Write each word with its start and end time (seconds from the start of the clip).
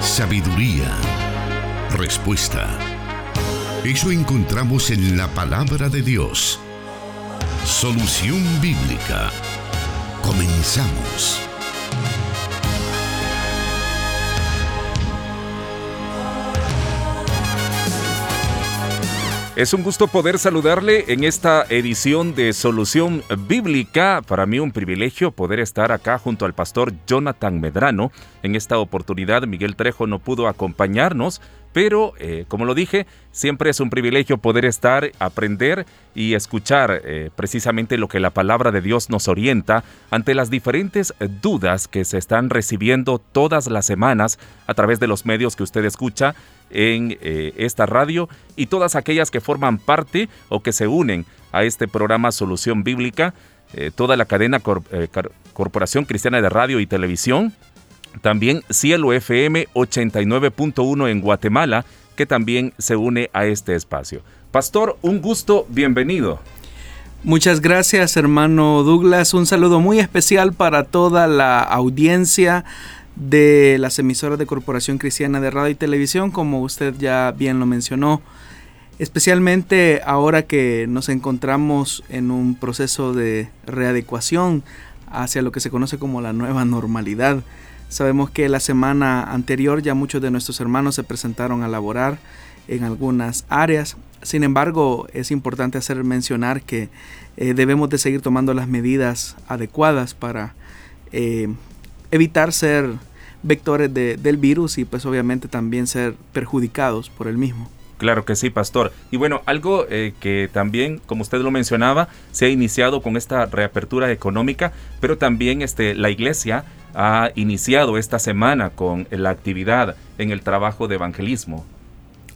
sabiduría, 0.00 0.90
respuesta. 1.90 2.68
Eso 3.84 4.10
encontramos 4.10 4.90
en 4.90 5.16
la 5.16 5.28
palabra 5.28 5.88
de 5.88 6.02
Dios. 6.02 6.58
Solución 7.64 8.42
bíblica. 8.60 9.30
Comenzamos. 10.22 11.49
Es 19.60 19.74
un 19.74 19.82
gusto 19.82 20.08
poder 20.08 20.38
saludarle 20.38 21.04
en 21.08 21.22
esta 21.22 21.66
edición 21.68 22.34
de 22.34 22.54
Solución 22.54 23.22
Bíblica. 23.46 24.22
Para 24.26 24.46
mí 24.46 24.58
un 24.58 24.72
privilegio 24.72 25.32
poder 25.32 25.60
estar 25.60 25.92
acá 25.92 26.16
junto 26.16 26.46
al 26.46 26.54
pastor 26.54 26.94
Jonathan 27.06 27.60
Medrano. 27.60 28.10
En 28.42 28.56
esta 28.56 28.78
oportunidad 28.78 29.42
Miguel 29.42 29.76
Trejo 29.76 30.06
no 30.06 30.18
pudo 30.18 30.48
acompañarnos, 30.48 31.42
pero 31.74 32.14
eh, 32.18 32.46
como 32.48 32.64
lo 32.64 32.74
dije, 32.74 33.06
siempre 33.32 33.68
es 33.68 33.80
un 33.80 33.90
privilegio 33.90 34.38
poder 34.38 34.64
estar, 34.64 35.12
aprender 35.18 35.84
y 36.14 36.32
escuchar 36.32 37.02
eh, 37.04 37.28
precisamente 37.36 37.98
lo 37.98 38.08
que 38.08 38.18
la 38.18 38.30
palabra 38.30 38.70
de 38.70 38.80
Dios 38.80 39.10
nos 39.10 39.28
orienta 39.28 39.84
ante 40.10 40.34
las 40.34 40.48
diferentes 40.48 41.12
dudas 41.42 41.86
que 41.86 42.06
se 42.06 42.16
están 42.16 42.48
recibiendo 42.48 43.18
todas 43.18 43.66
las 43.66 43.84
semanas 43.84 44.38
a 44.66 44.72
través 44.72 45.00
de 45.00 45.06
los 45.06 45.26
medios 45.26 45.54
que 45.54 45.64
usted 45.64 45.84
escucha 45.84 46.34
en 46.70 47.18
eh, 47.20 47.52
esta 47.56 47.86
radio 47.86 48.28
y 48.56 48.66
todas 48.66 48.96
aquellas 48.96 49.30
que 49.30 49.40
forman 49.40 49.78
parte 49.78 50.28
o 50.48 50.62
que 50.62 50.72
se 50.72 50.86
unen 50.86 51.26
a 51.52 51.64
este 51.64 51.88
programa 51.88 52.32
Solución 52.32 52.84
Bíblica, 52.84 53.34
eh, 53.74 53.90
toda 53.94 54.16
la 54.16 54.24
cadena 54.24 54.60
eh, 54.92 55.08
Corporación 55.52 56.04
Cristiana 56.04 56.40
de 56.40 56.48
Radio 56.48 56.80
y 56.80 56.86
Televisión, 56.86 57.52
también 58.22 58.62
Cielo 58.70 59.12
FM 59.12 59.68
89.1 59.74 61.08
en 61.08 61.20
Guatemala, 61.20 61.84
que 62.16 62.26
también 62.26 62.72
se 62.78 62.96
une 62.96 63.30
a 63.32 63.46
este 63.46 63.74
espacio. 63.74 64.22
Pastor, 64.50 64.98
un 65.02 65.20
gusto, 65.20 65.66
bienvenido. 65.68 66.40
Muchas 67.22 67.60
gracias, 67.60 68.16
hermano 68.16 68.82
Douglas. 68.82 69.34
Un 69.34 69.46
saludo 69.46 69.78
muy 69.78 70.00
especial 70.00 70.54
para 70.54 70.84
toda 70.84 71.26
la 71.26 71.60
audiencia 71.60 72.64
de 73.20 73.76
las 73.78 73.98
emisoras 73.98 74.38
de 74.38 74.46
Corporación 74.46 74.96
Cristiana 74.96 75.40
de 75.40 75.50
Radio 75.50 75.70
y 75.70 75.74
Televisión, 75.74 76.30
como 76.30 76.62
usted 76.62 76.94
ya 76.98 77.32
bien 77.36 77.60
lo 77.60 77.66
mencionó, 77.66 78.22
especialmente 78.98 80.00
ahora 80.06 80.44
que 80.44 80.86
nos 80.88 81.10
encontramos 81.10 82.02
en 82.08 82.30
un 82.30 82.54
proceso 82.54 83.12
de 83.12 83.50
readecuación 83.66 84.64
hacia 85.06 85.42
lo 85.42 85.52
que 85.52 85.60
se 85.60 85.70
conoce 85.70 85.98
como 85.98 86.22
la 86.22 86.32
nueva 86.32 86.64
normalidad. 86.64 87.42
Sabemos 87.90 88.30
que 88.30 88.48
la 88.48 88.58
semana 88.58 89.22
anterior 89.24 89.82
ya 89.82 89.92
muchos 89.92 90.22
de 90.22 90.30
nuestros 90.30 90.58
hermanos 90.60 90.94
se 90.94 91.04
presentaron 91.04 91.62
a 91.62 91.68
laborar 91.68 92.18
en 92.68 92.84
algunas 92.84 93.44
áreas. 93.50 93.98
Sin 94.22 94.44
embargo, 94.44 95.08
es 95.12 95.30
importante 95.30 95.76
hacer 95.76 96.02
mencionar 96.04 96.62
que 96.62 96.88
eh, 97.36 97.52
debemos 97.52 97.90
de 97.90 97.98
seguir 97.98 98.22
tomando 98.22 98.54
las 98.54 98.66
medidas 98.68 99.36
adecuadas 99.46 100.14
para 100.14 100.54
eh, 101.12 101.48
evitar 102.12 102.52
ser 102.52 102.94
vectores 103.42 103.92
del 103.92 104.36
virus 104.36 104.78
y 104.78 104.84
pues 104.84 105.06
obviamente 105.06 105.48
también 105.48 105.86
ser 105.86 106.14
perjudicados 106.32 107.10
por 107.10 107.28
el 107.28 107.38
mismo. 107.38 107.70
Claro 108.00 108.24
que 108.24 108.34
sí, 108.34 108.48
pastor. 108.48 108.92
Y 109.10 109.18
bueno, 109.18 109.42
algo 109.44 109.84
eh, 109.90 110.14
que 110.20 110.48
también, 110.50 111.02
como 111.04 111.20
usted 111.20 111.38
lo 111.42 111.50
mencionaba, 111.50 112.08
se 112.32 112.46
ha 112.46 112.48
iniciado 112.48 113.02
con 113.02 113.18
esta 113.18 113.44
reapertura 113.44 114.10
económica, 114.10 114.72
pero 115.00 115.18
también 115.18 115.60
este, 115.60 115.94
la 115.94 116.08
iglesia 116.08 116.64
ha 116.94 117.30
iniciado 117.34 117.98
esta 117.98 118.18
semana 118.18 118.70
con 118.70 119.06
la 119.10 119.28
actividad 119.28 119.96
en 120.16 120.30
el 120.30 120.40
trabajo 120.40 120.88
de 120.88 120.94
evangelismo. 120.94 121.66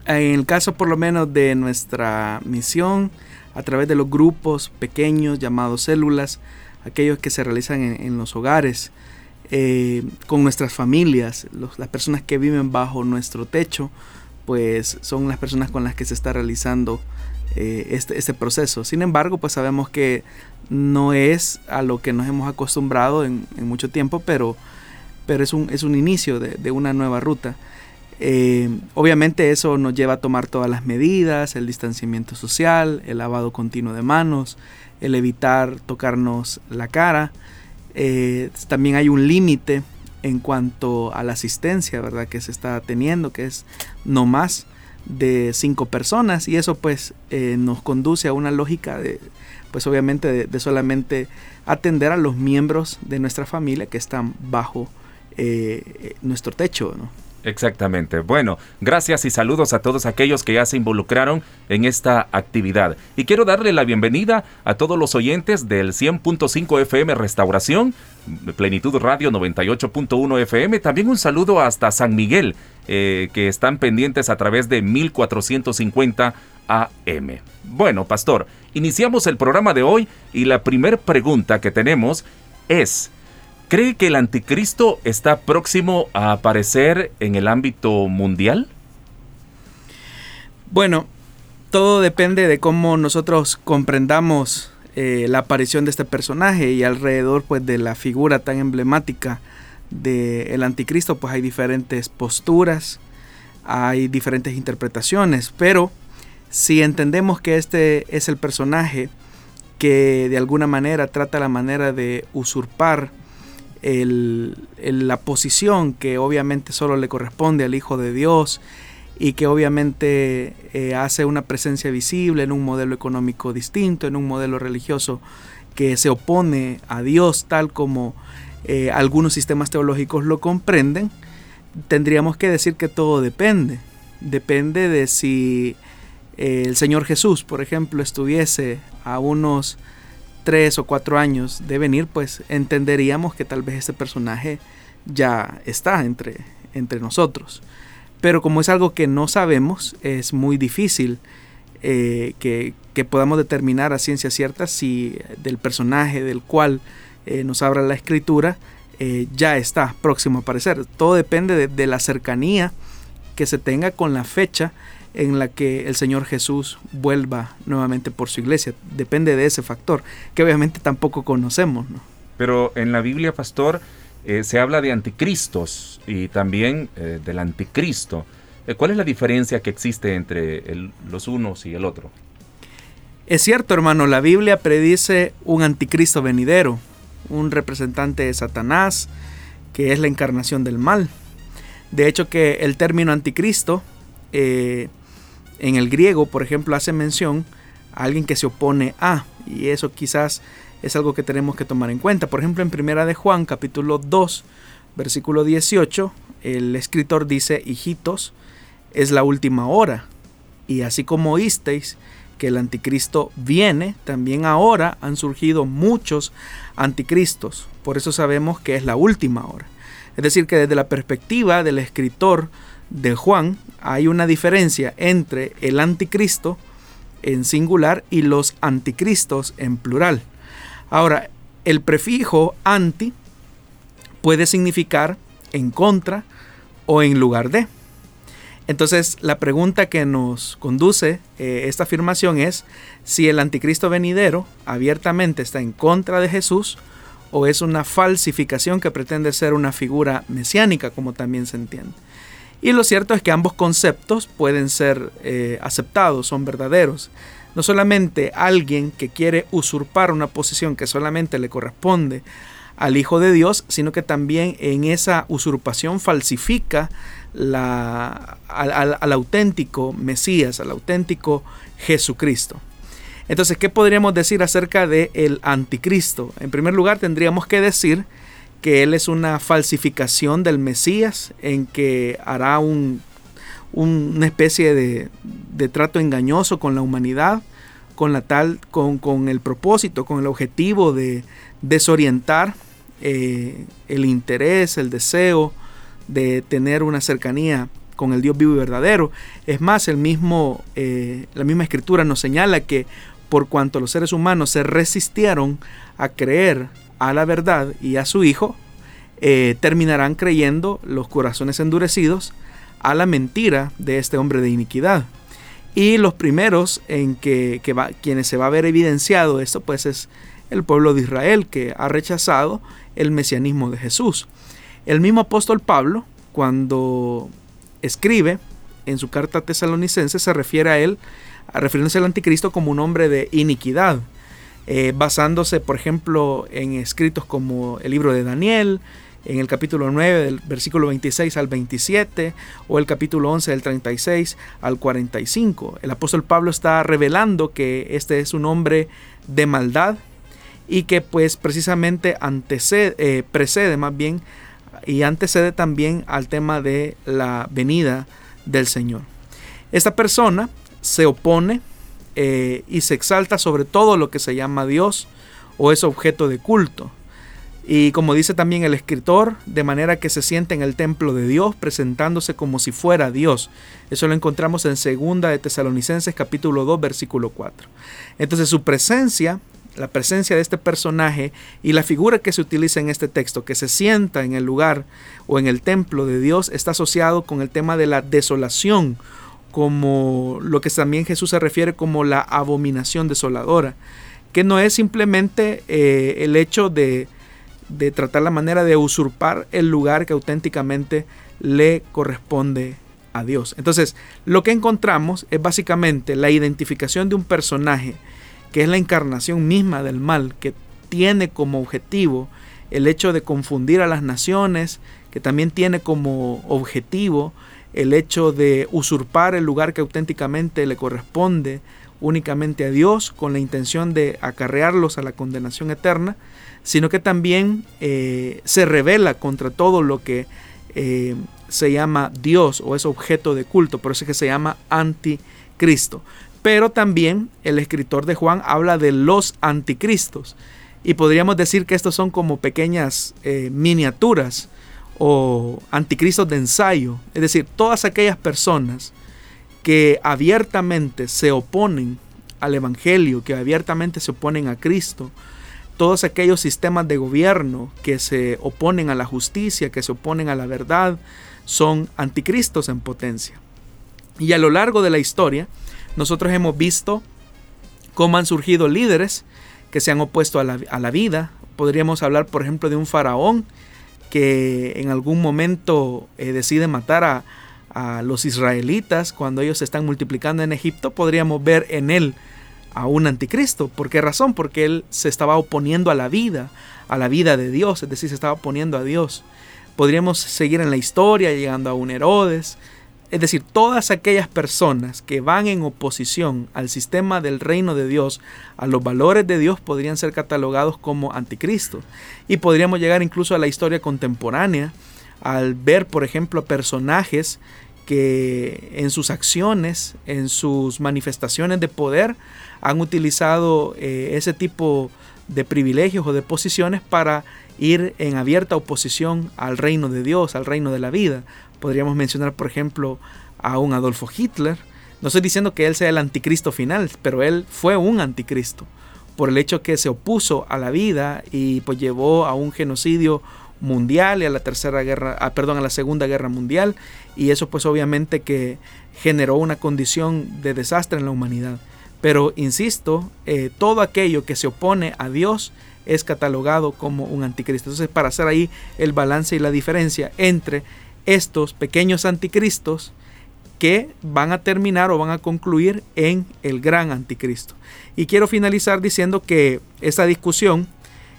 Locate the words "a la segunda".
535.59-536.07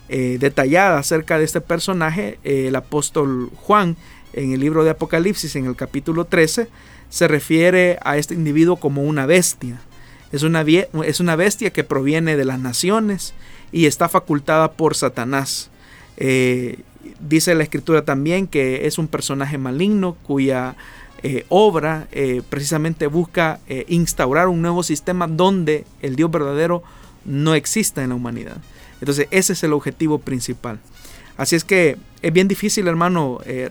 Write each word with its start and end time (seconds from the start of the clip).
eh, 0.09 0.37
detallada 0.39 0.99
acerca 0.99 1.39
de 1.39 1.45
este 1.45 1.61
personaje, 1.61 2.37
eh, 2.43 2.67
el 2.67 2.75
apóstol 2.75 3.49
Juan 3.55 3.95
en 4.33 4.51
el 4.51 4.59
libro 4.59 4.83
de 4.83 4.91
Apocalipsis, 4.91 5.55
en 5.55 5.65
el 5.65 5.75
capítulo 5.75 6.25
13, 6.25 6.67
se 7.09 7.27
refiere 7.27 7.97
a 8.03 8.17
este 8.17 8.33
individuo 8.33 8.75
como 8.75 9.03
una 9.03 9.25
bestia. 9.25 9.79
Es 10.31 10.43
una, 10.43 10.61
es 10.61 11.19
una 11.19 11.35
bestia 11.35 11.71
que 11.71 11.83
proviene 11.83 12.35
de 12.35 12.45
las 12.45 12.59
naciones 12.59 13.33
y 13.71 13.85
está 13.85 14.09
facultada 14.09 14.73
por 14.73 14.95
Satanás. 14.95 15.69
Eh, 16.17 16.79
dice 17.19 17.55
la 17.55 17.63
escritura 17.63 18.03
también 18.03 18.47
que 18.47 18.87
es 18.87 18.97
un 18.97 19.07
personaje 19.07 19.57
maligno 19.57 20.15
cuya 20.23 20.75
obra 21.49 22.07
precisamente 22.49 23.07
busca 23.07 23.59
instaurar 23.87 24.47
un 24.47 24.61
nuevo 24.61 24.83
sistema 24.83 25.25
donde 25.25 25.83
el 26.03 26.15
Dios 26.15 26.29
verdadero 26.29 26.83
no 27.25 27.55
exista 27.55 28.03
en 28.03 28.09
la 28.09 28.15
humanidad. 28.15 28.57
Entonces 28.99 29.27
ese 29.31 29.53
es 29.53 29.63
el 29.63 29.73
objetivo 29.73 30.19
principal. 30.19 30.79
Así 31.37 31.55
es 31.55 31.63
que 31.63 31.97
es 32.21 32.33
bien 32.33 32.47
difícil, 32.47 32.87
hermano, 32.87 33.39
eh, 33.45 33.69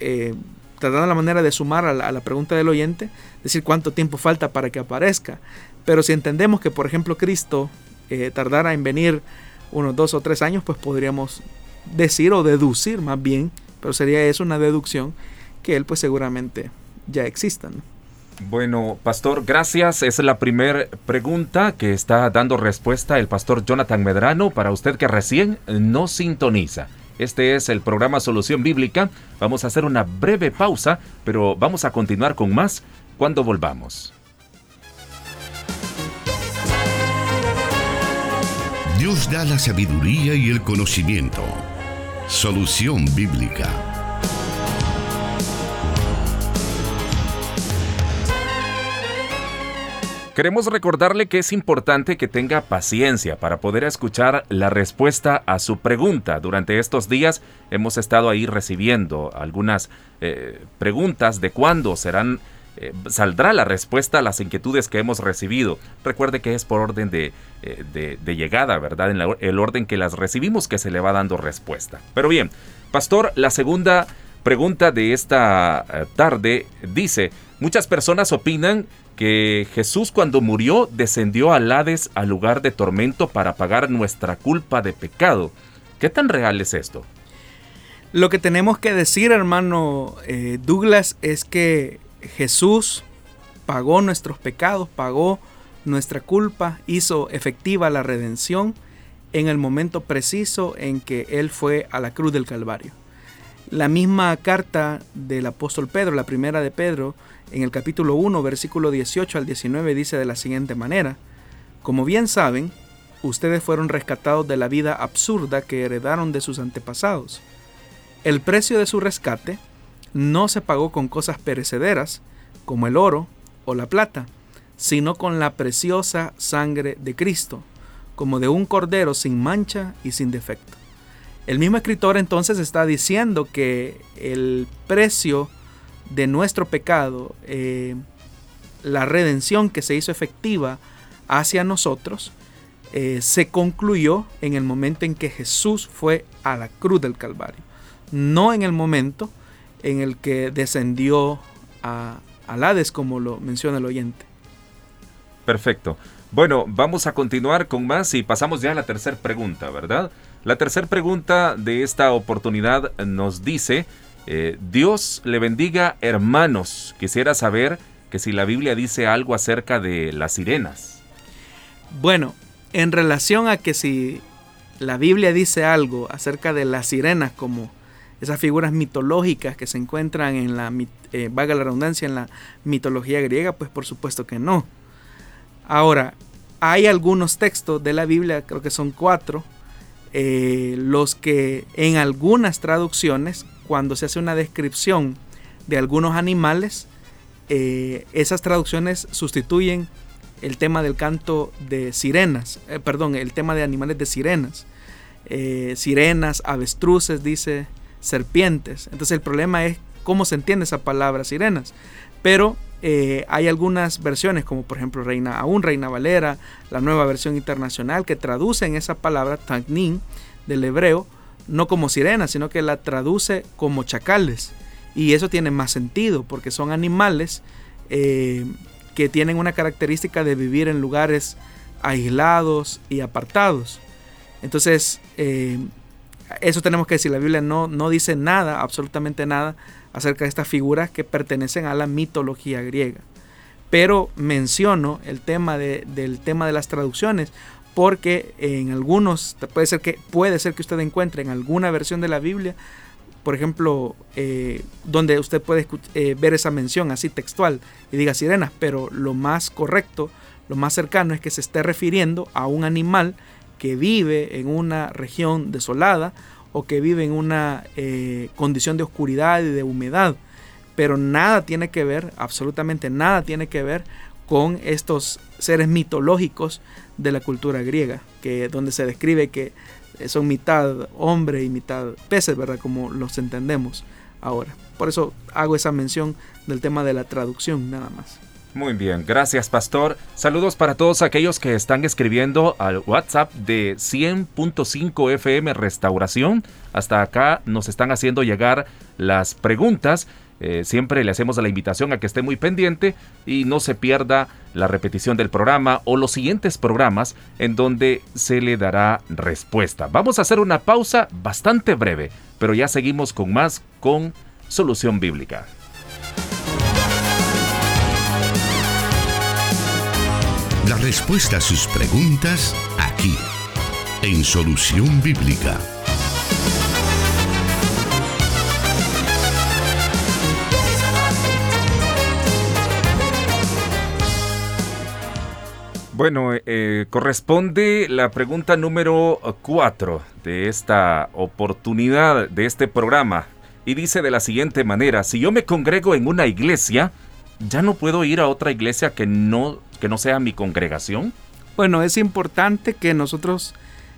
eh, 0.00 0.34
tratar 0.78 1.06
la 1.06 1.14
manera 1.14 1.42
de 1.42 1.52
sumar 1.52 1.84
a 1.84 1.92
la, 1.92 2.20
pregunta 2.20 2.56
del 2.56 2.68
oyente, 2.68 3.10
decir 3.42 3.62
cuánto 3.62 3.92
tiempo 3.92 4.16
falta 4.16 4.52
para 4.52 4.70
que 4.70 4.78
aparezca. 4.78 5.38
Pero 5.84 6.02
si 6.02 6.12
entendemos 6.12 6.60
que, 6.60 6.70
por 6.70 6.86
ejemplo, 6.86 7.18
Cristo 7.18 7.70
eh, 8.08 8.30
tardara 8.34 8.72
en 8.72 8.82
venir 8.82 9.22
unos 9.70 9.94
dos 9.94 10.14
o 10.14 10.20
tres 10.20 10.42
años, 10.42 10.62
pues 10.64 10.78
podríamos 10.78 11.42
decir 11.86 12.32
o 12.32 12.42
deducir 12.42 13.00
más 13.00 13.20
bien, 13.22 13.50
pero 13.80 13.92
sería 13.92 14.24
eso 14.24 14.42
una 14.42 14.58
deducción, 14.58 15.14
que 15.62 15.76
Él 15.76 15.84
pues 15.84 16.00
seguramente 16.00 16.70
ya 17.06 17.24
exista. 17.24 17.70
Bueno, 18.48 18.98
pastor, 19.02 19.44
gracias. 19.44 20.02
Es 20.02 20.18
la 20.18 20.38
primera 20.38 20.86
pregunta 21.06 21.72
que 21.72 21.92
está 21.92 22.28
dando 22.30 22.56
respuesta 22.56 23.18
el 23.18 23.28
pastor 23.28 23.64
Jonathan 23.64 24.02
Medrano 24.02 24.50
para 24.50 24.72
usted 24.72 24.96
que 24.96 25.08
recién 25.08 25.58
no 25.66 26.08
sintoniza. 26.08 26.88
Este 27.18 27.54
es 27.54 27.68
el 27.68 27.80
programa 27.80 28.20
Solución 28.20 28.62
Bíblica. 28.62 29.10
Vamos 29.38 29.64
a 29.64 29.68
hacer 29.68 29.84
una 29.84 30.02
breve 30.02 30.50
pausa, 30.50 30.98
pero 31.24 31.54
vamos 31.56 31.84
a 31.84 31.92
continuar 31.92 32.34
con 32.34 32.54
más 32.54 32.82
cuando 33.18 33.44
volvamos. 33.44 34.12
Dios 38.98 39.30
da 39.30 39.44
la 39.44 39.58
sabiduría 39.58 40.34
y 40.34 40.50
el 40.50 40.62
conocimiento. 40.62 41.42
Solución 42.32 43.04
Bíblica. 43.14 43.68
Queremos 50.34 50.66
recordarle 50.66 51.26
que 51.26 51.40
es 51.40 51.52
importante 51.52 52.16
que 52.16 52.28
tenga 52.28 52.62
paciencia 52.62 53.36
para 53.36 53.58
poder 53.60 53.84
escuchar 53.84 54.44
la 54.48 54.70
respuesta 54.70 55.42
a 55.44 55.58
su 55.58 55.80
pregunta. 55.80 56.40
Durante 56.40 56.78
estos 56.78 57.10
días 57.10 57.42
hemos 57.70 57.98
estado 57.98 58.30
ahí 58.30 58.46
recibiendo 58.46 59.30
algunas 59.34 59.90
eh, 60.22 60.58
preguntas 60.78 61.42
de 61.42 61.50
cuándo 61.50 61.96
serán 61.96 62.40
eh, 62.76 62.92
saldrá 63.08 63.52
la 63.52 63.64
respuesta 63.64 64.18
a 64.18 64.22
las 64.22 64.40
inquietudes 64.40 64.88
que 64.88 64.98
hemos 64.98 65.20
recibido. 65.20 65.78
Recuerde 66.04 66.40
que 66.40 66.54
es 66.54 66.64
por 66.64 66.80
orden 66.80 67.10
de, 67.10 67.32
eh, 67.62 68.18
llegada, 68.26 68.78
¿verdad? 68.78 69.10
En 69.10 69.20
el 69.40 69.58
orden 69.58 69.86
que 69.86 69.96
las 69.96 70.14
recibimos 70.14 70.68
que 70.68 70.78
se 70.78 70.90
le 70.90 71.00
va 71.00 71.12
dando 71.12 71.36
respuesta. 71.36 72.00
Pero 72.14 72.28
bien, 72.28 72.50
pastor, 72.90 73.32
la 73.36 73.50
segunda 73.50 74.06
pregunta 74.42 74.90
de 74.90 75.12
esta 75.12 75.84
tarde 76.16 76.66
dice, 76.82 77.30
muchas 77.60 77.86
personas 77.86 78.32
opinan 78.32 78.86
que 79.16 79.66
Jesús 79.74 80.10
cuando 80.10 80.40
murió 80.40 80.88
descendió 80.90 81.52
al 81.52 81.70
Hades 81.70 82.10
al 82.14 82.28
lugar 82.28 82.62
de 82.62 82.70
tormento 82.70 83.28
para 83.28 83.54
pagar 83.54 83.90
nuestra 83.90 84.36
culpa 84.36 84.82
de 84.82 84.92
pecado. 84.92 85.52
¿Qué 85.98 86.10
tan 86.10 86.28
real 86.28 86.60
es 86.60 86.74
esto? 86.74 87.04
Lo 88.12 88.28
que 88.28 88.38
tenemos 88.38 88.78
que 88.78 88.92
decir, 88.92 89.32
hermano 89.32 90.16
eh, 90.26 90.58
Douglas, 90.62 91.16
es 91.22 91.44
que 91.44 92.00
Jesús 92.36 93.04
pagó 93.66 94.00
nuestros 94.00 94.38
pecados, 94.38 94.88
pagó 94.88 95.38
nuestra 95.84 96.20
culpa, 96.20 96.78
hizo 96.86 97.28
efectiva 97.30 97.90
la 97.90 98.02
redención 98.02 98.74
en 99.32 99.48
el 99.48 99.58
momento 99.58 100.02
preciso 100.02 100.74
en 100.76 101.00
que 101.00 101.26
Él 101.30 101.50
fue 101.50 101.88
a 101.90 102.00
la 102.00 102.12
cruz 102.12 102.32
del 102.32 102.46
Calvario. 102.46 102.92
La 103.70 103.88
misma 103.88 104.36
carta 104.36 105.00
del 105.14 105.46
apóstol 105.46 105.88
Pedro, 105.88 106.14
la 106.14 106.26
primera 106.26 106.60
de 106.60 106.70
Pedro, 106.70 107.14
en 107.50 107.62
el 107.62 107.70
capítulo 107.70 108.14
1, 108.14 108.42
versículo 108.42 108.90
18 108.90 109.38
al 109.38 109.46
19 109.46 109.94
dice 109.94 110.16
de 110.16 110.24
la 110.24 110.36
siguiente 110.36 110.74
manera, 110.74 111.16
Como 111.82 112.04
bien 112.04 112.28
saben, 112.28 112.70
ustedes 113.22 113.62
fueron 113.62 113.88
rescatados 113.88 114.46
de 114.46 114.56
la 114.56 114.68
vida 114.68 114.94
absurda 114.94 115.62
que 115.62 115.84
heredaron 115.84 116.32
de 116.32 116.40
sus 116.40 116.58
antepasados. 116.58 117.40
El 118.24 118.40
precio 118.40 118.78
de 118.78 118.86
su 118.86 119.00
rescate 119.00 119.58
no 120.14 120.48
se 120.48 120.60
pagó 120.60 120.90
con 120.90 121.08
cosas 121.08 121.38
perecederas, 121.38 122.22
como 122.64 122.86
el 122.86 122.96
oro 122.96 123.26
o 123.64 123.74
la 123.74 123.88
plata, 123.88 124.26
sino 124.76 125.14
con 125.14 125.38
la 125.38 125.54
preciosa 125.54 126.32
sangre 126.36 126.96
de 127.00 127.14
Cristo, 127.14 127.62
como 128.14 128.40
de 128.40 128.48
un 128.48 128.66
cordero 128.66 129.14
sin 129.14 129.40
mancha 129.40 129.94
y 130.04 130.12
sin 130.12 130.30
defecto. 130.30 130.76
El 131.46 131.58
mismo 131.58 131.76
escritor 131.76 132.16
entonces 132.16 132.58
está 132.58 132.86
diciendo 132.86 133.48
que 133.50 134.00
el 134.16 134.66
precio 134.86 135.48
de 136.10 136.26
nuestro 136.26 136.66
pecado, 136.66 137.34
eh, 137.44 137.96
la 138.82 139.06
redención 139.06 139.70
que 139.70 139.82
se 139.82 139.94
hizo 139.94 140.12
efectiva 140.12 140.78
hacia 141.26 141.64
nosotros, 141.64 142.32
eh, 142.92 143.20
se 143.22 143.48
concluyó 143.48 144.26
en 144.40 144.54
el 144.54 144.62
momento 144.62 145.04
en 145.04 145.14
que 145.14 145.30
Jesús 145.30 145.88
fue 145.92 146.24
a 146.42 146.56
la 146.56 146.68
cruz 146.68 147.00
del 147.00 147.16
Calvario, 147.16 147.62
no 148.10 148.52
en 148.52 148.62
el 148.62 148.72
momento 148.72 149.30
en 149.82 150.00
el 150.00 150.16
que 150.16 150.50
descendió 150.50 151.38
a, 151.82 152.18
al 152.46 152.64
Hades, 152.64 152.92
como 152.92 153.20
lo 153.20 153.38
menciona 153.40 153.78
el 153.78 153.84
oyente. 153.84 154.24
Perfecto. 155.44 155.96
Bueno, 156.30 156.64
vamos 156.66 157.06
a 157.06 157.12
continuar 157.12 157.68
con 157.68 157.86
más 157.86 158.14
y 158.14 158.22
pasamos 158.22 158.62
ya 158.62 158.72
a 158.72 158.74
la 158.74 158.84
tercera 158.84 159.16
pregunta, 159.16 159.68
¿verdad? 159.70 160.10
La 160.44 160.56
tercera 160.56 160.86
pregunta 160.86 161.56
de 161.56 161.82
esta 161.82 162.12
oportunidad 162.12 162.92
nos 162.98 163.44
dice, 163.44 163.86
eh, 164.26 164.56
Dios 164.70 165.20
le 165.24 165.38
bendiga 165.38 165.96
hermanos. 166.00 166.94
Quisiera 166.98 167.34
saber 167.34 167.78
que 168.10 168.18
si 168.18 168.32
la 168.32 168.44
Biblia 168.44 168.74
dice 168.74 169.06
algo 169.06 169.34
acerca 169.34 169.78
de 169.78 170.12
las 170.12 170.32
sirenas. 170.32 171.02
Bueno, 172.00 172.34
en 172.72 172.92
relación 172.92 173.48
a 173.48 173.56
que 173.56 173.74
si 173.74 174.20
la 174.78 174.96
Biblia 174.96 175.32
dice 175.32 175.64
algo 175.64 176.10
acerca 176.10 176.52
de 176.52 176.64
las 176.64 176.86
sirenas 176.86 177.32
como 177.32 177.70
esas 178.22 178.38
figuras 178.38 178.70
mitológicas 178.70 179.56
que 179.56 179.66
se 179.66 179.78
encuentran 179.78 180.36
en 180.36 180.56
la, 180.56 180.72
eh, 181.12 181.28
vaga 181.30 181.56
la 181.56 181.64
redundancia, 181.64 182.06
en 182.06 182.14
la 182.14 182.28
mitología 182.62 183.20
griega, 183.20 183.50
pues 183.50 183.68
por 183.68 183.84
supuesto 183.84 184.28
que 184.28 184.38
no. 184.38 184.64
Ahora, 185.66 186.14
hay 186.60 186.86
algunos 186.86 187.38
textos 187.38 187.82
de 187.82 187.92
la 187.92 188.04
Biblia, 188.04 188.42
creo 188.42 188.62
que 188.62 188.70
son 188.70 188.92
cuatro, 188.92 189.42
eh, 190.12 190.76
los 190.78 191.16
que 191.16 191.64
en 191.74 191.96
algunas 191.96 192.60
traducciones, 192.60 193.44
cuando 193.66 193.96
se 193.96 194.06
hace 194.06 194.20
una 194.20 194.36
descripción 194.36 195.16
de 195.66 195.78
algunos 195.78 196.14
animales, 196.14 196.86
eh, 197.48 198.06
esas 198.12 198.40
traducciones 198.40 199.08
sustituyen 199.10 199.88
el 200.42 200.58
tema 200.58 200.84
del 200.84 200.94
canto 200.94 201.52
de 201.68 201.92
sirenas, 201.92 202.60
perdón, 202.84 203.16
el 203.16 203.32
tema 203.32 203.56
de 203.56 203.64
animales 203.64 203.98
de 203.98 204.06
sirenas. 204.06 204.64
sirenas, 205.74 206.42
avestruces, 206.44 207.24
dice, 207.24 207.66
serpientes. 208.02 208.88
Entonces 208.92 209.12
el 209.12 209.22
problema 209.22 209.64
es 209.64 209.78
cómo 210.02 210.26
se 210.26 210.34
entiende 210.34 210.64
esa 210.64 210.78
palabra 210.78 211.24
sirenas. 211.24 211.72
Pero 212.20 212.56
eh, 212.82 213.24
hay 213.28 213.48
algunas 213.48 214.02
versiones, 214.02 214.44
como 214.44 214.62
por 214.62 214.76
ejemplo 214.76 215.04
Reina, 215.04 215.38
aún 215.38 215.62
Reina 215.62 215.88
Valera, 215.88 216.36
la 216.70 216.80
nueva 216.80 217.06
versión 217.06 217.36
internacional, 217.36 218.04
que 218.04 218.16
traducen 218.16 218.76
esa 218.76 218.96
palabra 218.96 219.38
tagnin 219.38 220.02
del 220.46 220.64
hebreo, 220.64 221.06
no 221.48 221.68
como 221.68 221.88
sirena, 221.88 222.28
sino 222.28 222.50
que 222.50 222.60
la 222.60 222.82
traduce 222.82 223.46
como 223.56 223.84
chacales. 223.84 224.52
Y 224.94 225.14
eso 225.14 225.30
tiene 225.30 225.50
más 225.50 225.70
sentido, 225.70 226.24
porque 226.24 226.50
son 226.50 226.70
animales 226.72 227.42
eh, 227.88 228.44
que 228.94 229.08
tienen 229.08 229.38
una 229.38 229.52
característica 229.52 230.24
de 230.24 230.34
vivir 230.34 230.68
en 230.68 230.80
lugares 230.80 231.36
aislados 231.82 232.80
y 232.88 233.00
apartados. 233.00 233.80
Entonces, 234.42 235.00
eh, 235.16 235.58
eso 236.40 236.62
tenemos 236.62 236.86
que 236.86 236.94
decir, 236.96 237.10
la 237.10 237.18
Biblia 237.18 237.40
no, 237.40 237.68
no 237.68 237.90
dice 237.90 238.16
nada, 238.16 238.60
absolutamente 238.60 239.26
nada, 239.26 239.56
acerca 239.92 240.24
de 240.24 240.28
estas 240.28 240.48
figuras 240.48 240.90
que 240.90 241.04
pertenecen 241.04 241.66
a 241.66 241.74
la 241.74 241.86
mitología 241.86 242.62
griega. 242.62 243.00
Pero 243.70 244.10
menciono 244.16 245.00
el 245.04 245.20
tema 245.20 245.58
de, 245.58 245.84
del 245.94 246.20
tema 246.20 246.46
de 246.46 246.52
las 246.52 246.68
traducciones 246.68 247.32
porque 247.74 248.34
en 248.38 248.70
algunos 248.70 249.36
puede 249.52 249.66
ser 249.66 249.80
que 249.80 249.98
puede 250.10 250.38
ser 250.38 250.54
que 250.54 250.62
usted 250.62 250.78
encuentre 250.80 251.22
en 251.22 251.30
alguna 251.30 251.70
versión 251.70 252.00
de 252.00 252.08
la 252.08 252.18
Biblia, 252.18 252.54
por 253.22 253.34
ejemplo, 253.34 253.96
eh, 254.16 254.62
donde 254.84 255.18
usted 255.18 255.40
puede 255.40 255.66
eh, 255.94 256.14
ver 256.18 256.34
esa 256.34 256.50
mención 256.50 256.90
así 256.90 257.08
textual 257.08 257.60
y 257.90 257.96
diga 257.96 258.14
sirenas, 258.14 258.50
pero 258.58 258.88
lo 258.90 259.14
más 259.14 259.50
correcto, 259.50 260.10
lo 260.48 260.56
más 260.56 260.74
cercano 260.74 261.14
es 261.14 261.20
que 261.20 261.30
se 261.30 261.40
esté 261.40 261.62
refiriendo 261.62 262.28
a 262.34 262.46
un 262.46 262.64
animal 262.64 263.14
que 263.62 263.76
vive 263.76 264.40
en 264.40 264.48
una 264.48 264.88
región 264.88 265.52
desolada 265.52 266.12
o 266.50 266.64
que 266.64 266.80
vive 266.80 267.04
en 267.04 267.12
una 267.12 267.62
eh, 267.76 268.28
condición 268.34 268.76
de 268.76 268.82
oscuridad 268.82 269.40
y 269.40 269.50
de 269.50 269.62
humedad. 269.62 270.16
Pero 270.74 270.96
nada 270.96 271.46
tiene 271.46 271.70
que 271.70 271.84
ver, 271.84 272.12
absolutamente 272.16 272.90
nada 272.90 273.22
tiene 273.22 273.46
que 273.46 273.62
ver 273.62 273.84
con 274.26 274.58
estos 274.64 275.20
seres 275.38 275.68
mitológicos 275.68 276.60
de 276.98 277.12
la 277.12 277.20
cultura 277.20 277.62
griega, 277.62 278.02
que 278.20 278.48
donde 278.48 278.72
se 278.72 278.84
describe 278.84 279.28
que 279.28 279.52
son 280.06 280.26
mitad 280.26 280.88
hombre 280.98 281.44
y 281.44 281.48
mitad 281.48 281.92
peces, 282.08 282.36
¿verdad? 282.36 282.58
Como 282.58 282.90
los 282.90 283.16
entendemos 283.16 283.84
ahora. 284.20 284.56
Por 284.76 284.88
eso 284.88 285.14
hago 285.34 285.54
esa 285.54 285.70
mención 285.70 286.16
del 286.48 286.60
tema 286.60 286.82
de 286.82 286.94
la 286.94 287.04
traducción, 287.04 287.70
nada 287.70 287.90
más. 287.90 288.18
Muy 288.54 288.74
bien, 288.74 289.04
gracias 289.06 289.48
Pastor. 289.48 289.96
Saludos 290.14 290.56
para 290.56 290.74
todos 290.74 291.00
aquellos 291.00 291.40
que 291.40 291.54
están 291.54 291.86
escribiendo 291.86 292.54
al 292.58 292.82
WhatsApp 292.86 293.32
de 293.32 293.76
100.5 293.76 295.10
FM 295.12 295.54
Restauración. 295.54 296.44
Hasta 296.74 297.00
acá 297.00 297.40
nos 297.46 297.68
están 297.68 297.92
haciendo 297.92 298.22
llegar 298.22 298.66
las 298.98 299.34
preguntas. 299.34 300.06
Eh, 300.40 300.64
siempre 300.64 301.02
le 301.02 301.12
hacemos 301.12 301.38
la 301.38 301.48
invitación 301.48 301.94
a 301.94 301.98
que 301.98 302.06
esté 302.06 302.20
muy 302.20 302.36
pendiente 302.36 302.94
y 303.24 303.46
no 303.46 303.58
se 303.58 303.74
pierda 303.74 304.28
la 304.52 304.66
repetición 304.66 305.16
del 305.16 305.30
programa 305.30 305.80
o 305.84 305.96
los 305.96 306.10
siguientes 306.10 306.58
programas 306.58 307.16
en 307.38 307.56
donde 307.56 308.02
se 308.14 308.42
le 308.42 308.58
dará 308.58 309.00
respuesta. 309.08 309.86
Vamos 309.86 310.18
a 310.18 310.22
hacer 310.22 310.40
una 310.40 310.58
pausa 310.58 311.08
bastante 311.10 311.74
breve, 311.74 312.10
pero 312.38 312.52
ya 312.52 312.68
seguimos 312.68 313.14
con 313.14 313.32
más 313.32 313.62
con 313.80 314.12
Solución 314.48 315.00
Bíblica. 315.00 315.46
La 320.68 320.76
respuesta 320.76 321.38
a 321.38 321.40
sus 321.40 321.66
preguntas 321.66 322.54
aquí, 322.78 323.16
en 324.02 324.22
Solución 324.22 325.02
Bíblica. 325.02 325.58
Bueno, 335.94 336.30
eh, 336.34 336.86
corresponde 336.90 337.88
la 337.90 338.12
pregunta 338.12 338.56
número 338.56 339.18
4 339.42 340.00
de 340.22 340.48
esta 340.48 341.10
oportunidad, 341.12 342.28
de 342.28 342.46
este 342.46 342.68
programa. 342.68 343.26
Y 343.64 343.74
dice 343.74 344.00
de 344.00 344.12
la 344.12 344.20
siguiente 344.20 344.62
manera, 344.62 345.02
si 345.02 345.18
yo 345.18 345.32
me 345.32 345.44
congrego 345.44 345.96
en 345.96 346.06
una 346.06 346.26
iglesia, 346.26 346.92
¿ya 347.48 347.62
no 347.62 347.74
puedo 347.74 348.04
ir 348.04 348.20
a 348.20 348.28
otra 348.28 348.50
iglesia 348.50 348.94
que 348.94 349.06
no 349.06 349.58
que 349.82 349.88
no 349.88 349.98
sea 349.98 350.20
mi 350.20 350.32
congregación? 350.32 351.12
Bueno, 351.56 351.82
es 351.82 351.96
importante 351.96 352.74
que 352.74 352.94
nosotros 352.94 353.52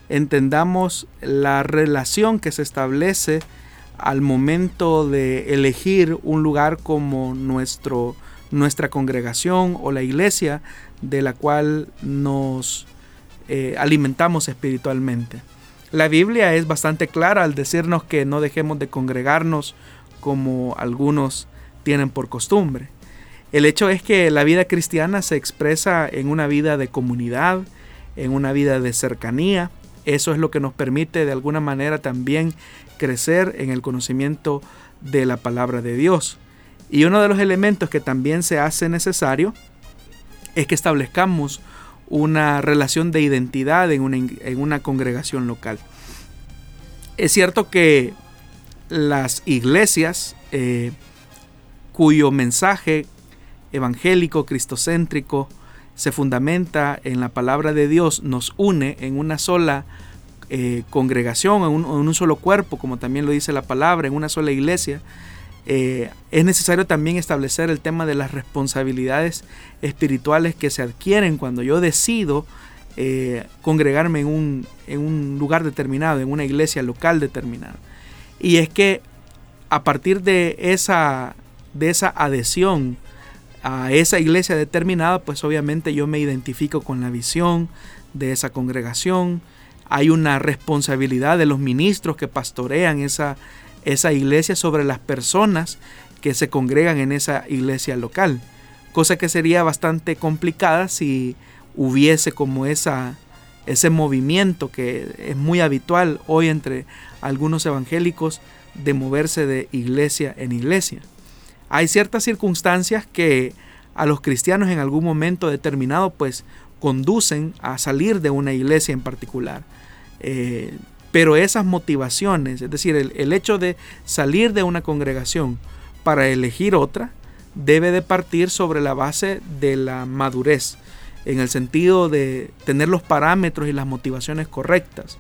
entendamos 0.09 1.07
la 1.21 1.63
relación 1.63 2.41
que 2.41 2.53
se 2.53 2.63
establece 2.63 3.41
al 3.99 4.23
momento 4.23 5.09
de 5.09 5.53
elegir 5.53 6.19
un 6.23 6.43
lugar 6.43 6.79
como 6.83 7.35
nuestro, 7.35 8.17
nuestra 8.51 8.89
congregación 8.89 9.77
o 9.81 9.93
la 9.93 10.03
iglesia 10.03 10.63
de 11.03 11.21
la 11.21 11.35
cual 11.35 11.89
nos 12.01 12.87
eh, 13.49 13.75
alimentamos 13.79 14.49
espiritualmente. 14.49 15.43
La 15.93 16.09
Biblia 16.09 16.55
es 16.55 16.67
bastante 16.67 17.09
clara 17.09 17.45
al 17.45 17.55
decirnos 17.55 18.05
que 18.05 18.25
no 18.25 18.41
dejemos 18.41 18.79
de 18.79 18.89
congregarnos 18.89 19.75
como 20.21 20.75
algunos 20.79 21.47
tienen 21.83 22.09
por 22.09 22.31
costumbre. 22.31 22.89
El 23.55 23.67
hecho 23.67 23.89
es 23.89 24.03
que 24.03 24.33
la 24.33 24.43
vida 24.43 24.65
cristiana 24.65 25.23
se 25.23 25.37
expresa 25.37 26.09
en 26.11 26.29
una 26.29 26.49
vida 26.49 26.77
de 26.77 26.89
comunidad, 26.89 27.61
en 28.17 28.33
una 28.33 28.53
vida 28.53 28.81
de 28.81 28.93
cercanía. 28.93 29.71
Eso 30.05 30.33
es 30.33 30.39
lo 30.39 30.51
que 30.51 30.59
nos 30.59 30.73
permite 30.73 31.25
de 31.25 31.31
alguna 31.31 31.61
manera 31.61 31.99
también 31.99 32.53
crecer 32.99 33.55
en 33.59 33.71
el 33.71 33.81
conocimiento 33.81 34.61
de 35.03 35.25
la 35.25 35.37
palabra 35.37 35.83
de 35.83 35.95
Dios. 35.95 36.37
Y 36.91 37.05
uno 37.05 37.23
de 37.23 37.29
los 37.29 37.39
elementos 37.39 37.89
que 37.89 38.01
también 38.01 38.43
se 38.43 38.59
hace 38.59 38.89
necesario 38.89 39.55
es 40.57 40.67
que 40.67 40.75
establezcamos 40.75 41.61
una 42.09 42.61
relación 42.61 43.13
de 43.13 43.21
identidad 43.21 43.93
en 43.93 44.03
una, 44.57 44.81
congregación 44.81 45.47
local. 45.47 45.79
Es 47.17 47.31
cierto 47.31 47.71
que 47.71 48.15
las 48.89 49.45
iglesias 49.47 50.35
eh, 50.51 50.91
cuyo 51.93 52.33
mensaje 52.33 53.07
evangélico, 53.75 54.47
cristocéntrico, 54.47 55.49
se 55.95 56.13
fundamenta 56.13 56.99
en 57.05 57.21
la 57.21 57.29
palabra 57.29 57.73
de 57.73 57.89
Dios, 57.89 58.23
nos 58.23 58.55
une 58.57 58.97
en 59.01 59.19
una 59.19 59.39
sola 59.39 59.85
eh, 60.51 60.83
congregación, 60.91 61.63
en 61.63 61.71
un, 61.71 62.15
solo 62.15 62.37
cuerpo, 62.37 62.79
como 62.79 62.99
también 62.99 63.27
lo 63.27 63.33
dice 63.33 63.53
la 63.53 63.63
palabra, 63.63 64.09
en 64.09 64.15
una 64.15 64.29
sola 64.29 64.51
iglesia, 64.51 65.01
eh, 65.67 66.11
es 66.31 66.45
necesario 66.45 66.87
también 66.87 67.17
establecer 67.17 67.71
el 67.71 67.81
tema 67.81 68.07
de 68.07 68.15
las 68.15 68.33
responsabilidades 68.33 69.45
espirituales 69.83 70.55
que 70.55 70.71
se 70.71 70.83
adquieren 70.83 71.39
cuando 71.39 71.63
yo 71.63 71.81
decido 71.81 72.45
eh, 72.97 73.47
congregarme 73.63 74.21
en 74.21 74.27
un, 74.27 74.67
en 74.87 75.01
un 75.01 75.39
lugar 75.39 75.65
determinado, 75.65 76.21
en 76.21 76.31
una 76.31 76.45
iglesia 76.45 76.83
local 76.83 77.19
determinada. 77.19 77.77
Y 78.39 78.59
es 78.59 78.69
que 78.69 79.01
a 79.71 79.83
partir 79.83 80.23
de 80.23 80.57
esa, 80.59 81.35
de 81.73 81.91
esa 81.91 82.13
adhesión 82.15 82.97
a 83.65 83.91
esa 83.91 84.21
iglesia 84.21 84.57
determinada, 84.57 85.21
pues 85.21 85.43
obviamente 85.43 85.95
yo 85.95 86.07
me 86.07 86.19
identifico 86.19 86.83
con 86.83 87.01
la 87.01 87.09
visión 87.09 87.71
de 88.13 88.31
esa 88.31 88.51
congregación. 88.51 89.41
Hay 89.89 90.11
una 90.11 90.39
responsabilidad 90.39 91.39
de 91.39 91.47
los 91.47 91.59
ministros 91.59 92.19
que 92.19 92.29
pastorean 92.29 93.01
esa, 93.01 93.39
esa 93.87 94.13
iglesia 94.13 94.55
sobre 94.55 94.85
las 94.85 94.99
personas 94.99 95.79
que 96.21 96.35
se 96.35 96.51
congregan 96.51 96.99
en 96.99 97.11
esa 97.11 97.47
iglesia 97.49 97.97
local. 97.97 98.43
Cosa 98.93 99.17
que 99.17 99.31
sería 99.31 99.63
bastante 99.63 100.17
complicada 100.17 100.89
si 100.89 101.35
hubiese 101.75 102.33
como 102.33 102.67
esa, 102.67 103.17
ese 103.65 103.89
movimiento 103.89 104.71
que 104.71 105.09
es 105.19 105.37
muy 105.37 105.61
habitual 105.61 106.21
hoy 106.27 106.49
entre 106.49 106.85
algunos 107.23 107.65
evangélicos 107.65 108.43
de 108.75 108.93
moverse 108.93 109.47
de 109.47 109.69
iglesia 109.73 110.35
en 110.37 110.53
iglesia. 110.53 111.01
Hay 111.75 111.89
ciertas 111.89 112.23
circunstancias 112.23 113.05
que 113.05 113.53
a 113.97 114.07
los 114.07 114.21
cristianos 114.21 114.69
en 114.69 114.79
algún 114.79 115.03
momento 115.03 115.51
determinado 115.51 116.11
pues 116.11 116.45
conducen 116.79 117.53
a 117.63 117.79
salir 117.79 118.21
de 118.21 118.31
una 118.31 118.53
iglesia 118.53 118.93
en 118.93 119.01
particular. 119.01 119.65
Eh, 120.21 120.73
Pero 121.11 121.35
esas 121.35 121.65
motivaciones, 121.65 122.63
es 122.63 122.71
decir, 122.71 122.95
el, 122.95 123.33
hecho 123.33 123.59
de 123.59 123.77
salir 124.05 124.53
de 124.53 124.63
una 124.63 124.83
congregación 124.83 125.59
para 126.05 126.29
elegir 126.29 126.77
otra, 126.77 127.11
debe 127.57 127.91
de 127.91 128.03
partir 128.03 128.51
sobre 128.51 128.81
la 128.81 128.95
base 128.95 129.41
de 129.59 129.75
la 129.75 130.07
madurez, 130.07 130.77
en 131.25 131.41
el 131.41 131.49
sentido 131.49 132.09
de 132.09 132.53
tener 132.65 132.89
los 132.89 133.03
parámetros 133.03 133.69
y 133.69 133.73
las 133.73 133.87
motivaciones 133.87 134.47
correctas, 134.47 135.19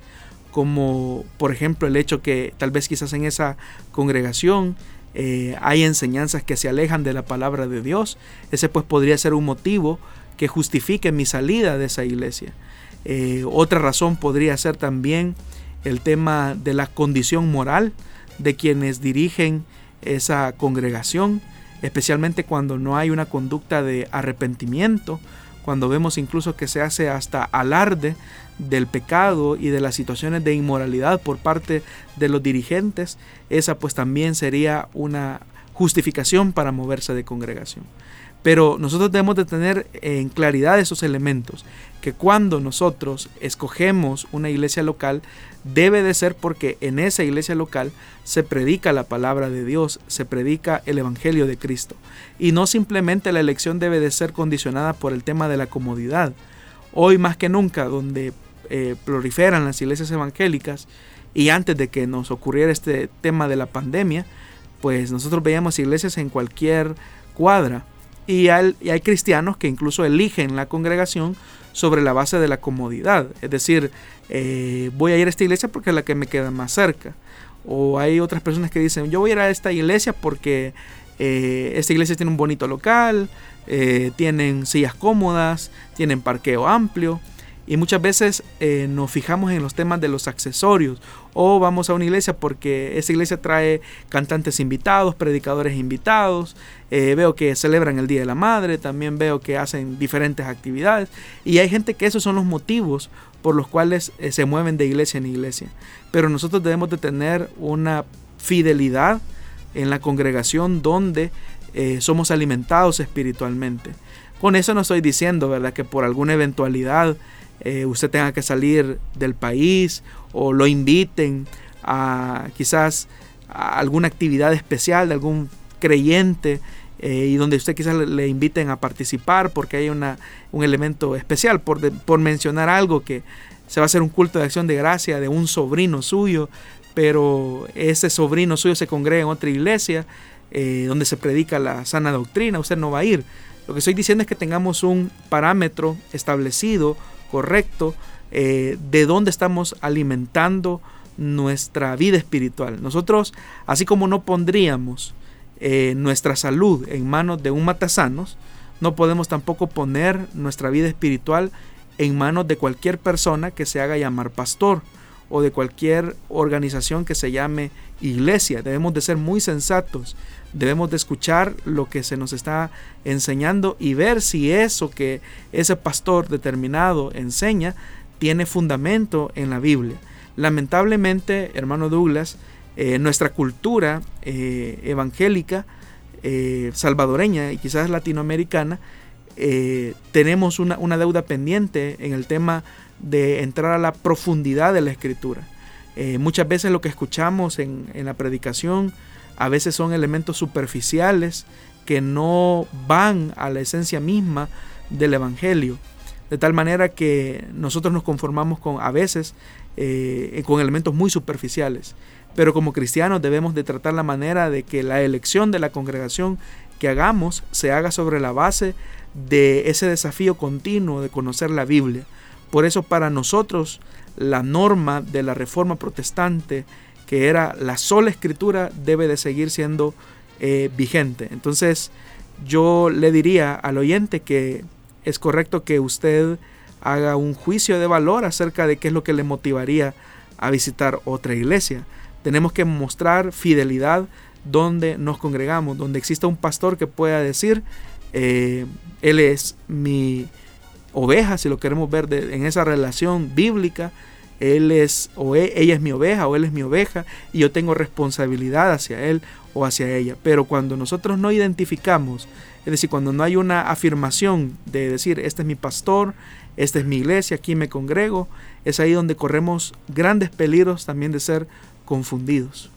como 0.52 1.24
por 1.36 1.50
ejemplo 1.50 1.88
el 1.88 1.96
hecho 1.96 2.22
que 2.22 2.54
tal 2.58 2.70
vez 2.70 2.86
quizás 2.86 3.12
en 3.12 3.24
esa 3.24 3.56
congregación 3.90 4.76
eh, 5.14 5.56
hay 5.60 5.84
enseñanzas 5.84 6.42
que 6.42 6.56
se 6.56 6.68
alejan 6.68 7.04
de 7.04 7.12
la 7.12 7.22
palabra 7.22 7.66
de 7.66 7.80
Dios, 7.80 8.18
ese 8.50 8.68
pues 8.68 8.84
podría 8.84 9.16
ser 9.16 9.34
un 9.34 9.44
motivo 9.44 9.98
que 10.36 10.48
justifique 10.48 11.12
mi 11.12 11.24
salida 11.26 11.78
de 11.78 11.84
esa 11.84 12.04
iglesia. 12.04 12.52
Eh, 13.04 13.44
otra 13.50 13.78
razón 13.78 14.16
podría 14.16 14.56
ser 14.56 14.76
también 14.76 15.36
el 15.84 16.00
tema 16.00 16.54
de 16.54 16.74
la 16.74 16.86
condición 16.86 17.52
moral 17.52 17.92
de 18.38 18.56
quienes 18.56 19.00
dirigen 19.00 19.64
esa 20.02 20.52
congregación, 20.52 21.40
especialmente 21.82 22.44
cuando 22.44 22.78
no 22.78 22.96
hay 22.96 23.10
una 23.10 23.26
conducta 23.26 23.82
de 23.82 24.08
arrepentimiento, 24.10 25.20
cuando 25.64 25.88
vemos 25.88 26.18
incluso 26.18 26.56
que 26.56 26.66
se 26.66 26.80
hace 26.80 27.08
hasta 27.08 27.44
alarde 27.44 28.16
del 28.58 28.86
pecado 28.86 29.56
y 29.56 29.68
de 29.68 29.80
las 29.80 29.94
situaciones 29.94 30.44
de 30.44 30.54
inmoralidad 30.54 31.20
por 31.20 31.38
parte 31.38 31.82
de 32.16 32.28
los 32.28 32.42
dirigentes, 32.42 33.18
esa 33.50 33.78
pues 33.78 33.94
también 33.94 34.34
sería 34.34 34.88
una 34.94 35.40
justificación 35.72 36.52
para 36.52 36.72
moverse 36.72 37.14
de 37.14 37.24
congregación. 37.24 37.84
Pero 38.44 38.76
nosotros 38.78 39.10
debemos 39.10 39.36
de 39.36 39.46
tener 39.46 39.86
en 39.94 40.28
claridad 40.28 40.78
esos 40.78 41.02
elementos, 41.02 41.64
que 42.02 42.12
cuando 42.12 42.60
nosotros 42.60 43.30
escogemos 43.40 44.26
una 44.32 44.50
iglesia 44.50 44.82
local, 44.82 45.22
debe 45.64 46.02
de 46.02 46.12
ser 46.12 46.36
porque 46.36 46.76
en 46.82 46.98
esa 46.98 47.24
iglesia 47.24 47.54
local 47.54 47.90
se 48.22 48.42
predica 48.42 48.92
la 48.92 49.04
palabra 49.04 49.48
de 49.48 49.64
Dios, 49.64 49.98
se 50.08 50.26
predica 50.26 50.82
el 50.84 50.98
Evangelio 50.98 51.46
de 51.46 51.56
Cristo. 51.56 51.96
Y 52.38 52.52
no 52.52 52.66
simplemente 52.66 53.32
la 53.32 53.40
elección 53.40 53.78
debe 53.78 53.98
de 53.98 54.10
ser 54.10 54.34
condicionada 54.34 54.92
por 54.92 55.14
el 55.14 55.24
tema 55.24 55.48
de 55.48 55.56
la 55.56 55.66
comodidad. 55.66 56.34
Hoy 56.92 57.16
más 57.16 57.38
que 57.38 57.48
nunca, 57.48 57.86
donde 57.86 58.34
eh, 58.70 58.96
proliferan 59.04 59.64
las 59.64 59.80
iglesias 59.80 60.10
evangélicas, 60.10 60.88
y 61.34 61.48
antes 61.48 61.76
de 61.76 61.88
que 61.88 62.06
nos 62.06 62.30
ocurriera 62.30 62.70
este 62.70 63.08
tema 63.20 63.48
de 63.48 63.56
la 63.56 63.66
pandemia, 63.66 64.24
pues 64.80 65.10
nosotros 65.10 65.42
veíamos 65.42 65.78
iglesias 65.78 66.16
en 66.18 66.28
cualquier 66.28 66.94
cuadra 67.34 67.84
y 68.26 68.48
hay, 68.48 68.74
cristianos 69.02 69.56
que 69.56 69.68
incluso 69.68 70.04
eligen 70.04 70.56
la 70.56 70.66
congregación 70.66 71.36
sobre 71.72 72.02
la 72.02 72.12
base 72.12 72.38
de 72.38 72.48
la 72.48 72.60
comodidad. 72.60 73.26
Es 73.42 73.50
decir, 73.50 73.90
eh, 74.28 74.90
voy 74.94 75.12
a 75.12 75.18
ir 75.18 75.26
a 75.26 75.30
esta 75.30 75.44
iglesia 75.44 75.68
porque 75.68 75.90
es 75.90 75.96
la 75.96 76.04
que 76.04 76.14
me 76.14 76.26
queda 76.26 76.50
más 76.50 76.72
cerca. 76.72 77.14
O 77.66 77.98
hay 77.98 78.20
otras 78.20 78.42
personas 78.42 78.70
que 78.70 78.78
dicen, 78.78 79.10
yo 79.10 79.20
voy 79.20 79.30
a 79.30 79.32
ir 79.32 79.38
a 79.40 79.50
esta 79.50 79.72
iglesia 79.72 80.12
porque 80.12 80.72
eh, 81.18 81.72
esta 81.76 81.92
iglesia 81.92 82.16
tiene 82.16 82.30
un 82.30 82.36
bonito 82.36 82.66
local, 82.66 83.28
tienen 84.16 84.66
sillas 84.66 84.94
cómodas, 84.94 85.70
tienen 85.96 86.20
parqueo 86.20 86.66
amplio. 86.68 87.20
Y 87.66 87.78
muchas 87.78 88.02
veces 88.02 88.42
eh, 88.60 88.86
nos 88.90 89.10
fijamos 89.10 89.50
en 89.50 89.62
los 89.62 89.74
temas 89.74 90.00
de 90.00 90.08
los 90.08 90.28
accesorios. 90.28 91.00
O 91.32 91.58
vamos 91.58 91.88
a 91.88 91.94
una 91.94 92.04
iglesia 92.04 92.36
porque 92.36 92.98
esa 92.98 93.12
iglesia 93.12 93.40
trae 93.40 93.80
cantantes 94.10 94.60
invitados, 94.60 95.14
predicadores 95.14 95.76
invitados. 95.76 96.56
Eh, 96.90 97.14
veo 97.16 97.34
que 97.34 97.56
celebran 97.56 97.98
el 97.98 98.06
Día 98.06 98.20
de 98.20 98.26
la 98.26 98.34
Madre. 98.34 98.76
También 98.76 99.16
veo 99.16 99.40
que 99.40 99.56
hacen 99.56 99.98
diferentes 99.98 100.46
actividades. 100.46 101.08
Y 101.44 101.58
hay 101.58 101.70
gente 101.70 101.94
que 101.94 102.06
esos 102.06 102.22
son 102.22 102.34
los 102.34 102.44
motivos 102.44 103.08
por 103.40 103.54
los 103.54 103.66
cuales 103.66 104.12
eh, 104.18 104.30
se 104.30 104.44
mueven 104.44 104.76
de 104.76 104.84
iglesia 104.84 105.18
en 105.18 105.26
iglesia. 105.26 105.68
Pero 106.10 106.28
nosotros 106.28 106.62
debemos 106.62 106.90
de 106.90 106.98
tener 106.98 107.48
una 107.56 108.04
fidelidad 108.36 109.22
en 109.74 109.88
la 109.90 110.00
congregación 110.00 110.82
donde 110.82 111.32
somos 111.98 112.30
alimentados 112.30 113.00
espiritualmente. 113.00 113.90
Con 114.40 114.54
eso 114.54 114.74
no 114.74 114.82
estoy 114.82 115.00
diciendo, 115.00 115.48
¿verdad?, 115.48 115.72
que 115.72 115.82
por 115.82 116.04
alguna 116.04 116.34
eventualidad 116.34 117.16
eh, 117.64 117.86
usted 117.86 118.10
tenga 118.10 118.32
que 118.32 118.42
salir 118.42 118.98
del 119.14 119.34
país 119.34 120.02
o 120.32 120.52
lo 120.52 120.66
inviten 120.66 121.46
a 121.82 122.48
quizás 122.56 123.08
a 123.48 123.78
alguna 123.78 124.08
actividad 124.08 124.52
especial 124.52 125.08
de 125.08 125.14
algún 125.14 125.48
creyente 125.78 126.60
eh, 126.98 127.26
y 127.26 127.36
donde 127.36 127.56
usted 127.56 127.74
quizás 127.74 127.94
le, 127.94 128.28
inviten 128.28 128.70
a 128.70 128.76
participar 128.76 129.50
porque 129.50 129.76
hay 129.76 129.88
una, 129.90 130.18
un 130.52 130.64
elemento 130.64 131.16
especial, 131.16 131.60
por, 131.60 131.92
por 131.92 132.18
mencionar 132.18 132.68
algo 132.68 133.00
que 133.00 133.22
se 133.66 133.80
va 133.80 133.84
a 133.84 133.86
hacer 133.86 134.02
un 134.02 134.08
culto 134.08 134.38
de 134.38 134.44
acción 134.44 134.66
de 134.66 134.74
gracia 134.76 135.20
de 135.20 135.28
un 135.28 135.48
sobrino 135.48 136.02
suyo, 136.02 136.48
pero 136.94 137.66
ese 137.74 138.08
sobrino 138.10 138.56
suyo 138.56 138.74
se 138.74 138.86
congrega 138.86 139.22
en 139.22 139.28
otra 139.28 139.50
iglesia 139.50 140.06
eh, 140.50 140.84
donde 140.86 141.04
se 141.04 141.16
predica 141.16 141.58
la 141.58 141.84
sana 141.84 142.12
doctrina, 142.12 142.58
usted 142.58 142.76
no 142.76 142.90
va 142.90 143.00
a 143.00 143.04
ir. 143.04 143.24
Lo 143.66 143.74
que 143.74 143.78
estoy 143.78 143.94
diciendo 143.94 144.22
es 144.22 144.28
que 144.28 144.34
tengamos 144.34 144.82
un 144.82 145.10
parámetro 145.28 145.96
establecido, 146.12 146.96
correcto 147.34 147.96
eh, 148.30 148.78
de 148.92 149.06
dónde 149.06 149.28
estamos 149.28 149.74
alimentando 149.80 150.80
nuestra 151.16 151.96
vida 151.96 152.16
espiritual. 152.16 152.80
Nosotros, 152.80 153.34
así 153.66 153.84
como 153.84 154.06
no 154.06 154.22
pondríamos 154.22 155.14
eh, 155.58 155.94
nuestra 155.96 156.36
salud 156.36 156.86
en 156.88 157.10
manos 157.10 157.42
de 157.42 157.50
un 157.50 157.64
matasanos, 157.64 158.38
no 158.80 158.94
podemos 158.94 159.26
tampoco 159.26 159.66
poner 159.66 160.28
nuestra 160.32 160.70
vida 160.70 160.86
espiritual 160.86 161.50
en 161.98 162.16
manos 162.16 162.46
de 162.46 162.56
cualquier 162.56 162.98
persona 162.98 163.50
que 163.50 163.66
se 163.66 163.80
haga 163.80 163.98
llamar 163.98 164.30
pastor 164.30 164.82
o 165.28 165.42
de 165.42 165.50
cualquier 165.50 166.16
organización 166.28 167.04
que 167.04 167.14
se 167.14 167.32
llame 167.32 167.70
iglesia. 168.00 168.62
Debemos 168.62 168.94
de 168.94 169.00
ser 169.00 169.16
muy 169.16 169.40
sensatos 169.40 170.16
Debemos 170.54 170.88
de 170.88 170.96
escuchar 170.96 171.52
lo 171.64 171.90
que 171.90 172.04
se 172.04 172.16
nos 172.16 172.32
está 172.32 172.70
enseñando 173.04 173.76
y 173.80 173.94
ver 173.94 174.22
si 174.22 174.52
eso 174.52 174.88
que 174.88 175.20
ese 175.52 175.74
pastor 175.74 176.28
determinado 176.28 177.10
enseña 177.12 177.74
tiene 178.20 178.46
fundamento 178.46 179.32
en 179.34 179.50
la 179.50 179.58
Biblia. 179.58 179.96
Lamentablemente, 180.36 181.50
hermano 181.54 181.88
Douglas, 181.88 182.36
eh, 182.76 183.00
nuestra 183.00 183.32
cultura 183.32 184.00
eh, 184.22 184.78
evangélica, 184.84 185.66
eh, 186.22 186.70
salvadoreña 186.72 187.50
y 187.50 187.58
quizás 187.58 187.90
latinoamericana, 187.90 188.78
tenemos 190.12 190.60
una, 190.60 190.96
deuda 190.96 191.22
pendiente 191.22 191.96
en 191.98 192.12
el 192.12 192.28
tema 192.28 192.62
de 193.00 193.42
entrar 193.42 193.72
a 193.72 193.78
la 193.78 193.92
profundidad 193.92 194.74
de 194.74 194.80
la 194.80 194.90
escritura. 194.90 195.42
muchas 196.18 196.48
veces 196.48 196.72
lo 196.72 196.80
que 196.80 196.88
escuchamos 196.88 197.58
en, 197.58 197.86
en 197.94 198.06
la 198.06 198.14
predicación 198.14 198.92
a 199.36 199.48
veces 199.48 199.74
son 199.74 199.92
elementos 199.92 200.36
superficiales 200.36 201.46
que 201.84 202.00
no 202.00 202.66
van 202.86 203.32
a 203.36 203.50
la 203.50 203.60
esencia 203.60 204.00
misma 204.00 204.48
del 204.90 205.14
Evangelio. 205.14 205.78
De 206.30 206.38
tal 206.38 206.52
manera 206.52 206.88
que 206.88 207.44
nosotros 207.52 207.92
nos 207.92 208.02
conformamos 208.02 208.58
con 208.58 208.80
a 208.80 208.90
veces 208.90 209.34
eh, 209.76 210.42
con 210.46 210.60
elementos 210.60 210.94
muy 210.94 211.10
superficiales. 211.10 211.94
Pero 212.34 212.52
como 212.52 212.72
cristianos 212.72 213.22
debemos 213.22 213.54
de 213.54 213.64
tratar 213.64 213.94
la 213.94 214.02
manera 214.02 214.50
de 214.50 214.62
que 214.62 214.82
la 214.82 215.02
elección 215.02 215.50
de 215.50 215.58
la 215.58 215.70
congregación 215.70 216.38
que 216.78 216.88
hagamos 216.88 217.44
se 217.52 217.70
haga 217.70 217.90
sobre 217.90 218.20
la 218.20 218.32
base 218.32 218.74
de 219.14 219.70
ese 219.70 219.86
desafío 219.86 220.36
continuo 220.36 221.00
de 221.00 221.08
conocer 221.08 221.50
la 221.50 221.64
Biblia. 221.64 222.04
Por 222.50 222.64
eso 222.64 222.82
para 222.82 223.10
nosotros 223.10 223.80
la 224.16 224.42
norma 224.42 225.00
de 225.00 225.22
la 225.22 225.34
reforma 225.34 225.76
protestante 225.76 226.64
que 227.06 227.28
era 227.28 227.54
la 227.58 227.76
sola 227.76 228.10
escritura, 228.10 228.70
debe 228.84 229.08
de 229.08 229.16
seguir 229.16 229.50
siendo 229.50 229.94
eh, 230.40 230.70
vigente. 230.76 231.28
Entonces 231.30 231.90
yo 232.46 232.90
le 232.90 233.12
diría 233.12 233.54
al 233.54 233.78
oyente 233.78 234.20
que 234.20 234.64
es 235.04 235.18
correcto 235.18 235.64
que 235.64 235.80
usted 235.80 236.38
haga 236.80 237.16
un 237.16 237.34
juicio 237.34 237.78
de 237.78 237.86
valor 237.86 238.24
acerca 238.24 238.66
de 238.66 238.76
qué 238.76 238.88
es 238.88 238.94
lo 238.94 239.04
que 239.04 239.12
le 239.12 239.22
motivaría 239.22 239.94
a 240.38 240.50
visitar 240.50 241.00
otra 241.04 241.34
iglesia. 241.34 241.84
Tenemos 242.22 242.52
que 242.52 242.64
mostrar 242.64 243.32
fidelidad 243.32 244.06
donde 244.44 244.98
nos 244.98 245.18
congregamos, 245.18 245.78
donde 245.78 245.98
exista 245.98 246.26
un 246.26 246.36
pastor 246.36 246.76
que 246.76 246.86
pueda 246.86 247.20
decir, 247.20 247.62
eh, 248.12 248.66
él 249.02 249.20
es 249.20 249.56
mi 249.68 250.26
oveja, 250.94 251.36
si 251.36 251.48
lo 251.48 251.58
queremos 251.58 251.90
ver 251.90 252.12
en 252.12 252.46
esa 252.46 252.64
relación 252.64 253.34
bíblica, 253.34 253.92
él 254.40 254.70
es 254.72 255.10
o 255.14 255.36
e, 255.36 255.52
ella 255.56 255.74
es 255.74 255.80
mi 255.80 255.92
oveja 255.92 256.26
o 256.26 256.36
él 256.36 256.44
es 256.44 256.52
mi 256.52 256.62
oveja 256.62 257.04
y 257.32 257.40
yo 257.40 257.50
tengo 257.50 257.74
responsabilidad 257.74 258.72
hacia 258.72 259.02
él 259.04 259.22
o 259.52 259.64
hacia 259.64 259.94
ella. 259.94 260.16
Pero 260.22 260.44
cuando 260.44 260.76
nosotros 260.76 261.18
no 261.18 261.30
identificamos, 261.30 262.28
es 262.64 262.70
decir, 262.70 262.90
cuando 262.90 263.12
no 263.12 263.22
hay 263.22 263.36
una 263.36 263.70
afirmación 263.70 264.56
de 264.66 264.90
decir, 264.90 265.20
este 265.20 265.42
es 265.42 265.46
mi 265.46 265.54
pastor, 265.54 266.14
esta 266.56 266.78
es 266.78 266.84
mi 266.84 266.96
iglesia, 266.96 267.36
aquí 267.36 267.54
me 267.54 267.68
congrego, 267.68 268.28
es 268.64 268.80
ahí 268.80 268.92
donde 268.92 269.16
corremos 269.16 269.74
grandes 269.88 270.30
peligros 270.30 270.86
también 270.86 271.12
de 271.12 271.20
ser 271.20 271.46
confundidos. 271.84 272.70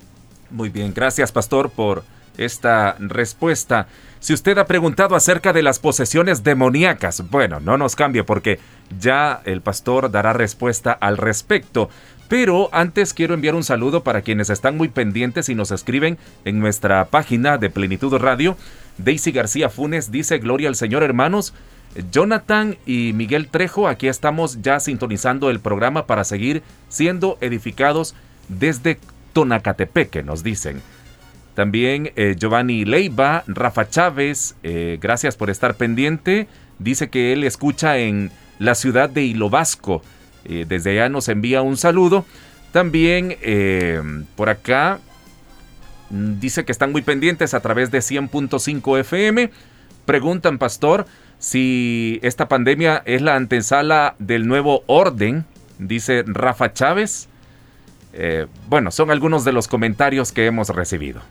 Muy 0.49 0.69
bien, 0.69 0.93
gracias 0.93 1.31
pastor 1.31 1.69
por 1.69 2.03
esta 2.37 2.95
respuesta. 2.99 3.87
Si 4.19 4.33
usted 4.33 4.57
ha 4.57 4.65
preguntado 4.65 5.15
acerca 5.15 5.53
de 5.53 5.61
las 5.61 5.79
posesiones 5.79 6.43
demoníacas, 6.43 7.29
bueno, 7.29 7.59
no 7.59 7.77
nos 7.77 7.95
cambie 7.95 8.23
porque 8.23 8.59
ya 8.99 9.41
el 9.45 9.61
pastor 9.61 10.11
dará 10.11 10.33
respuesta 10.33 10.91
al 10.91 11.17
respecto. 11.17 11.89
Pero 12.27 12.69
antes 12.73 13.13
quiero 13.13 13.33
enviar 13.33 13.55
un 13.55 13.63
saludo 13.63 14.03
para 14.03 14.21
quienes 14.21 14.49
están 14.49 14.75
muy 14.75 14.89
pendientes 14.89 15.49
y 15.49 15.55
nos 15.55 15.71
escriben 15.71 16.17
en 16.45 16.59
nuestra 16.59 17.05
página 17.05 17.57
de 17.57 17.69
Plenitud 17.69 18.13
Radio. 18.17 18.57
Daisy 18.97 19.31
García 19.31 19.69
Funes 19.69 20.11
dice, 20.11 20.39
Gloria 20.39 20.67
al 20.67 20.75
Señor 20.75 21.03
hermanos. 21.03 21.53
Jonathan 22.11 22.77
y 22.85 23.13
Miguel 23.13 23.47
Trejo, 23.47 23.87
aquí 23.87 24.07
estamos 24.07 24.61
ya 24.61 24.79
sintonizando 24.79 25.49
el 25.49 25.59
programa 25.59 26.05
para 26.05 26.25
seguir 26.25 26.61
siendo 26.89 27.37
edificados 27.39 28.13
desde 28.49 28.99
Tonacatepeque, 29.33 30.21
nos 30.21 30.43
dicen. 30.43 30.81
También 31.57 32.11
eh, 32.15 32.35
Giovanni 32.37 32.85
Leiva, 32.85 33.43
Rafa 33.47 33.89
Chávez, 33.89 34.55
eh, 34.61 34.99
gracias 35.01 35.35
por 35.35 35.49
estar 35.49 35.73
pendiente. 35.73 36.47
Dice 36.77 37.09
que 37.09 37.33
él 37.33 37.43
escucha 37.43 37.97
en 37.97 38.29
la 38.59 38.75
ciudad 38.75 39.09
de 39.09 39.23
Hilo 39.23 39.49
Vasco. 39.49 40.03
Eh, 40.45 40.65
desde 40.67 40.91
allá 40.91 41.09
nos 41.09 41.29
envía 41.29 41.63
un 41.63 41.75
saludo. 41.75 42.25
También 42.71 43.37
por 44.35 44.49
acá 44.49 44.99
mm, 46.11 46.39
dice 46.39 46.63
que 46.63 46.71
están 46.71 46.91
muy 46.91 47.01
pendientes 47.01 47.55
a 47.55 47.59
través 47.59 47.89
de 47.89 48.01
100.5 48.01 48.99
FM. 48.99 49.49
Preguntan, 50.05 50.59
pastor, 50.59 51.07
si 51.39 52.19
esta 52.21 52.47
pandemia 52.47 53.01
es 53.07 53.23
la 53.23 53.35
antesala 53.35 54.13
del 54.19 54.47
nuevo 54.47 54.83
orden, 54.85 55.43
dice 55.79 56.23
Rafa 56.27 56.71
Chávez. 56.73 57.29
bueno, 58.69 58.91
son 58.91 59.09
algunos 59.09 59.43
de 59.43 59.53
los 59.53 59.67
comentarios 59.67 60.31
que 60.31 60.45
hemos 60.45 60.69
recibido. 60.69 61.23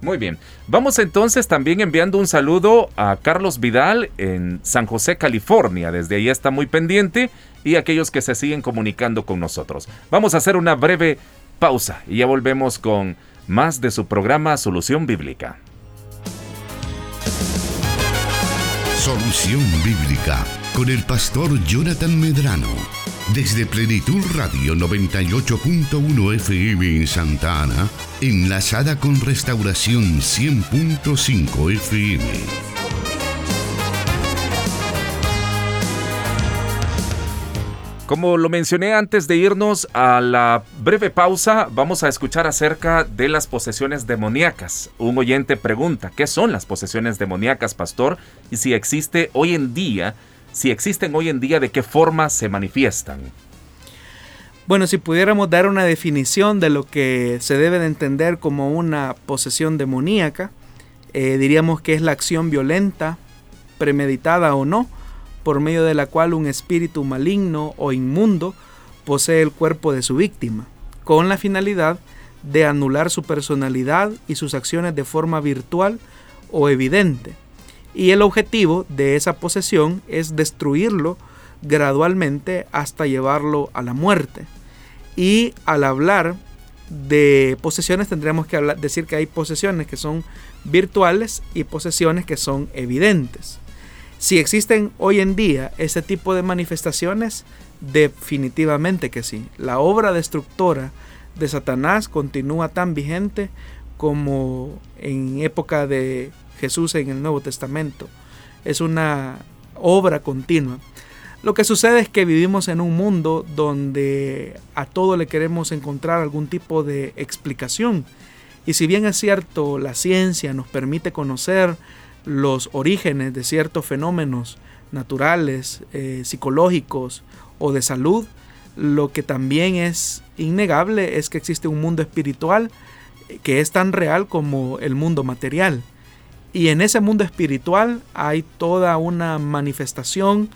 Muy 0.00 0.18
bien. 0.18 0.38
Vamos 0.68 0.98
entonces 0.98 1.48
también 1.48 1.80
enviando 1.80 2.18
un 2.18 2.26
saludo 2.26 2.90
a 2.96 3.16
Carlos 3.16 3.60
Vidal 3.60 4.10
en 4.18 4.60
San 4.62 4.86
José, 4.86 5.16
California. 5.16 5.90
Desde 5.90 6.16
ahí 6.16 6.28
está 6.28 6.50
muy 6.50 6.66
pendiente 6.66 7.30
y 7.64 7.76
aquellos 7.76 8.10
que 8.10 8.22
se 8.22 8.34
siguen 8.34 8.62
comunicando 8.62 9.24
con 9.24 9.40
nosotros. 9.40 9.88
Vamos 10.10 10.34
a 10.34 10.38
hacer 10.38 10.56
una 10.56 10.74
breve 10.74 11.18
pausa 11.58 12.02
y 12.06 12.18
ya 12.18 12.26
volvemos 12.26 12.78
con 12.78 13.16
más 13.46 13.80
de 13.80 13.90
su 13.90 14.06
programa 14.06 14.56
Solución 14.56 15.06
Bíblica. 15.06 15.58
Solución 18.96 19.62
Bíblica 19.84 20.44
con 20.74 20.90
el 20.90 21.02
pastor 21.04 21.62
Jonathan 21.64 22.20
Medrano 22.20 22.68
desde 23.34 23.66
Plenitud 23.66 24.24
Radio 24.34 24.74
98.1 24.74 26.34
FM 26.34 26.96
en 26.96 27.06
Santa 27.06 27.62
Ana, 27.62 27.88
enlazada 28.20 28.98
con 28.98 29.20
Restauración 29.20 30.20
100.5 30.20 31.72
FM. 31.72 32.24
Como 38.06 38.36
lo 38.36 38.48
mencioné 38.48 38.94
antes 38.94 39.26
de 39.26 39.36
irnos 39.36 39.88
a 39.92 40.20
la 40.20 40.62
breve 40.80 41.10
pausa, 41.10 41.66
vamos 41.72 42.04
a 42.04 42.08
escuchar 42.08 42.46
acerca 42.46 43.02
de 43.02 43.28
las 43.28 43.48
posesiones 43.48 44.06
demoníacas. 44.06 44.90
Un 44.98 45.18
oyente 45.18 45.56
pregunta, 45.56 46.12
¿qué 46.14 46.28
son 46.28 46.52
las 46.52 46.66
posesiones 46.66 47.18
demoníacas, 47.18 47.74
pastor? 47.74 48.16
Y 48.52 48.58
si 48.58 48.74
existe 48.74 49.30
hoy 49.32 49.56
en 49.56 49.74
día 49.74 50.14
si 50.56 50.70
existen 50.70 51.14
hoy 51.14 51.28
en 51.28 51.38
día, 51.38 51.60
de 51.60 51.68
qué 51.68 51.82
forma 51.82 52.30
se 52.30 52.48
manifiestan. 52.48 53.20
Bueno, 54.66 54.86
si 54.86 54.96
pudiéramos 54.96 55.50
dar 55.50 55.66
una 55.66 55.84
definición 55.84 56.60
de 56.60 56.70
lo 56.70 56.84
que 56.84 57.36
se 57.42 57.58
debe 57.58 57.78
de 57.78 57.84
entender 57.84 58.38
como 58.38 58.72
una 58.72 59.14
posesión 59.26 59.76
demoníaca, 59.76 60.50
eh, 61.12 61.36
diríamos 61.36 61.82
que 61.82 61.92
es 61.92 62.00
la 62.00 62.12
acción 62.12 62.48
violenta, 62.48 63.18
premeditada 63.76 64.54
o 64.54 64.64
no, 64.64 64.88
por 65.42 65.60
medio 65.60 65.84
de 65.84 65.92
la 65.92 66.06
cual 66.06 66.32
un 66.32 66.46
espíritu 66.46 67.04
maligno 67.04 67.74
o 67.76 67.92
inmundo 67.92 68.54
posee 69.04 69.42
el 69.42 69.52
cuerpo 69.52 69.92
de 69.92 70.00
su 70.00 70.16
víctima, 70.16 70.66
con 71.04 71.28
la 71.28 71.36
finalidad 71.36 71.98
de 72.42 72.64
anular 72.64 73.10
su 73.10 73.22
personalidad 73.22 74.10
y 74.26 74.36
sus 74.36 74.54
acciones 74.54 74.94
de 74.94 75.04
forma 75.04 75.38
virtual 75.40 76.00
o 76.50 76.70
evidente, 76.70 77.34
y 77.96 78.10
el 78.10 78.20
objetivo 78.20 78.84
de 78.90 79.16
esa 79.16 79.36
posesión 79.36 80.02
es 80.06 80.36
destruirlo 80.36 81.16
gradualmente 81.62 82.66
hasta 82.70 83.06
llevarlo 83.06 83.70
a 83.72 83.80
la 83.80 83.94
muerte. 83.94 84.44
Y 85.16 85.54
al 85.64 85.82
hablar 85.82 86.36
de 86.90 87.56
posesiones 87.62 88.08
tendríamos 88.08 88.46
que 88.46 88.60
decir 88.78 89.06
que 89.06 89.16
hay 89.16 89.24
posesiones 89.24 89.86
que 89.86 89.96
son 89.96 90.24
virtuales 90.64 91.42
y 91.54 91.64
posesiones 91.64 92.26
que 92.26 92.36
son 92.36 92.68
evidentes. 92.74 93.58
Si 94.18 94.38
existen 94.38 94.92
hoy 94.98 95.20
en 95.20 95.34
día 95.34 95.72
ese 95.78 96.02
tipo 96.02 96.34
de 96.34 96.42
manifestaciones, 96.42 97.46
definitivamente 97.80 99.08
que 99.08 99.22
sí. 99.22 99.46
La 99.56 99.78
obra 99.78 100.12
destructora 100.12 100.92
de 101.34 101.48
Satanás 101.48 102.10
continúa 102.10 102.68
tan 102.68 102.92
vigente 102.92 103.48
como 103.96 104.78
en 104.98 105.40
época 105.40 105.86
de 105.86 106.30
Jesús 106.58 106.94
en 106.94 107.10
el 107.10 107.22
Nuevo 107.22 107.40
Testamento. 107.40 108.08
Es 108.64 108.80
una 108.80 109.38
obra 109.74 110.20
continua. 110.20 110.78
Lo 111.42 111.54
que 111.54 111.64
sucede 111.64 112.00
es 112.00 112.08
que 112.08 112.24
vivimos 112.24 112.68
en 112.68 112.80
un 112.80 112.96
mundo 112.96 113.46
donde 113.54 114.58
a 114.74 114.86
todo 114.86 115.16
le 115.16 115.26
queremos 115.26 115.70
encontrar 115.70 116.20
algún 116.20 116.48
tipo 116.48 116.82
de 116.82 117.12
explicación. 117.16 118.04
Y 118.64 118.72
si 118.72 118.86
bien 118.86 119.06
es 119.06 119.16
cierto, 119.16 119.78
la 119.78 119.94
ciencia 119.94 120.52
nos 120.54 120.66
permite 120.66 121.12
conocer 121.12 121.76
los 122.24 122.68
orígenes 122.72 123.32
de 123.32 123.44
ciertos 123.44 123.86
fenómenos 123.86 124.58
naturales, 124.90 125.82
eh, 125.92 126.22
psicológicos 126.24 127.22
o 127.58 127.72
de 127.72 127.82
salud, 127.82 128.26
lo 128.76 129.12
que 129.12 129.22
también 129.22 129.76
es 129.76 130.22
innegable 130.36 131.18
es 131.18 131.30
que 131.30 131.38
existe 131.38 131.68
un 131.68 131.80
mundo 131.80 132.02
espiritual 132.02 132.70
que 133.42 133.60
es 133.60 133.70
tan 133.70 133.92
real 133.92 134.28
como 134.28 134.78
el 134.80 134.94
mundo 134.94 135.24
material. 135.24 135.82
Y 136.56 136.70
en 136.70 136.80
ese 136.80 137.00
mundo 137.00 137.22
espiritual 137.22 138.00
hay 138.14 138.42
toda 138.42 138.96
una 138.96 139.38
manifestación 139.38 140.48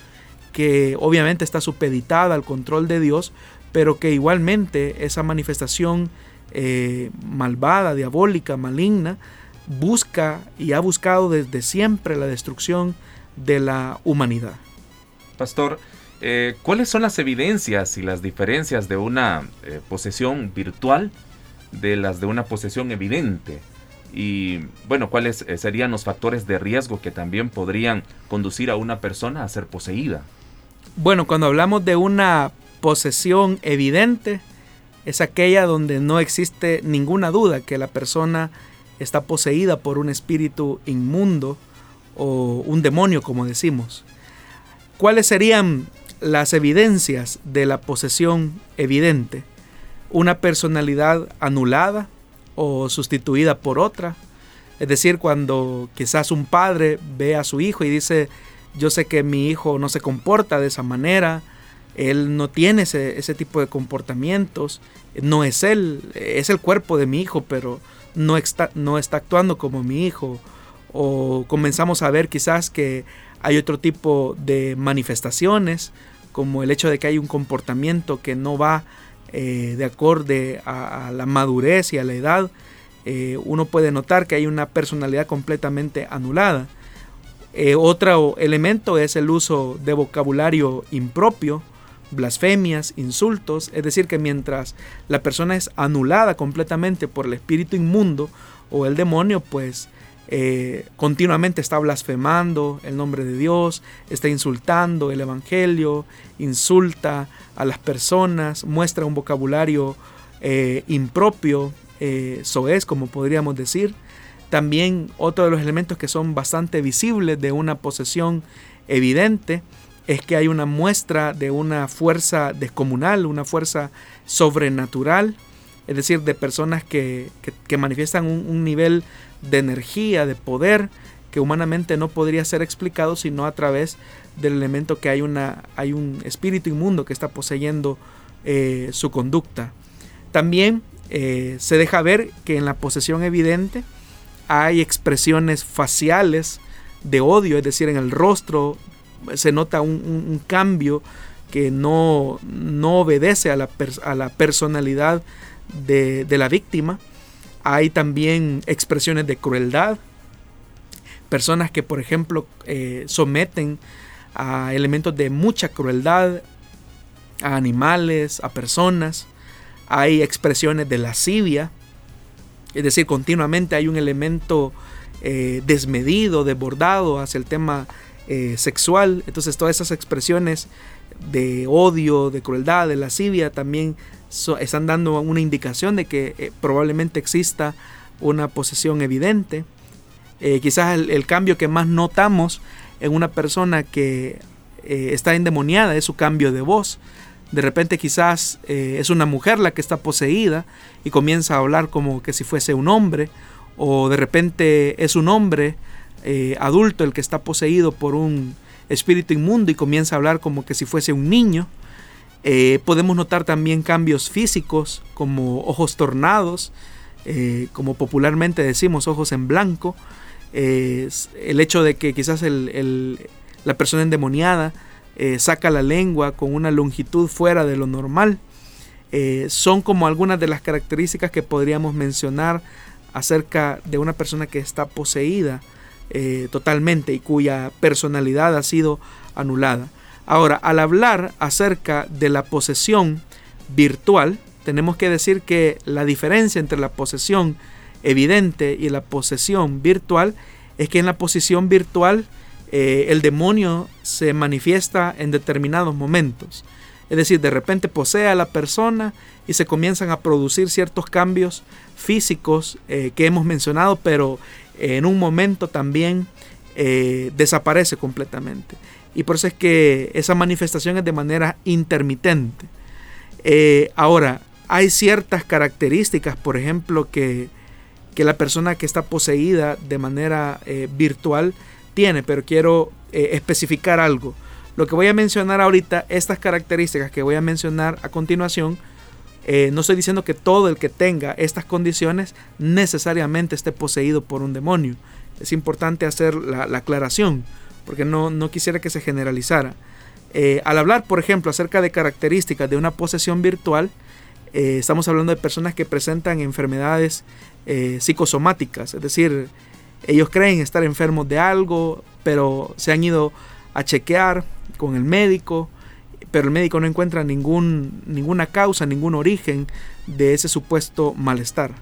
que 0.51 0.97
obviamente 0.99 1.45
está 1.45 1.61
supeditada 1.61 2.35
al 2.35 2.43
control 2.43 2.89
de 2.89 3.01
Dios, 3.01 3.35
pero 3.71 3.99
que 3.99 4.11
igualmente 4.11 5.05
esa 5.05 5.23
manifestación 5.23 6.09
eh, 6.53 7.11
malvada, 7.23 7.95
diabólica, 7.95 8.57
maligna, 8.57 9.19
busca 9.67 10.41
y 10.59 10.73
ha 10.73 10.81
buscado 10.81 11.29
desde 11.29 11.61
siempre 11.61 12.17
la 12.17 12.25
destrucción 12.25 12.95
de 13.37 13.61
la 13.61 14.01
humanidad. 14.03 14.55
Pastor, 15.37 15.79
eh, 16.23 16.57
¿cuáles 16.63 16.89
son 16.89 17.03
las 17.03 17.19
evidencias 17.19 17.99
y 17.99 18.03
las 18.03 18.23
diferencias 18.23 18.89
de 18.89 18.97
una 18.97 19.43
eh, 19.65 19.83
posesión 19.87 20.51
virtual 20.55 21.11
de 21.73 21.97
las 21.97 22.21
de 22.21 22.27
una 22.27 22.47
posesión 22.47 22.91
evidente? 22.91 23.61
Y 24.13 24.61
bueno, 24.89 25.11
cuáles 25.11 25.43
eh, 25.43 25.57
serían 25.57 25.91
los 25.91 26.05
factores 26.05 26.47
de 26.47 26.59
riesgo 26.59 27.01
que 27.01 27.11
también 27.11 27.49
podrían 27.49 28.03
conducir 28.29 28.71
a 28.71 28.77
una 28.77 29.01
persona 29.01 29.45
a 29.45 29.49
ser 29.49 29.67
poseída. 29.67 30.23
Bueno, 30.97 31.27
cuando 31.27 31.47
hablamos 31.47 31.85
de 31.85 31.97
una 31.97 32.51
posesión 32.81 33.59
evidente, 33.63 34.41
es 35.05 35.21
aquella 35.21 35.67
donde 35.67 36.01
no 36.01 36.21
existe 36.21 36.81
ninguna 36.83 37.31
duda 37.31 37.61
que 37.61 37.79
la 37.79 37.87
persona 37.87 38.51
está 38.99 39.23
poseída 39.23 39.79
por 39.79 39.99
un 39.99 40.09
espíritu 40.09 40.81
inmundo 40.87 41.57
o 42.17 42.63
un 42.67 42.83
demonio, 42.83 43.23
como 43.23 43.47
decimos. 43.47 44.05
¿Cuáles 44.99 45.27
serían 45.27 45.87
las 46.21 46.53
evidencias 46.53 47.39
de 47.45 47.65
la 47.65 47.81
posesión 47.81 48.53
evidente? 48.77 49.43
Una 50.11 50.39
personalidad 50.39 51.29
anulada, 51.41 52.09
o 52.63 52.91
sustituida 52.91 53.57
por 53.57 53.79
otra. 53.79 54.17
Es 54.81 54.87
decir, 54.87 55.17
cuando 55.17 55.89
quizás 55.95 56.31
un 56.31 56.45
padre 56.45 56.99
ve 57.17 57.35
a 57.35 57.43
su 57.43 57.63
hijo 57.63 57.85
y 57.85 57.89
dice, 57.89 58.29
yo 58.77 58.91
sé 58.91 59.07
que 59.07 59.23
mi 59.23 59.49
hijo 59.49 59.79
no 59.79 59.89
se 59.89 60.03
comporta 60.03 60.61
de 60.61 60.67
esa 60.67 60.83
manera, 60.83 61.41
él 61.95 62.37
no 62.37 62.51
tiene 62.51 62.83
ese, 62.83 63.35
tipo 63.35 63.61
de 63.61 63.67
comportamientos, 63.67 64.83
no 65.23 65.43
es 65.43 65.63
él, 65.63 66.03
es 66.15 66.51
el 66.51 66.61
cuerpo 66.61 66.99
de 66.99 67.07
mi 67.07 67.23
hijo, 67.23 67.45
pero 67.49 67.81
no 68.15 68.37
está, 68.37 68.71
no 68.75 68.99
está 68.99 69.17
actuando 69.17 69.57
como 69.57 69.83
mi 69.83 70.07
hijo. 70.07 70.39
O 70.93 71.47
comenzamos 71.47 72.03
a 72.03 72.11
ver 72.11 72.29
quizás 72.29 72.69
que 72.69 73.07
hay 73.41 73.57
otro 73.57 73.79
tipo 73.79 74.37
de 74.39 74.77
manifestaciones, 74.77 75.93
como 76.33 76.63
el 76.63 76.71
hecho 76.71 76.91
de 76.91 76.99
que 76.99 77.07
hay 77.07 77.17
un 77.17 77.27
comportamiento 77.27 78.21
que 78.21 78.37
no 78.37 78.59
va 78.59 78.85
eh, 79.33 79.75
de 79.77 79.85
acorde 79.85 80.61
a, 80.65 81.11
la 81.13 81.27
madurez 81.27 81.93
y 81.93 81.99
a 81.99 82.05
la 82.05 82.15
edad, 82.15 82.51
eh, 83.05 83.39
uno 83.45 83.65
puede 83.65 83.93
notar 83.93 84.27
que 84.27 84.35
hay 84.35 84.47
una 84.47 84.67
personalidad 84.67 85.27
completamente 85.27 86.07
anulada. 86.11 86.69
Eh, 87.53 87.75
otro 87.75 88.37
elemento 88.39 88.99
es 88.99 89.17
el 89.17 89.31
uso 89.31 89.79
de 89.85 89.93
vocabulario 89.93 90.85
impropio, 90.91 91.63
blasfemias, 92.11 92.93
insultos, 92.97 93.71
es 93.75 93.83
decir, 93.83 94.07
que 94.07 94.19
mientras 94.19 94.75
la 95.09 95.23
persona 95.23 95.57
es 95.57 95.71
anulada 95.77 96.37
completamente 96.37 97.09
por 97.09 97.27
el 97.27 97.35
espíritu 97.35 97.77
inmundo 97.77 98.31
o 98.71 98.87
el 98.87 98.97
demonio, 98.97 99.41
pues 99.41 99.89
eh, 100.33 100.87
continuamente 100.97 101.61
está 101.61 101.79
blasfemando 101.79 102.81
el 102.85 102.97
nombre 102.97 103.25
de 103.25 103.37
Dios, 103.37 103.83
está 104.11 104.29
insultando 104.29 105.11
el 105.11 105.21
Evangelio, 105.21 106.05
insulta 106.39 107.29
a 107.57 107.65
las 107.65 107.79
personas, 107.79 108.65
muestra 108.65 109.05
un 109.05 109.15
vocabulario 109.15 109.97
eh, 110.41 110.85
impropio, 110.87 111.73
eh, 111.99 112.41
soez, 112.45 112.87
como 112.87 113.09
podríamos 113.09 113.57
decir. 113.57 113.95
También 114.51 115.11
otro 115.19 115.45
de 115.45 115.51
los 115.51 115.61
elementos 115.61 115.99
que 115.99 116.07
son 116.07 116.35
bastante 116.35 116.81
visibles 116.81 117.41
de 117.41 117.51
una 117.51 117.79
posesión 117.79 118.45
evidente 118.87 119.63
es 120.07 120.23
que 120.23 120.37
hay 120.37 120.49
una 120.49 120.65
muestra 120.65 121.33
de 121.33 121.51
una 121.51 121.89
fuerza 121.89 122.53
descomunal, 122.53 123.27
una 123.27 123.45
fuerza 123.45 123.91
sobrenatural, 124.27 125.37
es 125.87 125.97
decir, 125.97 126.23
de 126.23 126.35
personas 126.35 126.85
que, 126.85 127.31
manifiestan 127.77 128.27
un, 128.27 128.65
nivel 128.65 129.03
de 129.43 129.59
energía, 129.59 130.27
de 130.27 130.35
poder, 130.35 130.89
que 131.31 131.41
humanamente 131.41 131.97
no 131.97 132.09
podría 132.09 132.45
ser 132.45 132.63
explicado 132.63 133.17
sino 133.17 133.47
a 133.47 133.53
través 133.53 133.97
del 134.41 134.55
elemento 134.55 134.99
que 134.99 135.09
hay, 135.09 135.23
una, 135.23 135.65
hay 135.77 135.93
un 135.93 136.21
espíritu 136.25 136.71
inmundo 136.71 137.05
que 137.05 137.13
está 137.13 137.29
poseyendo 137.29 137.99
eh, 138.45 138.91
su 138.93 139.11
conducta. 139.11 139.73
También 140.33 140.83
eh, 141.11 141.57
se 141.59 141.77
deja 141.77 142.03
ver 142.03 142.31
que 142.45 142.57
en 142.57 142.65
la 142.65 142.75
posesión 142.75 143.23
evidente 143.23 143.85
hay 144.49 144.81
expresiones 144.81 145.65
faciales 145.65 146.61
de 147.05 147.21
odio, 147.21 147.59
es 147.59 147.65
decir, 147.65 147.89
en 147.89 147.97
el 147.97 148.11
rostro 148.11 148.77
se 149.35 149.53
nota 149.53 149.81
un, 149.81 150.41
cambio 150.47 151.03
que 151.51 151.71
no, 151.71 152.39
no 152.43 153.01
obedece 153.01 153.51
a 153.51 153.57
la, 153.57 153.69
a 154.05 154.15
la 154.15 154.29
personalidad 154.31 155.23
de, 155.87 156.27
la 156.31 156.49
víctima. 156.49 156.99
Hay 157.63 157.91
también 157.91 158.63
expresiones 158.67 159.27
de 159.27 159.37
crueldad, 159.37 159.99
personas 161.29 161.71
que 161.71 161.83
por 161.83 162.01
ejemplo 162.01 162.47
eh, 162.67 163.05
someten 163.07 163.79
a 164.35 164.75
elementos 164.75 165.15
de 165.17 165.31
mucha 165.31 165.69
crueldad 165.69 166.43
a 167.43 167.57
animales, 167.57 168.41
a 168.43 168.51
personas. 168.51 169.27
Hay 169.89 170.23
expresiones 170.23 170.89
de 170.89 170.99
lascivia, 170.99 171.71
es 172.75 172.85
decir, 172.85 173.07
continuamente 173.07 173.75
hay 173.75 173.89
un 173.89 173.97
elemento 173.97 174.73
eh, 175.23 175.63
desmedido, 175.67 176.45
desbordado 176.45 177.19
hacia 177.19 177.39
el 177.39 177.45
tema 177.45 177.87
eh, 178.29 178.55
sexual. 178.57 179.25
Entonces 179.27 179.57
todas 179.57 179.77
esas 179.77 179.91
expresiones 179.91 180.69
de 181.33 181.67
odio, 181.67 182.31
de 182.31 182.43
crueldad, 182.43 182.89
de 182.89 182.97
lascivia 182.97 183.51
también 183.51 183.97
están 184.61 184.87
dando 184.87 185.21
una 185.21 185.41
indicación 185.41 185.97
de 185.97 186.05
que 186.05 186.35
eh, 186.39 186.53
probablemente 186.61 187.19
exista 187.19 187.75
una 188.21 188.49
posesión 188.49 189.03
evidente. 189.03 189.65
quizás 190.63 190.99
el, 190.99 191.27
cambio 191.27 191.59
que 191.59 191.69
más 191.69 191.87
notamos 191.87 192.61
en 193.01 193.13
una 193.13 193.29
persona 193.29 193.83
que 193.83 194.39
está 194.85 195.35
endemoniada 195.35 195.97
es 195.97 196.05
su 196.05 196.15
cambio 196.15 196.53
de 196.53 196.61
voz. 196.61 196.99
De 197.51 197.63
repente 197.63 197.99
quizás 197.99 198.59
es 198.69 199.11
una 199.11 199.27
mujer 199.27 199.59
la 199.59 199.73
que 199.73 199.81
está 199.81 199.97
poseída 199.97 200.65
y 201.05 201.11
comienza 201.11 201.55
a 201.55 201.59
hablar 201.59 201.89
como 201.89 202.23
que 202.23 202.33
si 202.33 202.45
fuese 202.45 202.75
un 202.75 202.89
hombre 202.89 203.29
o 203.83 204.11
de 204.11 204.17
repente 204.17 205.03
es 205.03 205.17
un 205.17 205.29
hombre 205.29 205.77
eh, 206.23 206.55
adulto 206.61 207.03
el 207.03 207.15
que 207.15 207.23
está 207.23 207.43
poseído 207.43 207.93
por 207.93 208.15
un 208.15 208.55
espíritu 208.91 209.33
inmundo 209.33 209.71
y 209.71 209.75
comienza 209.75 210.15
a 210.15 210.19
hablar 210.19 210.41
como 210.41 210.67
que 210.67 210.75
si 210.75 210.85
fuese 210.85 211.13
un 211.15 211.31
niño. 211.31 211.67
Eh, 212.43 212.81
podemos 212.85 213.17
notar 213.17 213.45
también 213.45 213.83
cambios 213.83 214.31
físicos 214.31 215.03
como 215.15 215.61
ojos 215.65 215.97
tornados, 215.97 216.73
eh, 217.25 217.69
como 217.73 217.95
popularmente 217.95 218.63
decimos, 218.63 219.09
ojos 219.09 219.33
en 219.33 219.49
blanco. 219.49 219.95
el 220.53 221.61
hecho 221.61 221.85
de 221.85 221.95
que 221.95 222.13
quizás 222.13 222.43
la 222.43 223.75
persona 223.79 224.03
endemoniada 224.03 224.73
saca 225.39 225.71
la 225.71 225.83
lengua 225.83 226.33
con 226.33 226.55
una 226.55 226.73
longitud 226.73 227.29
fuera 227.29 227.65
de 227.65 227.77
lo 227.77 227.87
normal. 227.87 228.39
son 229.49 229.83
como 229.83 230.09
algunas 230.09 230.41
de 230.41 230.49
las 230.49 230.61
características 230.61 231.31
que 231.31 231.43
podríamos 231.45 231.95
mencionar 231.95 232.63
acerca 233.13 233.81
de 233.85 233.99
una 233.99 234.13
persona 234.13 234.47
que 234.47 234.59
está 234.59 234.87
poseída 234.87 235.61
eh, 236.11 236.49
totalmente 236.51 237.13
y 237.13 237.21
cuya 237.21 237.71
personalidad 237.81 238.57
ha 238.57 238.63
sido 238.63 238.99
anulada. 239.35 239.89
Ahora, 240.27 240.57
al 240.57 240.79
hablar 240.79 241.33
acerca 241.39 242.07
de 242.09 242.29
la 242.29 242.45
posesión 242.45 243.21
virtual, 243.75 244.39
tenemos 244.65 244.97
que 244.97 245.11
decir 245.11 245.43
que 245.43 245.79
la 245.85 246.05
diferencia 246.05 246.59
entre 246.59 246.79
la 246.79 246.91
posesión 246.91 247.57
evidente 248.03 248.77
y 248.79 248.89
la 248.89 249.01
posesión 249.01 249.83
virtual 249.83 250.35
es 250.79 250.89
que 250.89 250.99
en 250.99 251.07
la 251.07 251.19
posesión 251.19 251.69
virtual 251.69 252.27
eh, 252.73 253.07
el 253.09 253.21
demonio 253.21 253.89
se 254.03 254.33
manifiesta 254.33 255.15
en 255.19 255.31
determinados 255.31 255.95
momentos. 255.95 256.65
Es 257.11 257.17
decir, 257.17 257.41
de 257.41 257.51
repente 257.51 257.89
posee 257.89 258.29
a 258.29 258.37
la 258.37 258.47
persona 258.47 259.13
y 259.49 259.55
se 259.55 259.67
comienzan 259.67 260.11
a 260.11 260.21
producir 260.21 260.71
ciertos 260.71 261.07
cambios 261.07 261.65
físicos 261.97 262.79
eh, 262.89 263.11
que 263.15 263.27
hemos 263.27 263.45
mencionado, 263.45 263.97
pero 263.97 264.39
en 264.79 265.05
un 265.05 265.19
momento 265.19 265.67
también 265.69 266.29
eh, 266.77 267.31
desaparece 267.37 267.97
completamente. 267.97 268.77
Y 269.15 269.25
por 269.25 269.37
eso 269.37 269.47
es 269.47 269.55
que 269.55 270.11
esa 270.15 270.35
manifestación 270.35 270.97
es 270.99 271.05
de 271.05 271.13
manera 271.13 271.57
intermitente. 271.65 272.67
Eh, 273.43 273.91
ahora, 273.97 274.41
hay 274.69 274.91
ciertas 274.91 275.45
características, 275.45 276.37
por 276.37 276.57
ejemplo, 276.57 277.09
que, 277.11 277.49
la 278.17 278.37
persona 278.37 278.75
que 278.75 278.85
está 278.85 279.01
poseída 279.01 279.79
de 279.89 279.97
manera 279.97 280.61
virtual 280.95 281.55
tiene, 281.95 282.23
pero 282.23 282.45
quiero 282.45 282.93
especificar 283.13 283.99
algo. 283.99 284.35
Lo 284.77 284.87
que 284.87 284.95
voy 284.95 285.07
a 285.09 285.15
mencionar 285.15 285.63
ahorita, 285.63 286.05
estas 286.11 286.39
características 286.39 287.11
que 287.11 287.23
voy 287.23 287.35
a 287.35 287.41
mencionar 287.41 287.99
a 288.03 288.11
continuación, 288.11 288.77
eh, 289.47 289.71
no 289.73 289.81
estoy 289.81 289.97
diciendo 289.97 290.25
que 290.25 290.35
todo 290.35 290.69
el 290.69 290.77
que 290.77 290.89
tenga 290.89 291.33
estas 291.33 291.65
condiciones 291.65 292.35
necesariamente 292.59 293.55
esté 293.55 293.73
poseído 293.73 294.23
por 294.23 294.43
un 294.43 294.53
demonio. 294.53 294.97
Es 295.41 295.53
importante 295.53 296.07
hacer 296.07 296.35
la, 296.35 296.65
aclaración, 296.77 297.45
porque 297.87 298.05
no, 298.05 298.31
no, 298.31 298.51
quisiera 298.51 298.79
que 298.81 298.91
se 298.91 299.01
generalizara. 299.01 299.75
Eh, 300.33 300.61
al 300.65 300.79
hablar, 300.79 301.05
por 301.05 301.19
ejemplo, 301.19 301.51
acerca 301.51 301.81
de 301.81 301.91
características 301.91 302.71
de 302.71 302.77
una 302.77 302.93
posesión 302.93 303.43
virtual, 303.43 303.91
eh, 304.53 304.79
estamos 304.79 305.09
hablando 305.09 305.35
de 305.35 305.41
personas 305.41 305.75
que 305.75 305.85
presentan 305.85 306.41
enfermedades 306.41 307.25
psicosomáticas, 308.01 308.95
es 308.95 309.01
decir, 309.01 309.49
ellos 310.07 310.31
creen 310.31 310.61
estar 310.61 310.83
enfermos 310.83 311.29
de 311.29 311.39
algo, 311.39 312.03
pero 312.23 312.75
se 312.77 312.93
han 312.93 313.05
ido 313.05 313.33
a 313.75 313.85
chequear 313.85 314.45
con 314.77 314.97
el 314.97 315.05
médico, 315.05 315.69
pero 316.31 316.47
el 316.47 316.53
médico 316.53 316.81
no 316.81 316.87
encuentra 316.87 317.25
ningún, 317.25 318.03
ninguna 318.07 318.47
causa, 318.47 318.87
ningún 318.87 319.15
origen 319.15 319.67
de 320.07 320.35
ese 320.35 320.49
supuesto 320.49 321.15
malestar. 321.15 321.73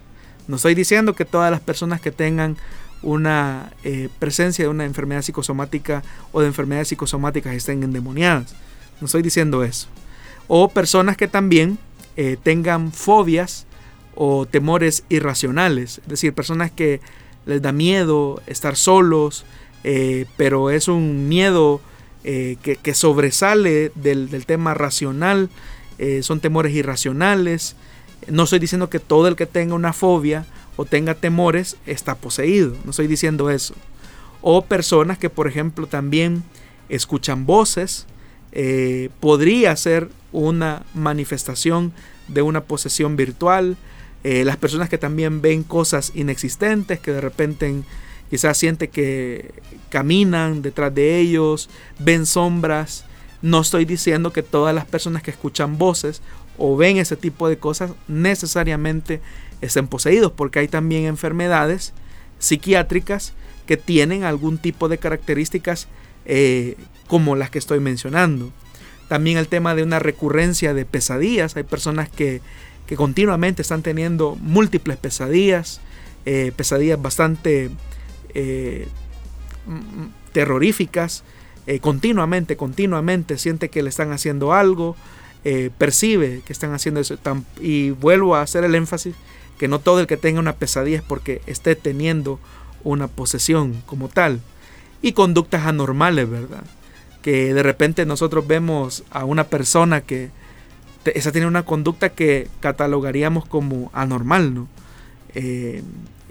No 0.46 0.56
estoy 0.56 0.74
diciendo 0.74 1.14
que 1.14 1.24
todas 1.24 1.50
las 1.50 1.60
personas 1.60 2.00
que 2.00 2.10
tengan 2.10 2.56
una 3.02 3.72
eh, 3.84 4.08
presencia 4.18 4.64
de 4.64 4.68
una 4.68 4.84
enfermedad 4.84 5.22
psicosomática 5.22 6.02
o 6.32 6.40
de 6.40 6.48
enfermedades 6.48 6.88
psicosomáticas 6.88 7.54
estén 7.54 7.82
endemoniadas. 7.82 8.54
No 9.00 9.06
estoy 9.06 9.22
diciendo 9.22 9.62
eso. 9.62 9.88
O 10.48 10.68
personas 10.68 11.16
que 11.16 11.28
también 11.28 11.78
eh, 12.16 12.36
tengan 12.42 12.90
fobias 12.90 13.66
o 14.16 14.44
temores 14.44 15.04
irracionales. 15.08 15.98
Es 15.98 16.08
decir, 16.08 16.32
personas 16.32 16.72
que 16.72 17.00
les 17.46 17.62
da 17.62 17.70
miedo 17.70 18.42
estar 18.48 18.74
solos, 18.74 19.44
eh, 19.84 20.26
pero 20.36 20.70
es 20.70 20.88
un 20.88 21.28
miedo 21.28 21.80
eh, 22.24 22.56
que, 22.60 22.94
sobresale 22.94 23.92
del, 23.94 24.44
tema 24.46 24.74
racional, 24.74 25.48
son 26.22 26.40
temores 26.40 26.74
irracionales. 26.74 27.76
No 28.28 28.44
estoy 28.44 28.58
diciendo 28.58 28.90
que 28.90 28.98
todo 28.98 29.28
el 29.28 29.36
que 29.36 29.46
tenga 29.46 29.76
una 29.76 29.92
fobia 29.92 30.44
o 30.78 30.86
tenga 30.86 31.12
temores 31.12 31.76
está 31.84 32.14
poseído, 32.14 32.74
no 32.84 32.92
estoy 32.92 33.06
diciendo 33.06 33.50
eso. 33.50 33.74
O 34.40 34.64
personas 34.64 35.18
que, 35.18 35.28
por 35.28 35.46
ejemplo, 35.46 35.86
también 35.86 36.42
escuchan 36.88 37.44
voces, 37.44 38.06
eh, 38.52 39.10
podría 39.20 39.76
ser 39.76 40.08
una 40.32 40.84
manifestación 40.94 41.92
de 42.28 42.40
una 42.40 42.62
posesión 42.62 43.16
virtual. 43.16 43.76
las 44.22 44.56
personas 44.56 44.88
que 44.88 44.98
también 44.98 45.40
ven 45.40 45.62
cosas 45.62 46.12
inexistentes, 46.14 47.00
que 47.00 47.12
de 47.12 47.20
repente 47.20 47.82
Quizás 48.30 48.58
siente 48.58 48.88
que 48.88 49.54
caminan 49.88 50.60
detrás 50.60 50.94
de 50.94 51.18
ellos, 51.18 51.70
ven 51.98 52.26
sombras. 52.26 53.04
No 53.40 53.60
estoy 53.60 53.84
diciendo 53.84 54.32
que 54.32 54.42
todas 54.42 54.74
las 54.74 54.84
personas 54.84 55.22
que 55.22 55.30
escuchan 55.30 55.78
voces 55.78 56.20
o 56.58 56.76
ven 56.76 56.98
ese 56.98 57.16
tipo 57.16 57.48
de 57.48 57.58
cosas 57.58 57.92
necesariamente 58.08 59.20
estén 59.60 59.86
poseídos, 59.86 60.32
porque 60.32 60.58
hay 60.58 60.68
también 60.68 61.04
enfermedades 61.04 61.94
psiquiátricas 62.38 63.32
que 63.66 63.76
tienen 63.76 64.24
algún 64.24 64.58
tipo 64.58 64.88
de 64.88 64.98
características 64.98 65.88
eh, 66.26 66.76
como 67.06 67.36
las 67.36 67.50
que 67.50 67.58
estoy 67.58 67.80
mencionando. 67.80 68.52
También 69.08 69.38
el 69.38 69.48
tema 69.48 69.74
de 69.74 69.82
una 69.82 69.98
recurrencia 69.98 70.74
de 70.74 70.84
pesadillas. 70.84 71.56
Hay 71.56 71.62
personas 71.62 72.10
que, 72.10 72.42
continuamente 72.96 73.62
están 73.62 73.82
teniendo 73.82 74.36
múltiples 74.36 74.96
pesadillas, 74.96 75.80
eh, 76.24 76.52
pesadillas 76.56 77.00
bastante 77.00 77.70
terroríficas, 80.32 81.24
continuamente, 81.80 82.56
continuamente 82.56 83.36
siente 83.36 83.68
que 83.68 83.82
le 83.82 83.88
están 83.88 84.12
haciendo 84.12 84.52
algo, 84.52 84.96
percibe 85.76 86.42
que 86.44 86.52
están 86.52 86.72
haciendo 86.72 87.00
eso. 87.00 87.16
y 87.60 87.90
vuelvo 87.90 88.36
a 88.36 88.42
hacer 88.42 88.64
el 88.64 88.74
énfasis 88.74 89.14
que 89.58 89.68
no 89.68 89.80
todo 89.80 90.00
el 90.00 90.06
que 90.06 90.16
tenga 90.16 90.40
una 90.40 90.54
pesadilla 90.54 90.98
es 90.98 91.02
porque 91.02 91.42
esté 91.46 91.74
teniendo 91.74 92.38
una 92.84 93.08
posesión 93.08 93.82
como 93.86 94.08
tal. 94.08 94.40
Y 95.02 95.12
conductas 95.12 95.66
anormales, 95.66 96.30
¿verdad? 96.30 96.62
Que 97.22 97.52
de 97.52 97.62
repente 97.62 98.06
nosotros 98.06 98.46
vemos 98.46 99.04
a 99.10 99.24
una 99.24 99.44
persona 99.44 100.00
que 100.00 100.30
esa 101.04 101.32
tiene 101.32 101.46
una 101.46 101.64
conducta 101.64 102.10
que 102.10 102.48
catalogaríamos 102.60 103.46
como 103.46 103.90
anormal, 103.94 104.54
¿no? 104.54 104.68
Eh, 105.34 105.82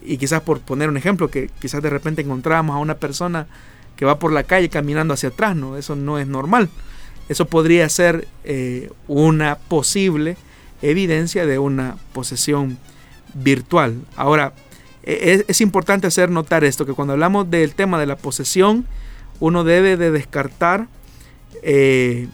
y 0.04 0.18
quizás 0.18 0.42
por 0.42 0.60
poner 0.62 0.90
un 0.90 0.98
ejemplo, 0.98 1.30
que 1.30 1.50
quizás 1.60 1.82
de 1.82 1.90
repente 1.90 2.22
encontramos 2.22 2.76
a 2.76 2.80
una 2.80 2.96
persona 2.96 3.48
que 3.96 4.06
va 4.06 4.20
por 4.20 4.32
la 4.32 4.44
calle 4.44 4.70
caminando 4.70 5.14
hacia 5.14 5.30
atrás, 5.30 5.56
¿no? 5.56 5.78
Eso 5.78 5.96
no 5.96 6.20
es 6.20 6.28
normal. 6.28 6.70
Eso 7.30 7.46
podría 7.46 7.90
ser 7.90 8.28
eh, 8.44 8.90
una 9.08 9.58
posible 9.58 10.38
evidencia 10.82 11.46
de 11.46 11.60
una 11.60 11.98
posesión 12.14 12.78
virtual. 13.34 14.02
Ahora, 14.16 14.54
e, 15.04 15.46
es, 15.48 15.62
importante 15.62 16.08
hacer 16.08 16.30
notar 16.30 16.64
esto, 16.64 16.86
que 16.86 16.94
cuando 16.94 17.14
hablamos 17.14 17.50
del 17.50 17.74
tema 17.74 18.00
de 18.00 18.06
la 18.06 18.16
posesión, 18.16 18.86
uno 19.40 19.64
debe 19.64 19.98
de 19.98 20.12
descartar 20.12 20.88
eh, 21.64 22.28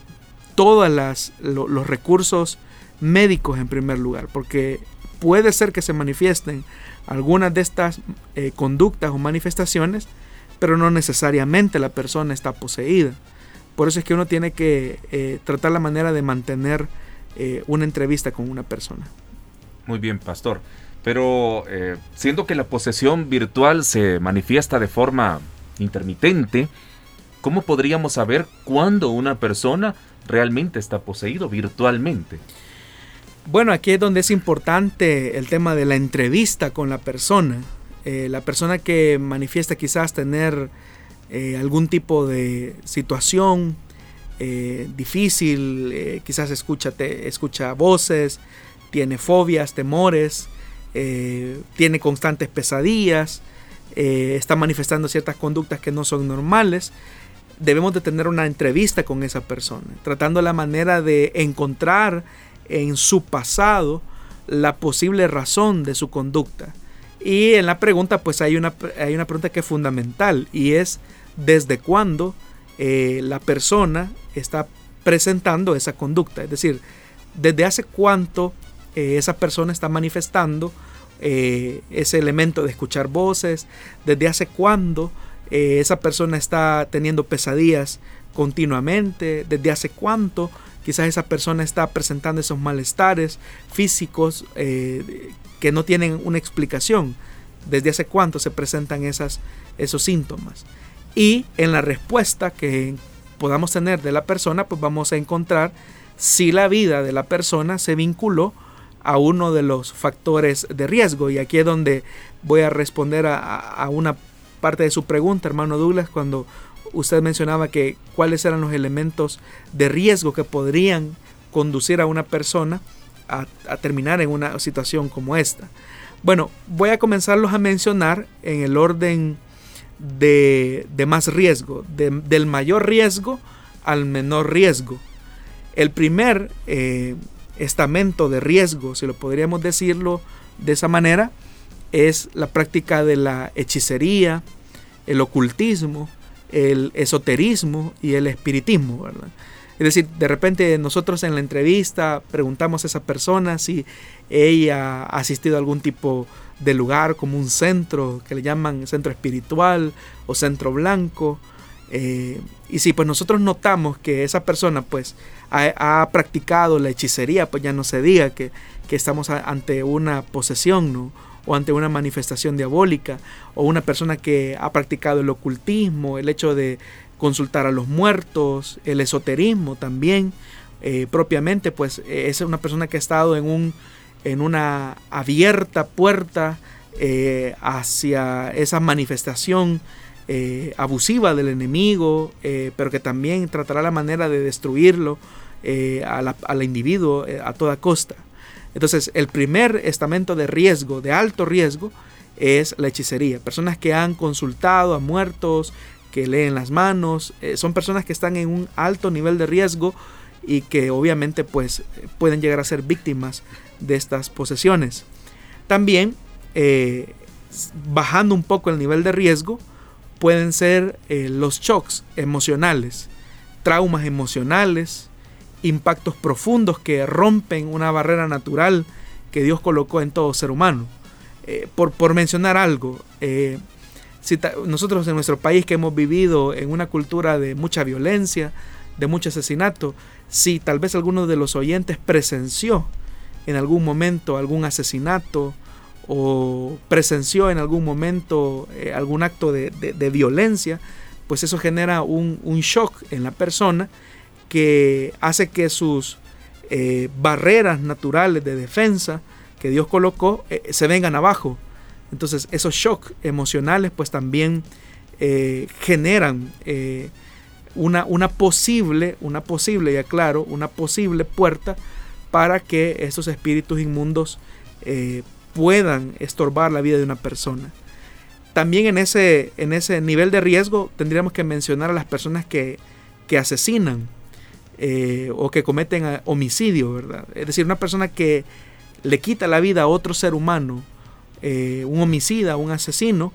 todos 0.56 1.32
los 1.42 1.88
recursos 1.88 2.58
médicos 3.00 3.60
en 3.60 3.68
primer 3.68 4.00
lugar, 4.00 4.28
porque 4.32 4.80
puede 5.20 5.52
ser 5.52 5.72
que 5.72 5.82
se 5.82 5.94
manifiesten 5.94 6.64
algunas 7.08 7.54
de 7.54 7.62
estas 7.62 8.00
eh, 8.36 8.52
conductas 8.56 9.12
o 9.12 9.18
manifestaciones, 9.18 10.08
pero 10.60 10.78
no 10.78 10.92
necesariamente 10.92 11.80
la 11.80 11.90
persona 11.90 12.34
está 12.34 12.54
poseída. 12.54 13.14
Por 13.76 13.88
eso 13.88 14.00
es 14.00 14.06
que 14.06 14.14
uno 14.14 14.26
tiene 14.26 14.52
que 14.52 15.00
eh, 15.12 15.40
tratar 15.44 15.72
la 15.72 15.80
manera 15.80 16.12
de 16.12 16.22
mantener 16.22 16.88
una 17.66 17.84
entrevista 17.84 18.30
con 18.30 18.48
una 18.48 18.62
persona. 18.62 19.08
Muy 19.88 19.98
bien, 19.98 20.20
pastor. 20.20 20.62
Pero 21.04 21.66
eh, 21.68 21.98
siendo 22.16 22.46
que 22.46 22.56
la 22.56 22.64
posesión 22.64 23.30
virtual 23.30 23.84
se 23.84 24.20
manifiesta 24.20 24.80
de 24.80 24.88
forma 24.88 25.42
intermitente, 25.78 26.70
¿cómo 27.42 27.62
podríamos 27.62 28.14
saber 28.14 28.48
cuándo 28.64 29.10
una 29.10 29.36
persona 29.36 29.96
realmente 30.28 30.80
está 30.80 31.00
poseído 31.00 31.50
virtualmente? 31.50 32.40
Bueno, 33.46 33.74
aquí 33.74 33.92
es 33.92 34.00
donde 34.00 34.22
es 34.22 34.32
importante 34.32 35.38
el 35.38 35.48
tema 35.48 35.76
de 35.76 35.84
la 35.84 35.96
entrevista 35.96 36.72
con 36.72 36.90
la 36.90 37.00
persona. 37.00 37.58
Eh, 38.06 38.28
la 38.30 38.40
persona 38.40 38.78
que 38.78 39.18
manifiesta 39.20 39.76
quizás 39.76 40.14
tener 40.14 40.70
eh, 41.34 41.58
algún 41.58 41.90
tipo 41.90 42.26
de 42.26 42.76
situación 42.86 43.76
difícil, 44.98 46.22
quizás 46.26 46.52
escucha, 46.52 46.94
escucha 47.00 47.72
voces, 47.72 48.42
tiene 48.94 49.18
fobias, 49.18 49.74
temores, 49.74 50.50
eh, 50.94 51.60
tiene 51.76 52.00
constantes 52.00 52.48
pesadillas, 52.48 53.42
eh, 53.96 54.36
está 54.38 54.56
manifestando 54.56 55.08
ciertas 55.08 55.36
conductas 55.36 55.80
que 55.80 55.92
no 55.92 56.06
son 56.06 56.28
normales, 56.28 56.92
debemos 57.60 57.96
de 57.96 58.02
tener 58.02 58.28
una 58.28 58.46
entrevista 58.46 59.02
con 59.02 59.24
esa 59.24 59.42
persona, 59.42 59.88
tratando 60.04 60.40
la 60.44 60.54
manera 60.54 61.02
de 61.02 61.32
encontrar 61.34 62.24
en 62.70 62.96
su 62.96 63.24
pasado 63.24 64.04
la 64.46 64.76
posible 64.76 65.28
razón 65.28 65.84
de 65.84 65.96
su 65.96 66.12
conducta. 66.12 66.76
Y 67.20 67.54
en 67.54 67.66
la 67.66 67.80
pregunta, 67.80 68.22
pues 68.22 68.42
hay 68.42 68.58
una, 68.58 68.76
hay 69.00 69.16
una 69.16 69.26
pregunta 69.26 69.50
que 69.50 69.62
es 69.62 69.66
fundamental 69.66 70.48
y 70.54 70.74
es 70.74 71.00
desde 71.36 71.80
cuándo 71.80 72.36
eh, 72.78 73.22
la 73.24 73.40
persona 73.40 74.12
está 74.36 74.68
presentando 75.04 75.76
esa 75.76 75.94
conducta. 75.94 76.44
Es 76.44 76.50
decir, 76.50 76.82
desde 77.36 77.66
hace 77.66 77.84
cuánto 77.84 78.54
eh, 78.96 79.18
esa 79.18 79.38
persona 79.38 79.72
está 79.72 79.90
manifestando 79.90 80.72
eh, 81.20 81.82
ese 81.92 82.18
elemento 82.18 82.64
de 82.64 82.72
escuchar 82.72 83.08
voces, 83.08 83.68
desde 84.06 84.28
hace 84.28 84.48
cuándo 84.48 85.12
esa 85.52 86.00
persona 86.00 86.38
está 86.38 86.88
teniendo 86.90 87.26
pesadillas 87.26 88.00
continuamente, 88.34 89.46
desde 89.48 89.70
hace 89.70 89.90
cuánto 89.90 90.50
quizás 90.84 91.08
esa 91.08 91.26
persona 91.26 91.62
está 91.62 91.86
presentando 91.92 92.42
esos 92.42 92.58
malestares 92.58 93.38
físicos 93.72 94.46
que 94.56 95.72
no 95.72 95.86
tienen 95.86 96.20
una 96.24 96.40
explicación, 96.40 97.16
desde 97.70 97.92
hace 97.92 98.06
cuánto 98.06 98.40
se 98.40 98.50
presentan 98.50 99.04
esos 99.04 99.40
síntomas. 100.02 100.66
Y 101.16 101.46
en 101.58 101.72
la 101.72 101.82
respuesta 101.82 102.52
que 102.52 102.96
podamos 103.38 103.72
tener 103.72 104.02
de 104.02 104.12
la 104.12 104.26
persona, 104.26 104.66
pues 104.66 104.82
vamos 104.82 105.12
a 105.12 105.18
encontrar 105.18 105.72
si 106.18 106.52
la 106.52 106.68
vida 106.68 107.04
de 107.04 107.12
la 107.12 107.24
persona 107.24 107.78
se 107.78 107.96
vinculó 107.96 108.54
a 109.04 109.18
uno 109.18 109.52
de 109.52 109.62
los 109.62 109.94
factores 109.94 110.66
de 110.74 110.88
riesgo. 110.88 111.30
Y 111.30 111.38
aquí 111.38 111.60
es 111.60 111.66
donde 111.66 112.04
voy 112.42 112.62
a 112.62 112.70
responder 112.70 113.26
a, 113.28 113.88
una 113.90 114.16
parte 114.62 114.84
de 114.84 114.92
su 114.92 115.04
pregunta, 115.04 115.50
hermano 115.50 115.78
Douglas, 115.78 116.10
cuando 116.10 116.46
usted 116.94 117.22
mencionaba 117.22 117.68
que 117.68 117.98
cuáles 118.16 118.46
eran 118.46 118.62
los 118.62 118.74
elementos 118.74 119.40
de 119.74 119.90
riesgo 119.90 120.34
que 120.34 120.44
podrían 120.44 121.16
conducir 121.52 122.02
a 122.02 122.06
una 122.06 122.24
persona 122.24 122.82
a, 123.28 123.46
terminar 123.78 124.22
en 124.22 124.30
una 124.30 124.60
situación 124.60 125.10
como 125.10 125.36
esta. 125.36 125.70
Bueno, 126.24 126.50
voy 126.68 126.92
a 126.92 127.00
comenzarlos 127.00 127.54
a 127.54 127.58
mencionar 127.58 128.28
en 128.44 128.62
el 128.62 128.78
orden 128.78 129.38
de, 130.00 130.86
más 131.08 131.28
riesgo, 131.28 131.86
del 131.88 132.46
mayor 132.46 132.88
riesgo 132.88 133.40
al 133.84 134.06
menor 134.06 134.54
riesgo. 134.54 135.00
El 135.76 135.92
primer 135.92 136.52
eh, 136.68 137.16
estamento 137.58 138.30
de 138.30 138.40
riesgo, 138.40 138.96
si 138.96 139.08
lo 139.08 139.14
podríamos 139.14 139.62
decirlo 139.62 140.22
de 140.60 140.74
esa 140.74 140.88
manera, 140.88 141.32
es 141.92 142.30
la 142.34 142.48
práctica 142.48 143.04
de 143.04 143.16
la 143.16 143.52
hechicería, 143.56 144.44
el 145.08 145.22
ocultismo, 145.22 146.10
el 146.52 146.92
esoterismo 146.94 147.94
y 148.02 148.14
el 148.14 148.28
espiritismo, 148.28 149.04
¿verdad? 149.04 149.30
Es 149.80 149.86
decir, 149.86 150.08
de 150.20 150.28
repente 150.28 150.78
nosotros 150.78 151.24
en 151.24 151.34
la 151.34 151.40
entrevista 151.40 152.22
preguntamos 152.32 152.84
a 152.84 152.88
esa 152.88 153.02
persona 153.02 153.58
si 153.58 153.86
ella 154.30 155.04
ha 155.04 155.18
asistido 155.18 155.56
a 155.56 155.60
algún 155.60 155.82
tipo 155.82 156.26
de 156.26 156.43
lugar 156.74 157.16
como 157.16 157.38
un 157.38 157.50
centro 157.50 158.22
que 158.28 158.36
le 158.36 158.42
llaman 158.42 158.88
centro 158.88 159.12
espiritual 159.12 159.92
o 160.26 160.36
centro 160.36 160.72
blanco. 160.72 161.40
Eh, 161.92 162.40
y 162.70 162.80
si 162.80 162.94
pues 162.94 163.08
nosotros 163.08 163.42
notamos 163.42 163.98
que 163.98 164.24
esa 164.24 164.46
persona 164.46 164.82
pues 164.82 165.16
ha, 165.52 166.10
practicado 166.12 166.80
la 166.80 166.90
hechicería, 166.90 167.52
pues 167.52 167.62
ya 167.62 167.74
no 167.74 167.84
se 167.84 168.02
diga 168.02 168.30
que, 168.32 168.52
estamos 168.90 169.32
ante 169.32 169.84
una 169.84 170.22
posesión, 170.22 170.94
¿no? 170.94 171.12
o 171.48 171.56
ante 171.56 171.72
una 171.72 171.90
manifestación 171.90 172.58
diabólica, 172.58 173.18
o 173.56 173.64
una 173.64 173.82
persona 173.82 174.18
que 174.18 174.56
ha 174.60 174.72
practicado 174.72 175.22
el 175.22 175.30
ocultismo, 175.30 176.20
el 176.20 176.30
hecho 176.30 176.54
de 176.54 176.78
consultar 177.18 177.66
a 177.66 177.72
los 177.72 177.88
muertos, 177.88 178.80
el 178.86 179.02
esoterismo 179.02 179.76
también, 179.76 180.32
eh, 180.82 181.08
propiamente, 181.10 181.72
pues 181.72 182.02
es 182.08 182.42
una 182.42 182.60
persona 182.60 182.88
que 182.88 182.98
ha 182.98 183.00
estado 183.00 183.36
en, 183.36 183.46
un, 183.46 183.74
en 184.24 184.42
una 184.42 184.98
abierta 185.10 185.88
puerta 185.88 186.58
eh, 187.00 187.56
hacia 187.62 188.52
esa 188.52 188.80
manifestación 188.80 189.82
eh, 190.28 190.74
abusiva 190.78 191.36
del 191.36 191.50
enemigo, 191.50 192.32
pero 192.76 192.90
que 192.90 193.00
también 193.00 193.50
tratará 193.50 193.82
la 193.82 193.92
manera 193.92 194.30
de 194.30 194.40
destruirlo 194.40 195.18
eh, 195.66 196.04
al 196.04 196.62
individuo 196.62 197.26
eh, 197.26 197.40
a 197.42 197.54
toda 197.54 197.78
costa. 197.78 198.16
Entonces, 198.74 199.12
el 199.14 199.28
primer 199.28 199.78
estamento 199.86 200.36
de 200.36 200.46
riesgo, 200.46 201.00
de 201.00 201.14
alto 201.14 201.46
riesgo, 201.46 201.90
es 202.36 202.76
la 202.78 202.90
hechicería. 202.90 203.40
Personas 203.40 203.78
que 203.78 203.94
han 203.94 204.14
consultado 204.14 204.94
a 204.94 205.00
muertos, 205.00 205.72
que 206.12 206.28
leen 206.28 206.54
las 206.54 206.70
manos, 206.70 207.34
eh, 207.42 207.56
son 207.56 207.74
personas 207.74 208.04
que 208.04 208.12
están 208.12 208.36
en 208.36 208.50
un 208.50 208.68
alto 208.76 209.10
nivel 209.10 209.38
de 209.38 209.46
riesgo 209.46 209.96
y 210.46 210.62
que 210.62 210.92
obviamente 210.92 211.44
pues 211.44 211.84
pueden 212.18 212.42
llegar 212.42 212.60
a 212.60 212.64
ser 212.64 212.82
víctimas 212.82 213.44
de 213.80 213.96
estas 213.96 214.30
posesiones. 214.30 215.06
También, 215.68 216.16
bajando 217.88 218.36
un 218.36 218.44
poco 218.44 218.70
el 218.70 218.78
nivel 218.78 219.04
de 219.04 219.12
riesgo, 219.12 219.60
pueden 220.20 220.54
ser 220.54 221.00
los 221.10 221.60
shocks 221.60 222.04
emocionales, 222.16 223.10
traumas 223.64 224.06
emocionales, 224.06 225.10
impactos 225.64 226.16
profundos 226.16 226.78
que 226.78 227.06
rompen 227.06 227.68
una 227.68 227.90
barrera 227.92 228.28
natural 228.28 228.86
que 229.32 229.44
Dios 229.44 229.60
colocó 229.62 230.02
en 230.02 230.12
todo 230.12 230.34
ser 230.34 230.52
humano. 230.52 230.86
Eh, 231.46 231.68
por, 231.76 231.92
por, 231.92 232.14
mencionar 232.14 232.56
algo, 232.56 233.00
eh, 233.20 233.58
nosotros 234.66 235.06
en 235.08 235.16
nuestro 235.16 235.38
país 235.38 235.66
que 235.66 235.74
hemos 235.74 235.94
vivido 235.94 236.54
en 236.54 236.72
una 236.72 236.88
cultura 236.88 237.38
de 237.38 237.56
mucha 237.56 237.84
violencia, 237.84 238.54
de 238.98 239.08
mucho 239.08 239.28
asesinato, 239.28 239.94
si 240.34 240.60
tal 240.60 240.80
vez 240.80 240.96
alguno 240.96 241.28
de 241.28 241.36
los 241.36 241.56
oyentes 241.56 242.00
presenció 242.04 242.88
en 243.46 243.56
algún 243.56 243.86
momento 243.86 244.36
algún 244.36 244.66
asesinato 244.66 245.54
o 246.08 246.76
presenció 246.90 247.52
en 247.52 247.60
algún 247.60 247.86
momento 247.86 248.68
eh, 248.74 248.94
algún 248.96 249.22
acto 249.22 249.52
de, 249.52 249.70
violencia, 250.12 250.80
pues 251.28 251.44
eso 251.44 251.60
genera 251.60 252.02
un, 252.02 252.40
shock 252.62 253.04
en 253.12 253.22
la 253.22 253.30
persona 253.30 253.90
que 254.50 255.14
hace 255.22 255.50
que 255.50 255.70
sus 255.70 256.18
eh, 256.72 257.10
barreras 257.22 257.80
naturales 257.80 258.44
de 258.44 258.56
defensa 258.56 259.22
que 259.60 259.70
Dios 259.70 259.86
colocó 259.86 260.46
eh, 260.50 260.64
se 260.72 260.88
vengan 260.88 261.14
abajo. 261.14 261.60
Entonces 262.12 262.48
esos 262.50 262.74
shocks 262.74 263.14
emocionales 263.22 263.92
pues 263.96 264.10
también 264.10 264.64
generan 265.80 266.52
una, 267.76 268.06
una, 268.06 268.28
posible, 268.28 269.18
una 269.22 269.42
posible, 269.42 269.94
ya 269.94 270.04
claro, 270.04 270.44
una 270.44 270.68
posible 270.68 271.26
puerta 271.26 271.76
para 272.32 272.60
que 272.60 272.98
estos 273.00 273.28
espíritus 273.28 273.80
inmundos 273.80 274.40
puedan 275.54 276.16
estorbar 276.20 276.72
la 276.72 276.82
vida 276.82 276.98
de 276.98 277.04
una 277.04 277.16
persona. 277.16 277.72
También 278.54 278.86
en 278.86 278.98
ese, 278.98 279.52
en 279.58 279.74
ese 279.74 280.00
nivel 280.02 280.30
de 280.30 280.42
riesgo 280.42 280.92
tendríamos 280.96 281.34
que 281.34 281.44
mencionar 281.44 281.90
a 281.90 281.94
las 281.94 282.06
personas 282.06 282.46
que, 282.46 282.78
asesinan 283.36 284.08
eh, 284.78 285.32
o 285.36 285.50
que 285.50 285.64
cometen 285.64 286.06
eh, 286.06 286.22
homicidio, 286.26 286.94
¿verdad? 286.94 287.26
Es 287.34 287.48
decir, 287.48 287.66
una 287.66 287.80
persona 287.80 288.10
que 288.10 288.44
le 289.02 289.18
quita 289.18 289.48
la 289.48 289.60
vida 289.60 289.82
a 289.82 289.88
otro 289.88 290.14
ser 290.14 290.36
humano, 290.36 290.84
eh, 291.42 291.84
un 291.88 292.00
homicida, 292.00 292.58
un 292.58 292.70
asesino, 292.70 293.34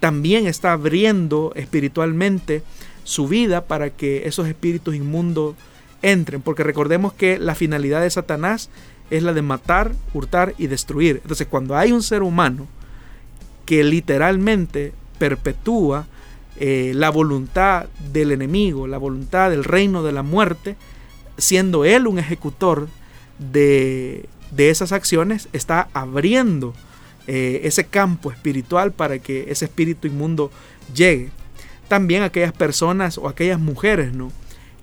también 0.00 0.46
está 0.46 0.74
abriendo 0.74 1.52
espiritualmente 1.56 2.62
su 3.10 3.26
vida 3.26 3.64
para 3.64 3.90
que 3.90 4.28
esos 4.28 4.46
espíritus 4.46 4.94
inmundos 4.94 5.56
entren, 6.00 6.42
porque 6.42 6.62
recordemos 6.62 7.12
que 7.12 7.40
la 7.40 7.56
finalidad 7.56 8.02
de 8.02 8.08
Satanás 8.08 8.70
es 9.10 9.24
la 9.24 9.32
de 9.32 9.42
matar, 9.42 9.92
hurtar 10.14 10.54
y 10.58 10.68
destruir. 10.68 11.16
Entonces, 11.22 11.48
cuando 11.48 11.76
hay 11.76 11.90
un 11.90 12.04
ser 12.04 12.22
humano 12.22 12.68
que 13.66 13.82
literalmente 13.82 14.92
perpetúa 15.18 16.06
eh, 16.56 16.92
la 16.94 17.10
voluntad 17.10 17.86
del 18.12 18.30
enemigo, 18.30 18.86
la 18.86 18.98
voluntad 18.98 19.50
del 19.50 19.64
reino 19.64 20.04
de 20.04 20.12
la 20.12 20.22
muerte, 20.22 20.76
siendo 21.36 21.84
él 21.84 22.06
un 22.06 22.20
ejecutor 22.20 22.86
de, 23.40 24.28
esas 24.56 24.92
acciones, 24.92 25.48
está 25.52 25.88
abriendo 25.94 26.74
eh, 27.26 27.62
ese 27.64 27.86
campo 27.86 28.30
espiritual 28.30 28.92
para 28.92 29.18
que 29.18 29.50
ese 29.50 29.64
espíritu 29.64 30.06
inmundo 30.06 30.52
llegue. 30.94 31.30
También 31.90 32.22
aquellas 32.22 32.52
personas 32.52 33.18
o 33.18 33.26
aquellas 33.26 33.58
mujeres 33.58 34.12
¿no? 34.12 34.30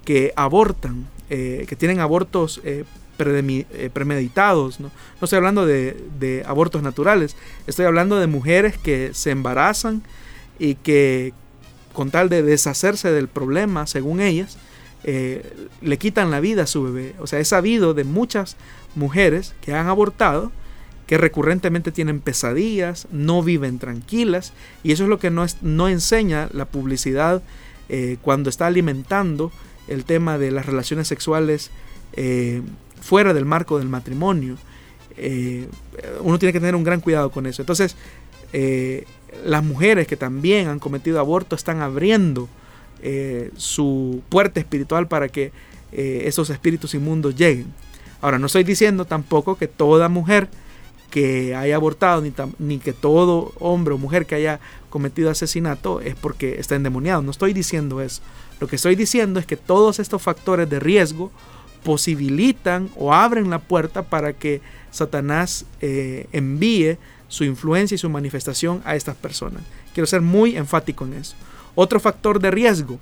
que 0.04 0.34
abortan, 0.36 1.08
eh, 1.30 1.64
que 1.66 1.78
tienen 1.78 2.02
abortos 2.02 2.60
eh, 2.66 2.84
premeditados. 3.94 4.82
¿no? 4.82 4.92
no 5.22 5.26
estoy 5.26 5.38
hablando 5.38 5.66
de, 5.66 6.44
abortos 6.46 6.84
naturales, 6.84 7.38
estoy 7.66 7.86
hablando 7.86 8.20
de 8.20 8.28
mujeres 8.28 8.78
que 8.78 9.12
se 9.14 9.32
embarazan 9.32 10.04
y 10.60 10.76
que 10.76 11.32
con 11.94 12.12
tal 12.12 12.28
de 12.28 12.44
deshacerse 12.44 13.10
del 13.10 13.30
problema, 13.30 13.88
según 13.88 14.20
ellas, 14.20 14.58
eh, 15.06 15.70
le 15.82 15.98
quitan 15.98 16.30
la 16.30 16.42
vida 16.42 16.64
a 16.64 16.68
su 16.68 16.84
bebé. 16.84 17.16
O 17.22 17.28
sea, 17.28 17.40
he 17.40 17.46
sabido 17.46 17.94
de 17.94 18.04
muchas 18.04 18.58
mujeres 18.96 19.56
que 19.62 19.74
han 19.74 19.88
abortado 19.88 20.52
que 21.08 21.18
recurrentemente 21.18 21.92
tienen 21.92 22.20
pesadillas, 22.20 23.08
no 23.12 23.42
viven 23.42 23.80
tranquilas, 23.80 24.54
y 24.84 24.92
eso 24.92 25.04
es 25.04 25.10
lo 25.10 25.20
que 25.20 25.32
no, 25.32 25.88
enseña 25.88 26.50
la 26.52 26.66
publicidad 26.66 27.42
eh, 27.90 28.18
cuando 28.22 28.50
está 28.50 28.68
alimentando 28.68 29.52
el 29.88 30.04
tema 30.04 30.38
de 30.38 30.52
las 30.52 30.66
relaciones 30.66 31.08
sexuales 31.08 31.72
fuera 33.02 33.34
del 33.34 33.46
marco 33.46 33.80
del 33.80 33.88
matrimonio. 33.88 34.58
Eh, 35.18 35.68
uno 36.22 36.38
tiene 36.38 36.54
que 36.54 36.60
tener 36.60 36.76
un 36.76 36.84
gran 36.84 37.02
cuidado 37.02 37.32
con 37.32 37.46
eso. 37.46 37.62
Entonces, 37.62 37.96
eh, 38.54 39.06
las 39.46 39.64
mujeres 39.64 40.08
que 40.08 40.16
también 40.16 40.68
han 40.68 40.80
cometido 40.80 41.20
aborto 41.20 41.56
están 41.56 41.82
abriendo 41.82 42.48
eh, 43.02 43.52
su 43.56 44.22
puerta 44.30 44.60
espiritual 44.60 45.08
para 45.08 45.30
que 45.30 45.52
esos 45.90 46.50
espíritus 46.50 46.94
inmundos 46.94 47.36
lleguen. 47.36 47.68
Ahora, 48.22 48.38
no 48.38 48.48
estoy 48.48 48.66
diciendo 48.66 49.06
tampoco 49.06 49.58
que 49.58 49.68
toda 49.68 50.10
mujer 50.10 50.50
que 51.10 51.56
haya 51.56 51.76
abortado, 51.76 52.22
ni, 52.22 52.34
ni, 52.60 52.80
que 52.80 52.94
todo 52.94 53.54
hombre 53.60 53.94
o 53.94 53.98
mujer 53.98 54.26
que 54.26 54.36
haya 54.36 54.60
cometido 54.90 55.30
asesinato 55.30 56.02
es 56.02 56.16
porque 56.16 56.60
está 56.60 56.76
endemoniado. 56.76 57.22
No 57.22 57.32
estoy 57.32 57.54
diciendo 57.54 58.02
eso. 58.02 58.22
Lo 58.60 58.68
que 58.68 58.76
estoy 58.76 58.96
diciendo 58.96 59.40
es 59.40 59.46
que 59.46 59.58
todos 59.58 60.00
estos 60.00 60.22
factores 60.22 60.70
de 60.70 60.80
riesgo 60.80 61.32
posibilitan 61.84 62.90
o 62.98 63.14
abren 63.14 63.50
la 63.50 63.60
puerta 63.60 64.04
para 64.04 64.34
que 64.34 64.62
Satanás 64.92 65.66
eh, 65.80 66.28
envíe 66.32 66.98
su 67.28 67.44
influencia 67.44 67.96
y 67.96 68.00
su 68.00 68.10
manifestación 68.10 68.82
a 68.86 68.96
estas 68.96 69.16
personas. 69.16 69.64
Quiero 69.94 70.08
ser 70.08 70.22
muy 70.22 70.58
enfático 70.58 71.06
en 71.06 71.14
eso. 71.14 71.36
Otro 71.76 72.00
factor 72.00 72.40
de 72.40 72.52
riesgo 72.52 73.00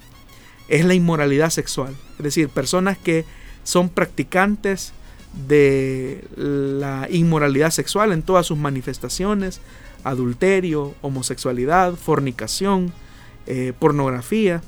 es 0.67 0.83
la 0.85 0.93
inmoralidad 0.93 1.49
sexual, 1.49 1.95
es 2.17 2.23
decir, 2.23 2.49
personas 2.49 2.97
que 2.97 3.25
son 3.63 3.89
practicantes 3.89 4.93
de 5.47 6.23
la 6.35 7.07
inmoralidad 7.11 7.71
sexual 7.71 8.11
en 8.11 8.23
todas 8.23 8.45
sus 8.45 8.57
manifestaciones, 8.57 9.61
adulterio, 10.03 10.93
homosexualidad, 11.01 11.95
fornicación, 11.95 12.93
eh, 13.47 13.73
pornografía, 13.77 14.61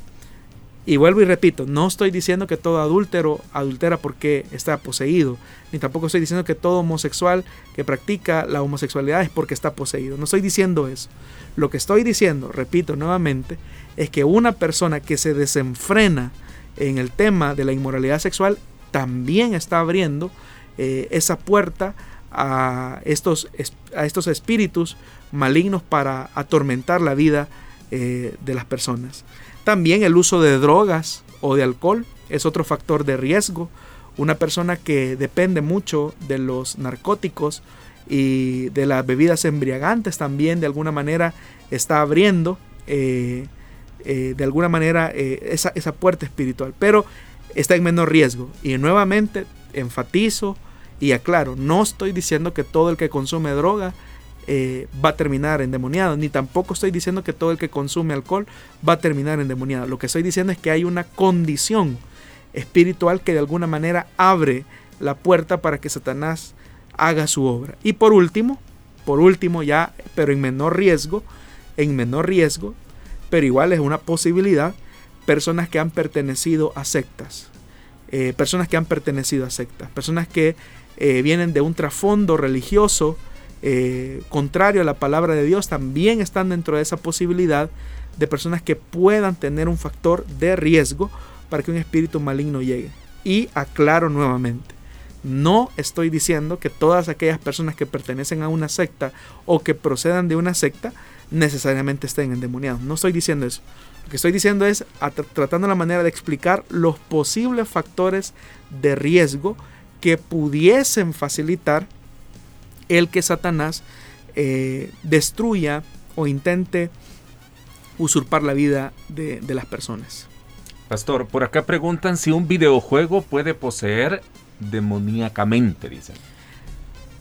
y 0.87 0.95
vuelvo 0.95 1.21
y 1.21 1.25
repito, 1.25 1.65
no 1.67 1.85
estoy 1.85 2.11
diciendo 2.11 2.47
que 2.47 2.55
todo 2.55 2.79
adúltero 2.79 3.41
adultera 3.51 3.97
porque 3.97 4.45
está 4.53 4.77
poseído, 4.77 5.37
ni 5.73 5.79
tampoco 5.79 6.05
estoy 6.05 6.21
diciendo 6.21 6.45
que 6.45 6.55
todo 6.55 6.79
homosexual 6.79 7.43
que 7.75 7.83
practica 7.83 8.45
la 8.45 8.61
homosexualidad 8.61 9.21
es 9.21 9.29
porque 9.29 9.53
está 9.53 9.73
poseído. 9.73 10.15
No 10.15 10.23
estoy 10.23 10.39
diciendo 10.39 10.87
eso. 10.87 11.09
Lo 11.57 11.69
que 11.69 11.75
estoy 11.75 12.05
diciendo, 12.05 12.53
repito 12.53 12.95
nuevamente, 12.95 13.57
es 13.97 14.09
que 14.09 14.23
una 14.23 14.53
persona 14.53 15.01
que 15.01 15.17
se 15.17 15.33
desenfrena 15.33 16.31
en 16.77 16.99
el 16.99 17.11
tema 17.11 17.53
de 17.53 17.65
la 17.65 17.73
inmoralidad 17.73 18.19
sexual 18.19 18.57
también 18.91 19.55
está 19.55 19.81
abriendo 19.81 20.31
eh, 20.77 21.07
esa 21.11 21.39
puerta 21.39 21.95
a 22.31 23.01
estos, 23.03 23.49
a 23.95 24.05
estos 24.05 24.27
espíritus 24.27 24.95
malignos 25.31 25.81
para 25.81 26.29
atormentar 26.35 27.01
la 27.01 27.15
vida 27.15 27.47
eh, 27.89 28.35
de 28.45 28.53
las 28.53 28.65
personas. 28.65 29.25
También 29.63 30.03
el 30.03 30.15
uso 30.15 30.39
de 30.39 30.59
drogas 30.59 31.23
o 31.41 31.55
de 31.55 31.63
alcohol 31.63 32.05
es 32.29 32.45
otro 32.45 32.63
factor 32.63 33.05
de 33.05 33.17
riesgo. 33.17 33.69
Una 34.17 34.35
persona 34.35 34.77
que 34.77 35.15
depende 35.15 35.61
mucho 35.61 36.13
de 36.27 36.37
los 36.37 36.77
narcóticos 36.77 37.63
y 38.07 38.69
de 38.69 38.85
las 38.85 39.05
bebidas 39.05 39.43
embriagantes 39.45 40.17
también 40.17 40.59
de 40.59 40.67
alguna 40.67 40.91
manera 40.91 41.33
está 41.71 42.01
abriendo 42.01 42.57
eh, 42.85 43.47
de 44.05 44.43
alguna 44.43 44.69
manera 44.69 45.07
esa, 45.09 45.73
esa 45.75 45.91
puerta 45.91 46.25
espiritual, 46.25 46.73
pero 46.79 47.05
está 47.55 47.75
en 47.75 47.83
menor 47.83 48.11
riesgo. 48.11 48.49
Y 48.63 48.77
nuevamente 48.77 49.45
enfatizo 49.73 50.55
y 50.99 51.11
aclaro, 51.11 51.55
no 51.55 51.83
estoy 51.83 52.11
diciendo 52.11 52.53
que 52.53 52.63
todo 52.63 52.89
el 52.89 52.97
que 52.97 53.09
consume 53.09 53.51
droga 53.51 53.93
eh, 54.47 54.87
va 55.03 55.09
a 55.09 55.15
terminar 55.15 55.61
endemoniado, 55.61 56.15
ni 56.15 56.29
tampoco 56.29 56.73
estoy 56.73 56.89
diciendo 56.91 57.23
que 57.23 57.33
todo 57.33 57.51
el 57.51 57.57
que 57.57 57.69
consume 57.69 58.13
alcohol 58.13 58.47
va 58.87 58.93
a 58.93 58.99
terminar 58.99 59.39
endemoniado. 59.39 59.87
Lo 59.87 59.99
que 59.99 60.05
estoy 60.05 60.23
diciendo 60.23 60.53
es 60.53 60.57
que 60.57 60.71
hay 60.71 60.85
una 60.85 61.03
condición 61.03 61.97
espiritual 62.53 63.21
que 63.21 63.33
de 63.33 63.39
alguna 63.39 63.67
manera 63.67 64.07
abre 64.15 64.63
la 64.99 65.15
puerta 65.15 65.61
para 65.61 65.79
que 65.79 65.89
Satanás 65.89 66.55
haga 66.93 67.27
su 67.27 67.43
obra. 67.43 67.77
Y 67.83 67.93
por 67.93 68.13
último, 68.13 68.59
por 69.05 69.19
último 69.19 69.63
ya, 69.63 69.93
pero 70.15 70.31
en 70.31 70.41
menor 70.41 70.77
riesgo, 70.77 71.23
en 71.75 71.95
menor 71.95 72.27
riesgo, 72.27 72.73
pero 73.29 73.45
igual 73.45 73.73
es 73.73 73.79
una 73.79 73.97
posibilidad, 73.97 74.73
personas 75.25 75.67
que 75.69 75.79
han 75.79 75.91
pertenecido 75.91 76.71
a 76.75 76.85
sectas, 76.85 77.49
eh, 78.09 78.33
personas 78.35 78.69
que 78.69 78.77
han 78.77 78.85
pertenecido 78.85 79.45
a 79.45 79.49
sectas, 79.49 79.89
personas 79.91 80.27
que 80.27 80.55
eh, 80.97 81.21
vienen 81.21 81.53
de 81.53 81.61
un 81.61 81.73
trasfondo 81.73 82.37
religioso 82.37 83.17
eh, 83.61 84.21
contrario 84.29 84.81
a 84.81 84.85
la 84.85 84.93
palabra 84.93 85.33
de 85.33 85.43
Dios 85.43 85.67
también 85.67 86.21
están 86.21 86.49
dentro 86.49 86.77
de 86.77 86.83
esa 86.83 86.97
posibilidad 86.97 87.69
de 88.17 88.27
personas 88.27 88.61
que 88.61 88.75
puedan 88.75 89.35
tener 89.35 89.67
un 89.67 89.77
factor 89.77 90.25
de 90.25 90.55
riesgo 90.55 91.09
para 91.49 91.63
que 91.63 91.71
un 91.71 91.77
espíritu 91.77 92.19
maligno 92.19 92.61
llegue. 92.61 92.89
Y 93.23 93.49
aclaro 93.53 94.09
nuevamente, 94.09 94.75
no 95.23 95.69
estoy 95.77 96.09
diciendo 96.09 96.59
que 96.59 96.69
todas 96.69 97.09
aquellas 97.09 97.39
personas 97.39 97.75
que 97.75 97.85
pertenecen 97.85 98.41
a 98.41 98.47
una 98.47 98.69
secta 98.69 99.11
o 99.45 99.61
que 99.63 99.75
procedan 99.75 100.27
de 100.27 100.35
una 100.35 100.53
secta 100.53 100.93
necesariamente 101.31 102.07
estén 102.07 102.31
endemoniados. 102.31 102.81
No 102.81 102.93
estoy 102.93 103.11
diciendo 103.11 103.45
eso. 103.45 103.61
Lo 104.03 104.09
que 104.09 104.15
estoy 104.15 104.31
diciendo 104.31 104.65
es 104.65 104.85
tratando 105.33 105.67
la 105.67 105.75
manera 105.75 106.03
de 106.03 106.09
explicar 106.09 106.63
los 106.69 106.97
posibles 106.97 107.67
factores 107.67 108.33
de 108.81 108.95
riesgo 108.95 109.57
que 110.01 110.17
pudiesen 110.17 111.13
facilitar 111.13 111.87
el 112.89 113.09
que 113.09 113.21
Satanás 113.21 113.83
eh, 114.35 114.91
destruya 115.03 115.83
o 116.15 116.27
intente 116.27 116.89
usurpar 117.97 118.43
la 118.43 118.53
vida 118.53 118.93
de, 119.09 119.41
las 119.47 119.65
personas. 119.65 120.27
Pastor, 120.87 121.27
por 121.27 121.43
acá 121.43 121.65
preguntan 121.65 122.17
si 122.17 122.31
un 122.31 122.47
videojuego 122.47 123.21
puede 123.21 123.53
poseer 123.53 124.21
demoníacamente, 124.59 125.89
dicen. 125.89 126.15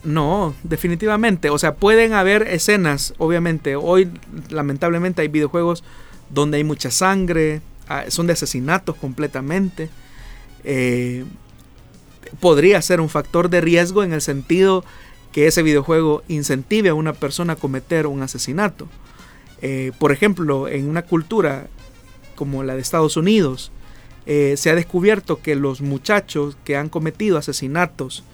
No, 0.05 0.55
definitivamente. 0.63 1.51
O 1.51 1.59
sea, 1.59 1.75
pueden 1.75 2.13
haber 2.13 2.43
escenas, 2.43 3.15
obviamente. 3.19 3.75
Hoy, 3.75 4.11
lamentablemente, 4.51 5.23
hay 5.23 5.29
videojuegos 5.29 5.83
donde 6.31 6.59
hay 6.59 6.65
mucha 6.65 6.91
sangre, 6.91 7.61
ah, 7.89 8.05
son 8.09 8.27
de 8.27 8.35
asesinatos 8.35 8.95
completamente. 8.97 9.89
Eh, 10.63 11.25
podría 12.41 12.81
ser 12.83 13.01
un 13.01 13.09
factor 13.09 13.51
de 13.51 13.61
riesgo 13.61 14.03
en 14.03 14.13
el 14.13 14.21
sentido 14.21 14.85
que 15.33 15.47
ese 15.47 15.63
videojuego 15.63 16.23
incentive 16.29 16.89
a 16.89 16.95
una 16.95 17.13
persona 17.13 17.55
a 17.55 17.57
cometer 17.57 18.07
un 18.07 18.23
asesinato. 18.23 18.89
Eh, 19.63 19.93
por 19.99 20.13
ejemplo, 20.13 20.69
en 20.69 20.89
una 20.89 21.03
cultura 21.03 21.69
como 22.35 22.63
la 22.63 22.75
de 22.75 22.81
Estados 22.81 23.17
Unidos, 23.17 23.73
eh, 24.27 24.55
se 24.57 24.71
ha 24.71 24.75
descubierto 24.75 25.41
que 25.41 25.55
los 25.55 25.81
muchachos 25.81 26.57
que 26.65 26.77
han 26.77 26.89
cometido 26.89 27.39
asesinatos 27.39 28.25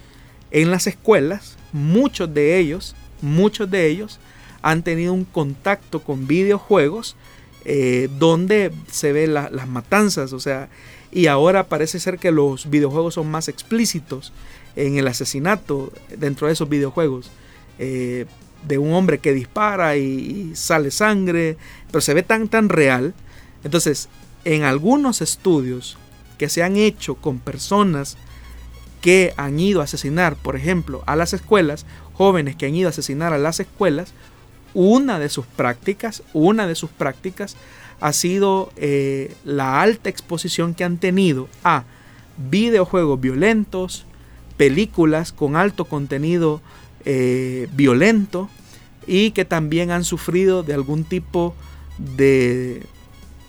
en 0.51 0.71
las 0.71 0.87
escuelas, 0.87 1.57
muchos 1.71 2.33
de 2.33 2.57
ellos, 2.57 2.95
muchos 3.21 3.69
de 3.69 3.87
ellos 3.87 4.19
han 4.61 4.83
tenido 4.83 5.13
un 5.13 5.25
contacto 5.25 6.01
con 6.01 6.27
videojuegos 6.27 7.15
eh, 7.65 8.09
donde 8.19 8.71
se 8.91 9.13
ven 9.13 9.33
las 9.33 9.67
matanzas, 9.67 10.33
o 10.33 10.39
sea, 10.39 10.69
y 11.13 11.27
ahora 11.27 11.67
parece 11.67 11.99
ser 11.99 12.17
que 12.17 12.31
los 12.31 12.69
videojuegos 12.69 13.13
son 13.13 13.29
más 13.29 13.47
explícitos 13.47 14.33
en 14.75 14.97
el 14.97 15.07
asesinato 15.07 15.91
dentro 16.17 16.47
de 16.47 16.53
esos 16.53 16.69
videojuegos. 16.69 17.29
Eh, 17.79 18.25
de 18.67 18.77
un 18.77 18.93
hombre 18.93 19.19
que 19.19 19.33
dispara 19.33 19.97
y, 19.97 20.55
sale 20.55 20.89
sangre, 20.91 21.57
pero 21.87 22.01
se 22.01 22.13
ve 22.13 22.23
tan 22.23 22.47
tan 22.47 22.69
real. 22.69 23.13
Entonces, 23.63 24.09
en 24.45 24.63
algunos 24.63 25.21
estudios 25.21 25.97
que 26.37 26.49
se 26.49 26.63
han 26.63 26.77
hecho 26.77 27.15
con 27.15 27.39
personas 27.39 28.17
que 29.01 29.33
han 29.37 29.59
ido 29.59 29.81
a 29.81 29.83
asesinar, 29.83 30.35
por 30.37 30.55
ejemplo, 30.55 31.03
a 31.05 31.15
las 31.15 31.33
escuelas, 31.33 31.85
jóvenes 32.13 32.55
que 32.55 32.65
han 32.65 32.75
ido 32.75 32.87
a 32.87 32.91
asesinar 32.91 33.33
a 33.33 33.37
las 33.37 33.59
escuelas, 33.59 34.13
una 34.73 35.19
de 35.19 35.29
sus 35.29 35.45
prácticas, 35.45 36.23
una 36.33 36.65
de 36.65 36.75
sus 36.75 36.89
prácticas 36.89 37.55
ha 38.03 38.11
sido 38.11 38.69
eh, 38.75 39.33
la 39.45 39.81
alta 39.81 40.09
exposición 40.09 40.73
que 40.73 40.83
han 40.83 40.97
tenido 40.97 41.47
a 41.63 41.85
videojuegos 42.49 43.21
violentos, 43.21 44.05
películas 44.57 45.31
con 45.31 45.55
alto 45.55 45.85
contenido 45.85 46.61
eh, 47.05 47.69
violento 47.71 48.49
y 49.07 49.31
que 49.31 49.45
también 49.45 49.89
han 49.89 50.03
sufrido 50.03 50.63
de 50.63 50.73
algún 50.73 51.05
tipo 51.05 51.55
de, 51.97 52.83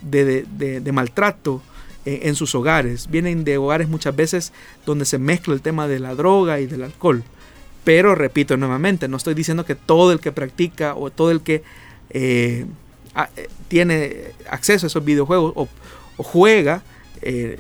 de, 0.03 0.93
maltrato 0.93 1.61
en, 2.05 2.37
sus 2.37 2.55
hogares. 2.55 3.11
Vienen 3.11 3.43
de 3.43 3.59
hogares 3.59 3.89
muchas 3.89 4.15
veces 4.15 4.53
donde 4.87 5.05
se 5.05 5.19
mezcla 5.19 5.53
el 5.55 5.63
tema 5.63 5.89
de 5.89 5.99
la 5.99 6.15
droga 6.15 6.61
y 6.61 6.67
del 6.67 6.85
alcohol. 6.85 7.25
Pero 7.83 8.15
repito 8.15 8.57
nuevamente, 8.57 9.09
no 9.09 9.17
estoy 9.17 9.35
diciendo 9.35 9.65
que 9.65 9.75
todo 9.75 10.13
el 10.13 10.21
que 10.21 10.31
practica 10.31 10.95
o 10.95 11.11
todo 11.11 11.33
el 11.33 11.41
que 11.41 11.65
eh, 12.11 12.67
eh, 13.37 13.49
tiene 13.69 14.33
acceso 14.51 14.87
a 14.87 14.89
esos 14.89 15.05
videojuegos 15.05 15.53
o, 15.57 15.69
juega 16.17 16.83
eh, 17.23 17.59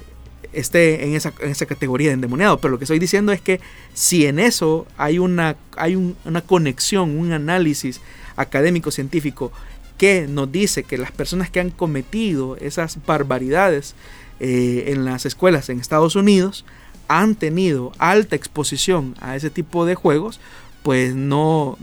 esté 0.52 1.04
en 1.04 1.14
esa, 1.14 1.32
en 1.40 1.50
esa, 1.50 1.66
categoría 1.66 2.08
de 2.08 2.14
endemoniado. 2.14 2.58
Pero 2.58 2.72
lo 2.72 2.78
que 2.78 2.84
estoy 2.84 2.98
diciendo 2.98 3.32
es 3.32 3.40
que 3.40 3.60
si 3.92 4.26
en 4.26 4.38
eso 4.38 4.86
hay 4.96 5.18
una, 5.18 5.56
hay 5.76 5.96
una 5.96 6.40
conexión, 6.40 7.18
un 7.18 7.32
análisis 7.32 8.00
académico 8.36 8.90
científico 8.90 9.52
que 9.98 10.26
nos 10.28 10.50
dice 10.50 10.84
que 10.84 10.98
las 10.98 11.12
personas 11.12 11.50
que 11.50 11.60
han 11.60 11.70
cometido 11.70 12.56
esas 12.56 12.98
barbaridades 13.06 13.94
eh, 14.40 14.84
en 14.88 15.04
las 15.04 15.26
escuelas 15.26 15.68
en 15.68 15.80
Estados 15.80 16.16
Unidos 16.16 16.64
han 17.06 17.34
tenido 17.34 17.92
alta 17.98 18.34
exposición 18.34 19.14
a 19.20 19.36
ese 19.36 19.50
tipo 19.50 19.86
de 19.86 19.94
juegos, 19.94 20.40
pues 20.82 21.14
no 21.14 21.78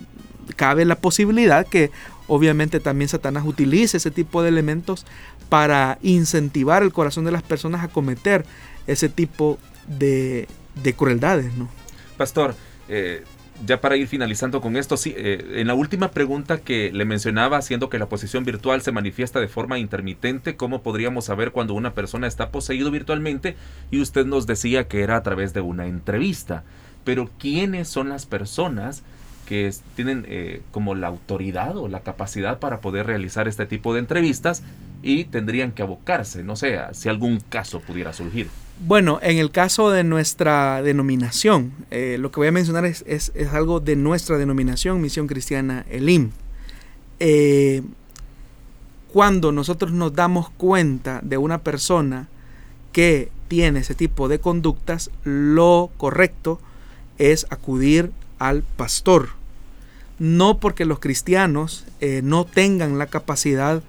cabe 0.56 0.84
la 0.86 0.96
posibilidad 0.96 1.66
que 1.66 1.92
obviamente 2.32 2.80
también 2.80 3.10
Satanás 3.10 3.44
utilice 3.46 3.98
ese 3.98 4.10
tipo 4.10 4.42
de 4.42 4.48
elementos 4.48 5.06
para 5.50 5.98
incentivar 6.02 6.82
el 6.82 6.94
corazón 6.94 7.26
de 7.26 7.32
las 7.32 7.44
personas 7.44 7.84
a 7.84 7.90
cometer 7.90 8.46
ese 8.88 9.10
tipo 9.10 9.60
de, 9.86 10.48
crueldades, 10.96 11.54
¿no? 11.56 11.68
Pastor, 12.16 12.56
eh, 12.88 13.26
ya 13.66 13.82
para 13.82 13.98
ir 13.98 14.08
finalizando 14.08 14.62
con 14.62 14.78
esto, 14.78 14.96
eh, 15.08 15.56
en 15.56 15.68
la 15.68 15.74
última 15.74 16.12
pregunta 16.12 16.60
que 16.60 16.90
le 16.94 17.04
mencionaba, 17.04 17.62
siendo 17.62 17.90
que 17.90 18.00
la 18.00 18.08
posesión 18.08 18.46
virtual 18.46 18.82
se 18.82 18.94
manifiesta 18.94 19.42
de 19.42 19.50
forma 19.50 19.78
intermitente, 19.78 20.56
¿cómo 20.56 20.84
podríamos 20.84 21.26
saber 21.26 21.52
cuando 21.52 21.74
una 21.74 21.94
persona 21.94 22.28
está 22.28 22.50
poseído 22.50 22.92
virtualmente? 22.92 23.58
Y 23.92 24.00
usted 24.00 24.26
nos 24.26 24.48
decía 24.48 24.88
que 24.88 25.02
era 25.02 25.18
a 25.18 25.24
través 25.24 25.54
de 25.54 25.60
una 25.60 25.86
entrevista. 25.86 26.64
Pero 27.04 27.30
¿quiénes 27.40 27.90
son 27.90 28.08
las 28.08 28.26
personas 28.26 29.04
que 29.52 29.70
tienen 29.98 30.26
eh, 30.30 30.62
como 30.72 30.96
la 30.96 31.08
autoridad 31.08 31.76
o 31.76 31.90
la 31.90 32.00
capacidad 32.00 32.60
para 32.60 32.80
poder 32.80 33.06
realizar 33.06 33.50
este 33.50 33.66
tipo 33.66 33.94
de 33.94 34.00
entrevistas 34.00 34.64
y 35.04 35.26
tendrían 35.26 35.74
que 35.74 35.82
abocarse, 35.82 36.42
no 36.42 36.56
sé, 36.56 36.80
si 36.94 37.10
algún 37.10 37.42
caso 37.50 37.82
pudiera 37.82 38.14
surgir. 38.14 38.48
Bueno, 38.88 39.20
en 39.22 39.40
el 39.40 39.52
caso 39.52 39.90
de 39.90 40.06
nuestra 40.06 40.82
denominación, 40.84 41.74
eh, 41.92 42.16
lo 42.18 42.32
que 42.32 42.40
voy 42.40 42.48
a 42.48 42.54
mencionar 42.54 42.86
es, 42.86 43.34
algo 43.52 43.82
de 43.82 43.98
nuestra 43.98 44.38
denominación, 44.38 45.02
Misión 45.02 45.28
Cristiana 45.28 45.86
Elim. 45.90 46.30
Eh, 47.20 47.82
cuando 49.12 49.52
nosotros 49.52 49.92
nos 49.92 50.14
damos 50.14 50.50
cuenta 50.52 51.20
de 51.24 51.38
una 51.38 51.62
persona 51.62 52.30
que 52.94 53.30
tiene 53.50 53.82
ese 53.82 53.96
tipo 53.96 54.30
de 54.30 54.40
conductas, 54.40 55.12
lo 55.26 55.92
correcto 55.98 56.62
es 57.18 57.48
acudir 57.50 58.14
al 58.40 58.64
pastor 58.64 59.41
no 60.22 60.60
porque 60.60 60.86
los 60.86 61.00
cristianos 61.00 61.84
eh, 62.00 62.22
no 62.24 62.46
tengan 62.46 63.00
la 63.00 63.08
capacidad 63.08 63.82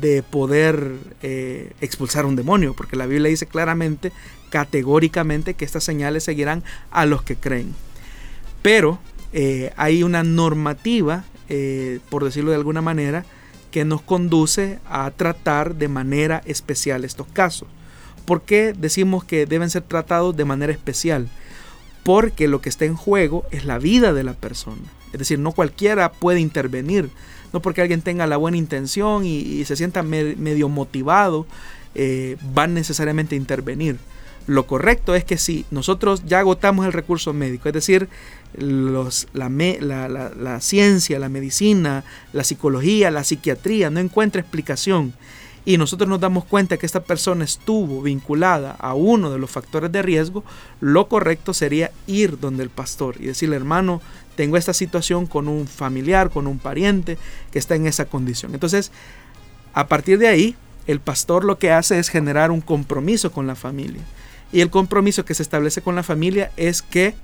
de 0.00 0.24
poder 0.24 0.94
eh, 1.22 1.70
expulsar 1.80 2.26
un 2.26 2.34
demonio, 2.34 2.74
porque 2.74 2.96
la 2.96 3.06
Biblia 3.06 3.30
dice 3.30 3.46
claramente, 3.46 4.10
categóricamente, 4.50 5.54
que 5.54 5.64
estas 5.64 5.84
señales 5.84 6.24
seguirán 6.24 6.64
a 6.90 7.06
los 7.06 7.22
que 7.22 7.36
creen. 7.36 7.76
Pero 8.60 8.98
eh, 9.32 9.72
hay 9.76 10.02
una 10.02 10.24
normativa, 10.24 11.24
por 12.10 12.24
decirlo 12.24 12.50
de 12.50 12.56
alguna 12.56 12.82
manera, 12.82 13.24
que 13.70 13.84
nos 13.84 14.02
conduce 14.02 14.80
a 14.84 15.08
tratar 15.12 15.76
de 15.76 15.86
manera 15.86 16.42
especial 16.44 17.04
estos 17.04 17.28
casos. 17.28 17.68
¿Por 18.24 18.42
qué 18.42 18.74
decimos 18.76 19.22
que 19.22 19.46
deben 19.46 19.70
ser 19.70 19.82
tratados 19.82 20.36
de 20.36 20.44
manera 20.44 20.72
especial? 20.72 21.28
Porque 22.02 22.48
lo 22.48 22.60
que 22.60 22.68
está 22.68 22.84
en 22.84 22.96
juego 22.96 23.46
es 23.52 23.64
la 23.64 23.78
vida 23.78 24.12
de 24.12 24.24
la 24.24 24.32
persona. 24.32 24.97
Es 25.12 25.18
decir, 25.18 25.38
no 25.38 25.52
cualquiera 25.52 26.12
puede 26.12 26.40
intervenir. 26.40 27.10
No 27.52 27.60
porque 27.60 27.80
alguien 27.80 28.02
tenga 28.02 28.26
la 28.26 28.36
buena 28.36 28.56
intención 28.56 29.24
y, 29.24 29.64
se 29.64 29.76
sienta 29.76 30.02
medio 30.02 30.68
motivado, 30.68 31.46
eh, 31.94 32.36
van 32.52 32.74
necesariamente 32.74 33.34
a 33.34 33.38
intervenir. 33.38 33.96
Lo 34.46 34.66
correcto 34.66 35.14
es 35.14 35.24
que 35.24 35.36
si 35.36 35.66
nosotros 35.70 36.22
ya 36.26 36.38
agotamos 36.38 36.86
el 36.86 36.94
recurso 36.94 37.34
médico, 37.34 37.68
es 37.68 37.74
decir, 37.74 38.08
los, 38.56 39.28
la, 39.34 39.50
la, 39.50 40.60
ciencia, 40.62 41.18
la 41.18 41.28
medicina, 41.28 42.02
la 42.32 42.44
psicología, 42.44 43.10
la 43.10 43.24
psiquiatría 43.24 43.90
no 43.90 44.00
encuentra 44.00 44.40
explicación 44.40 45.12
y 45.66 45.76
nosotros 45.76 46.08
nos 46.08 46.20
damos 46.20 46.46
cuenta 46.46 46.78
que 46.78 46.86
esta 46.86 47.04
persona 47.04 47.44
estuvo 47.44 48.00
vinculada 48.00 48.70
a 48.78 48.94
uno 48.94 49.30
de 49.30 49.38
los 49.38 49.50
factores 49.50 49.92
de 49.92 50.00
riesgo, 50.00 50.42
lo 50.80 51.08
correcto 51.08 51.52
sería 51.52 51.92
ir 52.06 52.40
donde 52.40 52.62
el 52.62 52.70
pastor 52.70 53.16
y 53.20 53.26
decirle, 53.26 53.56
hermano, 53.56 54.00
tengo 54.38 54.56
esta 54.56 54.72
situación 54.72 55.26
con 55.26 55.48
un 55.48 55.66
familiar, 55.66 56.30
con 56.30 56.46
un 56.46 56.60
pariente 56.60 57.18
que 57.50 57.58
está 57.58 57.74
en 57.74 57.88
esa 57.88 58.04
condición. 58.04 58.54
Entonces, 58.54 58.92
a 59.74 59.88
partir 59.88 60.16
de 60.20 60.28
ahí, 60.28 60.54
el 60.86 61.00
pastor 61.00 61.44
lo 61.44 61.58
que 61.58 61.72
hace 61.72 61.98
es 61.98 62.08
generar 62.08 62.52
un 62.52 62.60
compromiso 62.60 63.32
con 63.32 63.48
la 63.48 63.56
familia. 63.56 64.00
Y 64.52 64.60
el 64.60 64.70
compromiso 64.70 65.24
que 65.24 65.34
se 65.34 65.42
establece 65.42 65.82
con 65.82 65.96
la 65.96 66.04
familia 66.04 66.52
es 66.56 66.82
que 66.82 67.16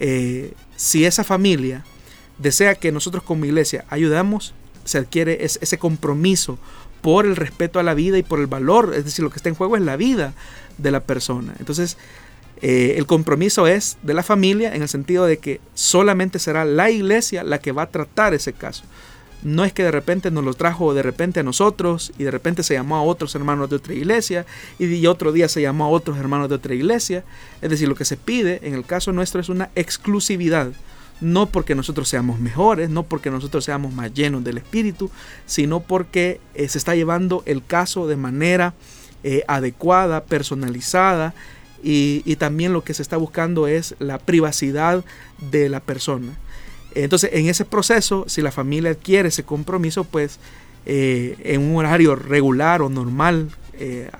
eh, 0.00 0.52
si 0.74 1.04
esa 1.04 1.22
familia 1.22 1.84
desea 2.38 2.74
que 2.74 2.90
nosotros 2.90 3.22
como 3.22 3.44
iglesia 3.44 3.84
ayudamos, 3.88 4.52
se 4.82 4.98
adquiere 4.98 5.44
ese 5.44 5.78
compromiso 5.78 6.58
por 7.02 7.24
el 7.24 7.36
respeto 7.36 7.78
a 7.78 7.84
la 7.84 7.94
vida 7.94 8.18
y 8.18 8.24
por 8.24 8.40
el 8.40 8.48
valor, 8.48 8.94
es 8.96 9.04
decir, 9.04 9.22
lo 9.22 9.30
que 9.30 9.36
está 9.36 9.48
en 9.48 9.54
juego 9.54 9.76
es 9.76 9.82
la 9.82 9.94
vida 9.94 10.34
de 10.76 10.90
la 10.90 11.04
persona. 11.04 11.54
Entonces, 11.60 11.96
eh, 12.60 12.94
el 12.96 13.06
compromiso 13.06 13.66
es 13.66 13.98
de 14.02 14.14
la 14.14 14.22
familia 14.22 14.74
en 14.74 14.82
el 14.82 14.88
sentido 14.88 15.26
de 15.26 15.38
que 15.38 15.60
solamente 15.74 16.38
será 16.38 16.64
la 16.64 16.90
iglesia 16.90 17.44
la 17.44 17.58
que 17.60 17.72
va 17.72 17.82
a 17.82 17.90
tratar 17.90 18.34
ese 18.34 18.52
caso. 18.52 18.84
No 19.42 19.64
es 19.64 19.72
que 19.72 19.84
de 19.84 19.92
repente 19.92 20.32
nos 20.32 20.44
lo 20.44 20.52
trajo 20.54 20.94
de 20.94 21.02
repente 21.02 21.40
a 21.40 21.44
nosotros 21.44 22.12
y 22.18 22.24
de 22.24 22.32
repente 22.32 22.64
se 22.64 22.74
llamó 22.74 22.96
a 22.96 23.02
otros 23.02 23.34
hermanos 23.36 23.70
de 23.70 23.76
otra 23.76 23.94
iglesia 23.94 24.46
y 24.80 25.06
otro 25.06 25.30
día 25.30 25.48
se 25.48 25.62
llamó 25.62 25.84
a 25.84 25.88
otros 25.88 26.18
hermanos 26.18 26.48
de 26.48 26.56
otra 26.56 26.74
iglesia. 26.74 27.22
Es 27.62 27.70
decir, 27.70 27.88
lo 27.88 27.94
que 27.94 28.04
se 28.04 28.16
pide 28.16 28.58
en 28.64 28.74
el 28.74 28.84
caso 28.84 29.12
nuestro 29.12 29.40
es 29.40 29.48
una 29.48 29.70
exclusividad. 29.76 30.72
No 31.20 31.46
porque 31.46 31.74
nosotros 31.74 32.08
seamos 32.08 32.40
mejores, 32.40 32.90
no 32.90 33.04
porque 33.04 33.30
nosotros 33.30 33.64
seamos 33.64 33.92
más 33.92 34.12
llenos 34.12 34.42
del 34.44 34.58
Espíritu, 34.58 35.10
sino 35.46 35.80
porque 35.80 36.40
eh, 36.54 36.68
se 36.68 36.78
está 36.78 36.94
llevando 36.94 37.42
el 37.46 37.64
caso 37.64 38.06
de 38.06 38.16
manera 38.16 38.74
eh, 39.24 39.42
adecuada, 39.48 40.24
personalizada 40.24 41.34
y, 41.82 42.36
también 42.36 42.72
lo 42.72 42.84
que 42.84 42.94
se 42.94 43.02
está 43.02 43.16
buscando 43.16 43.66
es 43.66 43.94
la 43.98 44.18
privacidad 44.18 45.04
de 45.50 45.68
la 45.68 45.80
persona. 45.80 46.32
Entonces, 46.94 47.30
en 47.32 47.48
ese 47.48 47.64
proceso, 47.64 48.24
si 48.28 48.42
la 48.42 48.50
familia 48.50 48.90
adquiere 48.90 49.28
ese 49.28 49.44
compromiso, 49.44 50.04
pues 50.04 50.38
eh, 50.86 51.36
en 51.44 51.62
un 51.62 51.76
horario 51.76 52.16
regular 52.16 52.82
o 52.82 52.88
normal, 52.88 53.50
eh, 53.74 54.10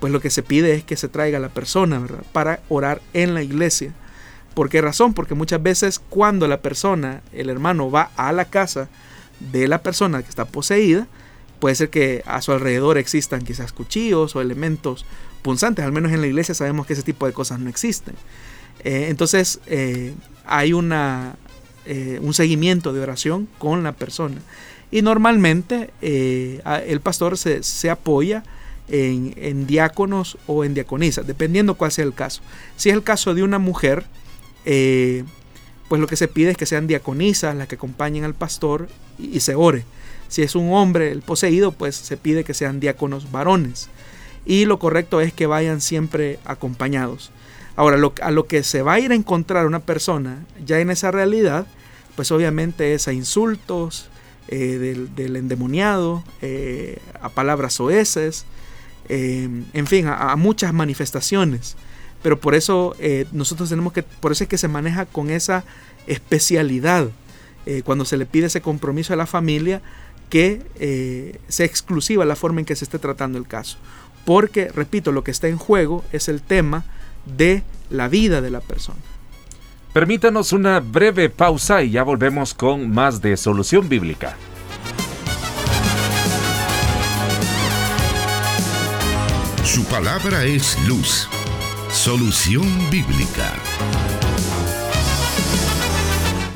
pues 0.00 0.12
lo 0.12 0.20
que 0.20 0.30
se 0.30 0.42
pide 0.42 0.74
es 0.74 0.84
que 0.84 0.96
se 0.96 1.08
traiga 1.08 1.38
a 1.38 1.40
la 1.40 1.48
persona, 1.48 1.98
¿verdad? 1.98 2.24
Para 2.32 2.60
orar 2.68 3.00
en 3.12 3.34
la 3.34 3.42
iglesia. 3.42 3.92
¿Por 4.54 4.68
qué 4.68 4.80
razón? 4.80 5.14
Porque 5.14 5.34
muchas 5.34 5.62
veces 5.62 5.98
cuando 5.98 6.46
la 6.46 6.60
persona, 6.60 7.22
el 7.32 7.48
hermano, 7.48 7.90
va 7.90 8.10
a 8.16 8.32
la 8.32 8.44
casa 8.44 8.88
de 9.38 9.66
la 9.66 9.82
persona 9.82 10.22
que 10.22 10.28
está 10.28 10.44
poseída, 10.44 11.06
puede 11.58 11.74
ser 11.74 11.90
que 11.90 12.22
a 12.26 12.42
su 12.42 12.52
alrededor 12.52 12.98
existan 12.98 13.44
quizás 13.44 13.72
cuchillos 13.72 14.36
o 14.36 14.40
elementos 14.40 15.06
punzantes. 15.42 15.84
Al 15.84 15.92
menos 15.92 16.12
en 16.12 16.20
la 16.20 16.26
iglesia 16.26 16.54
sabemos 16.54 16.86
que 16.86 16.94
ese 16.94 17.02
tipo 17.02 17.26
de 17.26 17.32
cosas 17.32 17.58
no 17.60 17.68
existen. 17.68 18.14
Eh, 18.84 19.06
entonces 19.08 19.60
eh, 19.66 20.14
hay 20.44 20.72
una, 20.72 21.36
eh, 21.86 22.18
un 22.22 22.34
seguimiento 22.34 22.92
de 22.92 23.00
oración 23.00 23.48
con 23.58 23.82
la 23.82 23.92
persona. 23.92 24.40
Y 24.90 25.00
normalmente 25.00 25.90
el 26.02 27.00
pastor 27.00 27.38
se, 27.38 27.62
se 27.62 27.88
apoya 27.88 28.42
en, 28.88 29.32
en, 29.38 29.66
diáconos 29.66 30.36
o 30.46 30.64
en 30.64 30.74
diaconisas, 30.74 31.26
dependiendo 31.26 31.76
cuál 31.76 31.92
sea 31.92 32.04
el 32.04 32.12
caso. 32.12 32.42
Si 32.76 32.90
es 32.90 32.94
el 32.94 33.02
caso 33.02 33.32
de 33.32 33.42
una 33.42 33.58
mujer, 33.58 34.04
pues 35.92 36.00
lo 36.00 36.06
que 36.06 36.16
se 36.16 36.28
pide 36.28 36.50
es 36.50 36.56
que 36.58 36.66
sean 36.66 36.86
diaconisas 36.86 37.56
las 37.56 37.68
que 37.68 37.76
acompañen 37.76 38.24
al 38.24 38.34
pastor 38.34 38.88
y, 39.18 39.40
se 39.40 39.54
ore. 39.54 39.84
Si 40.28 40.42
es 40.42 40.54
un 40.54 40.72
hombre 40.72 41.10
el 41.10 41.22
poseído, 41.22 41.72
pues 41.72 41.96
se 41.96 42.18
pide 42.18 42.44
que 42.44 42.54
sean 42.54 42.78
diáconos 42.80 43.30
varones. 43.30 43.88
Y 44.44 44.64
lo 44.64 44.78
correcto 44.78 45.20
es 45.20 45.32
que 45.32 45.46
vayan 45.46 45.80
siempre 45.80 46.38
acompañados. 46.44 47.30
Ahora, 47.76 47.96
a 48.22 48.30
lo 48.30 48.46
que 48.46 48.62
se 48.62 48.82
va 48.82 48.94
a 48.94 49.00
ir 49.00 49.12
a 49.12 49.14
encontrar 49.14 49.66
una 49.66 49.80
persona 49.80 50.44
ya 50.64 50.80
en 50.80 50.90
esa 50.90 51.10
realidad, 51.10 51.66
pues 52.16 52.30
obviamente 52.30 52.94
es 52.94 53.08
a 53.08 53.12
insultos 53.12 54.10
eh, 54.48 55.08
del, 55.14 55.36
endemoniado, 55.36 56.22
eh, 56.42 56.98
a 57.20 57.28
palabras 57.28 57.80
oeces, 57.80 58.44
eh, 59.08 59.48
en 59.72 59.86
fin, 59.86 60.06
a, 60.08 60.34
muchas 60.36 60.72
manifestaciones 60.72 61.76
pero 62.22 62.38
por 62.38 62.54
eso 62.54 62.94
nosotros 63.32 63.68
tenemos 63.68 63.92
que, 63.92 64.04
por 64.04 64.30
eso 64.30 64.44
es 64.44 64.48
que 64.48 64.56
se 64.56 64.68
maneja 64.68 65.06
con 65.06 65.28
esa 65.28 65.64
especialidad 66.06 67.08
cuando 67.82 68.04
se 68.04 68.16
le 68.16 68.26
pide 68.26 68.46
ese 68.46 68.60
compromiso 68.60 69.12
a 69.12 69.16
la 69.16 69.26
familia 69.26 69.82
que 70.30 71.40
sea 71.48 71.66
exclusiva 71.66 72.24
la 72.24 72.36
forma 72.36 72.60
en 72.60 72.64
que 72.64 72.76
se 72.76 72.84
esté 72.84 73.00
tratando 73.00 73.38
el 73.38 73.48
caso. 73.48 73.76
Porque, 74.24 74.68
repito, 74.68 75.12
lo 75.12 75.24
que 75.24 75.30
está 75.30 75.48
en 75.48 75.58
juego 75.58 76.04
es 76.12 76.28
el 76.28 76.42
tema 76.42 76.84
de 77.26 77.62
la 77.90 78.08
vida 78.08 78.40
de 78.40 78.50
la 78.50 78.60
persona. 78.60 79.00
Permítanos 79.92 80.52
una 80.52 80.80
breve 80.80 81.28
pausa 81.28 81.82
y 81.82 81.90
ya 81.90 82.02
volvemos 82.02 82.54
con 82.54 82.90
más 82.90 83.20
de 83.20 83.36
Solución 83.36 83.88
Bíblica. 83.88 84.36
Su 89.64 89.84
palabra 89.84 90.44
es 90.44 90.78
luz 90.86 91.28
Solución 91.90 92.66
Bíblica. 92.90 93.52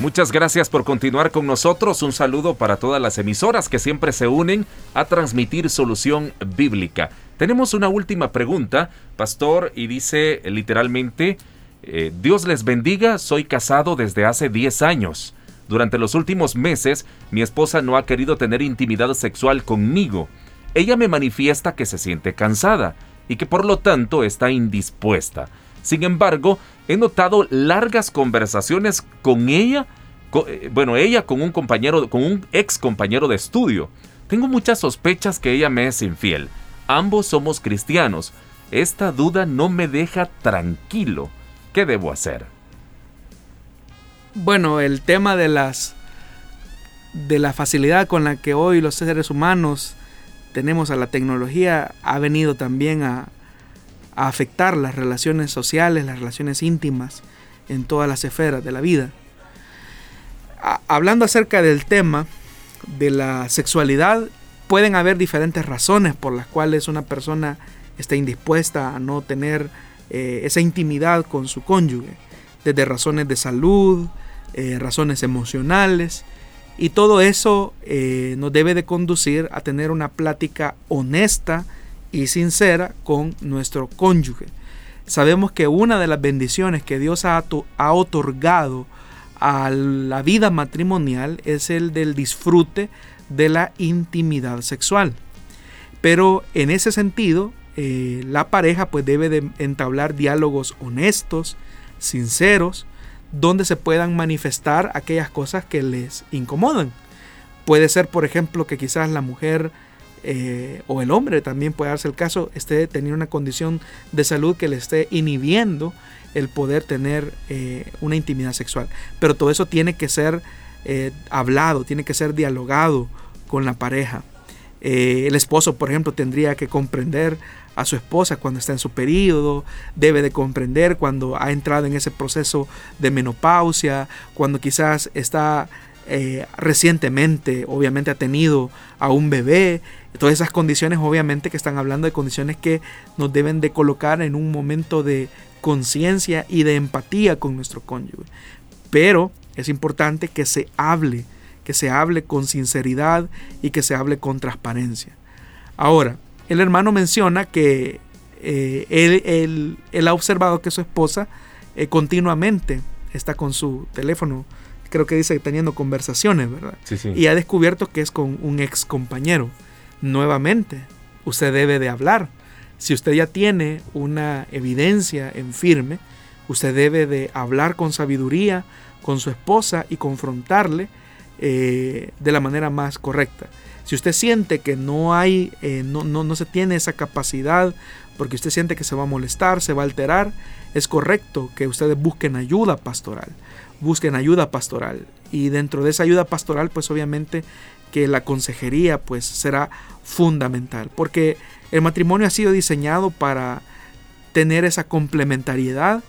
Muchas 0.07 0.31
gracias 0.31 0.69
por 0.69 0.85
continuar 0.85 1.31
con 1.31 1.45
nosotros. 1.45 2.01
Un 2.01 2.13
saludo 2.13 2.53
para 2.53 2.77
todas 2.77 3.01
las 3.01 3.17
emisoras 3.17 3.67
que 3.67 3.77
siempre 3.77 4.13
se 4.13 4.25
unen 4.25 4.65
a 4.93 5.03
transmitir 5.03 5.69
solución 5.69 6.31
bíblica. 6.55 7.09
Tenemos 7.35 7.73
una 7.73 7.89
última 7.89 8.31
pregunta, 8.31 8.89
pastor, 9.17 9.73
y 9.75 9.87
dice 9.87 10.41
literalmente, 10.45 11.35
eh, 11.83 12.13
Dios 12.21 12.47
les 12.47 12.63
bendiga, 12.63 13.17
soy 13.17 13.43
casado 13.43 13.97
desde 13.97 14.23
hace 14.23 14.47
10 14.47 14.81
años. 14.81 15.35
Durante 15.67 15.97
los 15.97 16.15
últimos 16.15 16.55
meses, 16.55 17.05
mi 17.29 17.41
esposa 17.41 17.81
no 17.81 17.97
ha 17.97 18.05
querido 18.05 18.37
tener 18.37 18.61
intimidad 18.61 19.13
sexual 19.13 19.65
conmigo. 19.65 20.29
Ella 20.73 20.95
me 20.95 21.09
manifiesta 21.09 21.75
que 21.75 21.85
se 21.85 21.97
siente 21.97 22.33
cansada 22.33 22.95
y 23.27 23.35
que 23.35 23.45
por 23.45 23.65
lo 23.65 23.79
tanto 23.79 24.23
está 24.23 24.51
indispuesta. 24.51 25.49
Sin 25.87 26.03
embargo, 26.03 26.59
he 26.89 26.97
notado 26.97 27.47
largas 27.49 28.11
conversaciones 28.11 29.05
con 29.21 29.47
ella, 29.47 29.87
eh, 30.45 30.69
bueno, 30.69 30.97
ella 30.97 31.25
con 31.25 31.41
un 31.41 31.53
compañero, 31.53 32.09
con 32.09 32.25
un 32.25 32.45
ex 32.51 32.77
compañero 32.77 33.29
de 33.29 33.37
estudio. 33.37 33.89
Tengo 34.27 34.49
muchas 34.49 34.79
sospechas 34.79 35.39
que 35.39 35.53
ella 35.53 35.69
me 35.69 35.87
es 35.87 36.01
infiel. 36.01 36.49
Ambos 36.87 37.27
somos 37.27 37.61
cristianos. 37.61 38.33
Esta 38.69 39.13
duda 39.13 39.45
no 39.45 39.69
me 39.69 39.87
deja 39.87 40.25
tranquilo. 40.41 41.29
¿Qué 41.71 41.85
debo 41.85 42.11
hacer? 42.11 42.47
Bueno, 44.35 44.81
el 44.81 44.99
tema 44.99 45.37
de 45.37 45.47
las 45.47 45.95
de 47.13 47.39
la 47.39 47.53
facilidad 47.53 48.07
con 48.07 48.25
la 48.25 48.35
que 48.35 48.53
hoy 48.53 48.81
los 48.81 48.95
seres 48.95 49.29
humanos 49.29 49.95
tenemos 50.51 50.91
a 50.91 50.97
la 50.97 51.07
tecnología 51.07 51.95
ha 52.03 52.19
venido 52.19 52.55
también 52.55 53.03
a, 53.03 53.29
afectar 54.17 54.75
las 54.75 54.95
relaciones 54.95 55.51
sociales, 55.51 56.05
las 56.05 56.19
relaciones 56.19 56.63
íntimas 56.63 57.21
en 57.69 57.83
todas 57.83 58.09
las 58.09 58.23
esferas 58.23 58.63
de 58.63 58.71
la 58.71 58.81
vida. 58.81 59.11
hablando 60.87 61.23
acerca 61.25 61.61
del 61.61 61.85
tema 61.85 62.25
de 62.97 63.11
la 63.11 63.47
sexualidad, 63.49 64.27
pueden 64.67 64.95
haber 64.95 65.17
diferentes 65.17 65.65
razones 65.65 66.15
por 66.15 66.33
las 66.33 66.47
cuales 66.47 66.87
una 66.87 67.03
persona 67.03 67.57
está 67.97 68.15
indispuesta 68.15 68.95
a 68.95 68.99
no 68.99 69.21
tener 69.21 69.69
eh, 70.09 70.41
esa 70.43 70.61
intimidad 70.61 71.25
con 71.25 71.47
su 71.47 71.63
cónyuge, 71.63 72.17
desde 72.63 72.85
razones 72.85 73.27
de 73.27 73.35
salud, 73.35 74.07
eh, 74.53 74.77
razones 74.79 75.23
emocionales, 75.23 76.25
y 76.77 76.89
todo 76.89 77.21
eso 77.21 77.73
eh, 77.83 78.35
nos 78.37 78.51
debe 78.51 78.73
de 78.73 78.85
conducir 78.85 79.49
a 79.51 79.61
tener 79.61 79.89
una 79.91 80.09
plática 80.09 80.75
honesta 80.89 81.65
y 82.11 82.27
sincera 82.27 82.93
con 83.03 83.35
nuestro 83.41 83.87
cónyuge. 83.87 84.45
Sabemos 85.05 85.51
que 85.51 85.67
una 85.67 85.99
de 85.99 86.07
las 86.07 86.19
bendiciones 86.19 86.83
que 86.83 86.99
Dios 86.99 87.25
ha, 87.25 87.43
otorgado 87.77 88.85
a 89.39 89.69
la 89.69 90.21
vida 90.21 90.49
matrimonial 90.49 91.41
es 91.45 91.69
el 91.69 91.93
del 91.93 92.13
disfrute 92.13 92.89
de 93.29 93.49
la 93.49 93.71
intimidad 93.77 94.61
sexual. 94.61 95.13
Pero 96.01 96.43
en 96.53 96.69
ese 96.69 96.91
sentido, 96.91 97.53
eh, 97.77 98.23
la 98.25 98.49
pareja 98.49 98.89
pues 98.89 99.05
debe 99.05 99.29
de 99.29 99.49
entablar 99.59 100.15
diálogos 100.15 100.75
honestos, 100.79 101.55
sinceros, 101.99 102.85
donde 103.31 103.65
se 103.65 103.75
puedan 103.75 104.15
manifestar 104.15 104.91
aquellas 104.93 105.29
cosas 105.29 105.63
que 105.65 105.83
les 105.83 106.25
incomodan. 106.31 106.91
Puede 107.65 107.89
ser, 107.89 108.07
por 108.07 108.25
ejemplo, 108.25 108.67
que 108.67 108.77
quizás 108.77 109.09
la 109.09 109.21
mujer 109.21 109.71
eh, 110.29 110.81
o 110.87 111.01
el 111.01 111.11
hombre 111.11 111.41
también 111.41 111.71
puede 111.71 111.91
darse 111.91 112.09
el 112.09 112.13
caso, 112.13 112.51
esté 112.53 112.85
teniendo 112.87 113.15
una 113.15 113.27
condición 113.27 113.79
de 114.11 114.25
salud 114.25 114.57
que 114.57 114.67
le 114.67 114.75
esté 114.75 115.07
inhibiendo 115.09 115.93
el 116.33 116.49
poder 116.49 116.83
tener 116.83 117.33
eh, 117.47 117.89
una 118.01 118.17
intimidad 118.17 118.51
sexual. 118.51 118.89
Pero 119.21 119.37
todo 119.37 119.51
eso 119.51 119.67
tiene 119.67 119.93
que 119.93 120.09
ser 120.09 120.41
eh, 120.83 121.13
hablado, 121.29 121.85
tiene 121.85 122.03
que 122.03 122.13
ser 122.13 122.33
dialogado 122.33 123.07
con 123.47 123.63
la 123.63 123.75
pareja. 123.75 124.21
el 124.81 125.33
esposo, 125.33 125.77
por 125.77 125.91
ejemplo, 125.91 126.11
tendría 126.11 126.55
que 126.55 126.67
comprender 126.67 127.37
a 127.77 127.85
su 127.85 127.95
esposa 127.95 128.35
cuando 128.35 128.59
está 128.59 128.73
en 128.73 128.79
su 128.79 128.89
periodo, 128.89 129.63
debe 129.95 130.21
de 130.21 130.31
comprender 130.31 130.97
cuando 130.97 131.41
ha 131.41 131.53
entrado 131.53 131.85
en 131.85 131.95
ese 131.95 132.11
proceso 132.11 132.67
de 132.99 133.11
menopausia, 133.11 134.09
cuando 134.33 134.59
quizás 134.59 135.09
está 135.13 135.69
eh, 136.07 136.45
recientemente, 136.57 137.65
obviamente 137.67 138.11
ha 138.11 138.15
tenido 138.15 138.69
a 138.99 139.09
un 139.09 139.29
bebé, 139.29 139.81
todas 140.17 140.33
esas 140.33 140.49
condiciones 140.49 140.99
obviamente 140.99 141.49
que 141.49 141.57
están 141.57 141.77
hablando 141.77 142.05
de 142.05 142.11
condiciones 142.11 142.57
que 142.57 142.81
nos 143.17 143.31
deben 143.31 143.61
de 143.61 143.71
colocar 143.71 144.21
en 144.21 144.35
un 144.35 144.51
momento 144.51 145.03
de 145.03 145.29
conciencia 145.61 146.45
y 146.49 146.63
de 146.63 146.75
empatía 146.75 147.37
con 147.37 147.55
nuestro 147.55 147.81
cónyuge. 147.81 148.23
Pero 148.89 149.31
es 149.55 149.69
importante 149.69 150.27
que 150.27 150.45
se 150.45 150.69
hable, 150.77 151.25
que 151.63 151.73
se 151.73 151.89
hable 151.89 152.23
con 152.23 152.47
sinceridad 152.47 153.29
y 153.61 153.71
que 153.71 153.83
se 153.83 153.95
hable 153.95 154.17
con 154.17 154.39
transparencia. 154.39 155.15
Ahora, 155.75 156.17
el 156.49 156.61
hermano 156.61 156.91
menciona 156.91 157.45
que 157.45 157.99
eh, 158.41 158.85
él, 158.89 160.07
ha 160.07 160.13
observado 160.13 160.61
que 160.61 160.71
su 160.71 160.81
esposa 160.81 161.27
eh, 161.75 161.87
continuamente 161.87 162.81
está 163.13 163.33
con 163.33 163.53
su 163.53 163.87
teléfono, 163.93 164.45
creo 164.89 165.05
que 165.05 165.15
dice 165.15 165.39
teniendo 165.39 165.73
conversaciones, 165.73 166.49
¿verdad? 166.51 166.77
Y 167.15 167.27
ha 167.27 167.35
descubierto 167.35 167.87
que 167.87 168.01
es 168.01 168.11
con 168.11 168.37
un 168.41 168.59
ex 168.59 168.85
compañero. 168.85 169.49
Nuevamente, 170.01 170.81
usted 171.25 171.53
debe 171.53 171.79
de 171.79 171.89
hablar. 171.89 172.29
Si 172.77 172.93
usted 172.93 173.13
ya 173.13 173.27
tiene 173.27 173.81
una 173.93 174.47
evidencia 174.51 175.31
en 175.33 175.53
firme, 175.53 175.99
usted 176.47 176.75
debe 176.75 177.07
de 177.07 177.31
hablar 177.33 177.75
con 177.75 177.91
sabiduría 177.93 178.65
con 179.01 179.19
su 179.19 179.29
esposa 179.29 179.85
y 179.89 179.95
confrontarle 179.95 180.89
eh, 181.39 182.11
de 182.19 182.31
la 182.31 182.41
manera 182.41 182.69
más 182.69 182.99
correcta. 182.99 183.47
Si 183.85 183.95
usted 183.95 184.11
siente 184.11 184.59
que 184.59 184.75
no 184.75 185.15
hay, 185.15 185.53
eh, 185.61 185.81
no, 185.85 186.03
no, 186.03 186.25
no 186.25 186.35
se 186.35 186.45
tiene 186.45 186.75
esa 186.75 186.91
capacidad, 186.91 187.73
porque 188.17 188.35
usted 188.35 188.49
siente 188.49 188.75
que 188.75 188.83
se 188.83 188.95
va 188.95 189.03
a 189.03 189.05
molestar, 189.05 189.61
se 189.61 189.71
va 189.71 189.83
a 189.83 189.85
alterar, 189.85 190.33
es 190.73 190.89
correcto 190.89 191.49
que 191.55 191.67
ustedes 191.67 191.97
busquen 191.97 192.35
ayuda 192.35 192.75
pastoral. 192.75 193.29
Busquen 193.79 194.15
ayuda 194.15 194.51
pastoral. 194.51 195.05
Y 195.31 195.49
dentro 195.49 195.83
de 195.83 195.91
esa 195.91 196.03
ayuda 196.03 196.25
pastoral, 196.25 196.69
pues 196.69 196.89
obviamente 196.91 197.43
que 197.91 198.07
la 198.07 198.23
consejería 198.23 199.01
pues 199.01 199.25
será 199.25 199.69
fundamental. 200.03 200.89
Porque 200.95 201.37
el 201.71 201.81
matrimonio 201.81 202.27
ha 202.27 202.31
sido 202.31 202.51
diseñado 202.51 203.11
para 203.11 203.61
tener 204.33 204.65
esa 204.65 204.85
complementariedad. 204.85 206.03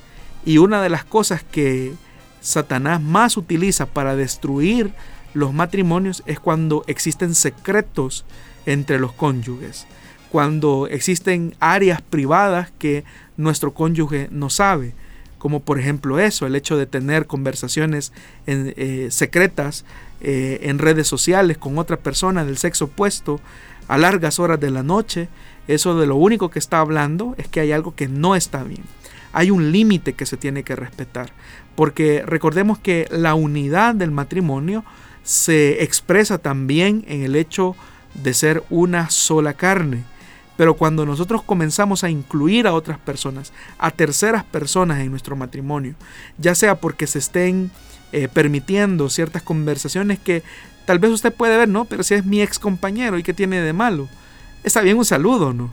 Y 0.44 0.58
una 0.58 0.82
de 0.82 0.88
las 0.88 1.04
cosas 1.04 1.44
que 1.44 1.92
Satanás 2.40 3.02
más 3.02 3.36
utiliza 3.36 3.86
para 3.86 4.16
destruir 4.16 4.92
los 5.34 5.52
matrimonios 5.52 6.22
es 6.26 6.40
cuando 6.40 6.84
existen 6.86 7.34
secretos 7.34 8.24
entre 8.66 8.98
los 8.98 9.12
cónyuges, 9.12 9.86
cuando 10.30 10.86
existen 10.88 11.54
áreas 11.60 12.02
privadas 12.02 12.70
que 12.78 13.04
nuestro 13.36 13.72
cónyuge 13.74 14.28
no 14.30 14.50
sabe, 14.50 14.94
como 15.38 15.60
por 15.60 15.78
ejemplo 15.78 16.18
eso, 16.18 16.46
el 16.46 16.56
hecho 16.56 16.76
de 16.76 16.86
tener 16.86 17.26
conversaciones 17.26 18.12
en, 18.46 18.74
eh, 18.76 19.08
secretas 19.10 19.84
eh, 20.20 20.60
en 20.62 20.78
redes 20.78 21.06
sociales 21.06 21.58
con 21.58 21.78
otra 21.78 21.96
persona 21.96 22.44
del 22.44 22.58
sexo 22.58 22.86
opuesto 22.86 23.40
a 23.86 23.96
largas 23.98 24.38
horas 24.38 24.60
de 24.60 24.70
la 24.70 24.82
noche, 24.82 25.28
eso 25.68 25.98
de 25.98 26.06
lo 26.06 26.16
único 26.16 26.50
que 26.50 26.58
está 26.58 26.80
hablando 26.80 27.34
es 27.38 27.48
que 27.48 27.60
hay 27.60 27.72
algo 27.72 27.94
que 27.94 28.08
no 28.08 28.34
está 28.34 28.62
bien. 28.64 28.82
Hay 29.32 29.50
un 29.50 29.72
límite 29.72 30.14
que 30.14 30.26
se 30.26 30.36
tiene 30.36 30.62
que 30.62 30.74
respetar. 30.74 31.30
Porque 31.74 32.22
recordemos 32.26 32.78
que 32.78 33.06
la 33.10 33.34
unidad 33.34 33.94
del 33.94 34.10
matrimonio 34.10 34.84
se 35.22 35.84
expresa 35.84 36.38
también 36.38 37.04
en 37.06 37.22
el 37.22 37.36
hecho 37.36 37.76
de 38.14 38.34
ser 38.34 38.64
una 38.70 39.10
sola 39.10 39.54
carne. 39.54 40.04
Pero 40.58 40.74
cuando 40.74 41.06
nosotros 41.06 41.44
comenzamos 41.44 42.02
a 42.02 42.10
incluir 42.10 42.66
a 42.66 42.74
otras 42.74 42.98
personas, 42.98 43.52
a 43.78 43.92
terceras 43.92 44.42
personas 44.42 44.98
en 44.98 45.12
nuestro 45.12 45.36
matrimonio, 45.36 45.94
ya 46.36 46.56
sea 46.56 46.80
porque 46.80 47.06
se 47.06 47.20
estén 47.20 47.70
eh, 48.10 48.26
permitiendo 48.26 49.08
ciertas 49.08 49.42
conversaciones 49.42 50.18
que 50.18 50.42
tal 50.84 50.98
vez 50.98 51.12
usted 51.12 51.32
puede 51.32 51.56
ver, 51.56 51.68
¿no? 51.68 51.84
Pero 51.84 52.02
si 52.02 52.14
es 52.14 52.24
mi 52.24 52.42
ex 52.42 52.58
compañero 52.58 53.18
y 53.18 53.22
qué 53.22 53.32
tiene 53.32 53.60
de 53.60 53.72
malo, 53.72 54.08
está 54.64 54.80
bien 54.80 54.98
un 54.98 55.04
saludo, 55.04 55.52
¿no? 55.52 55.70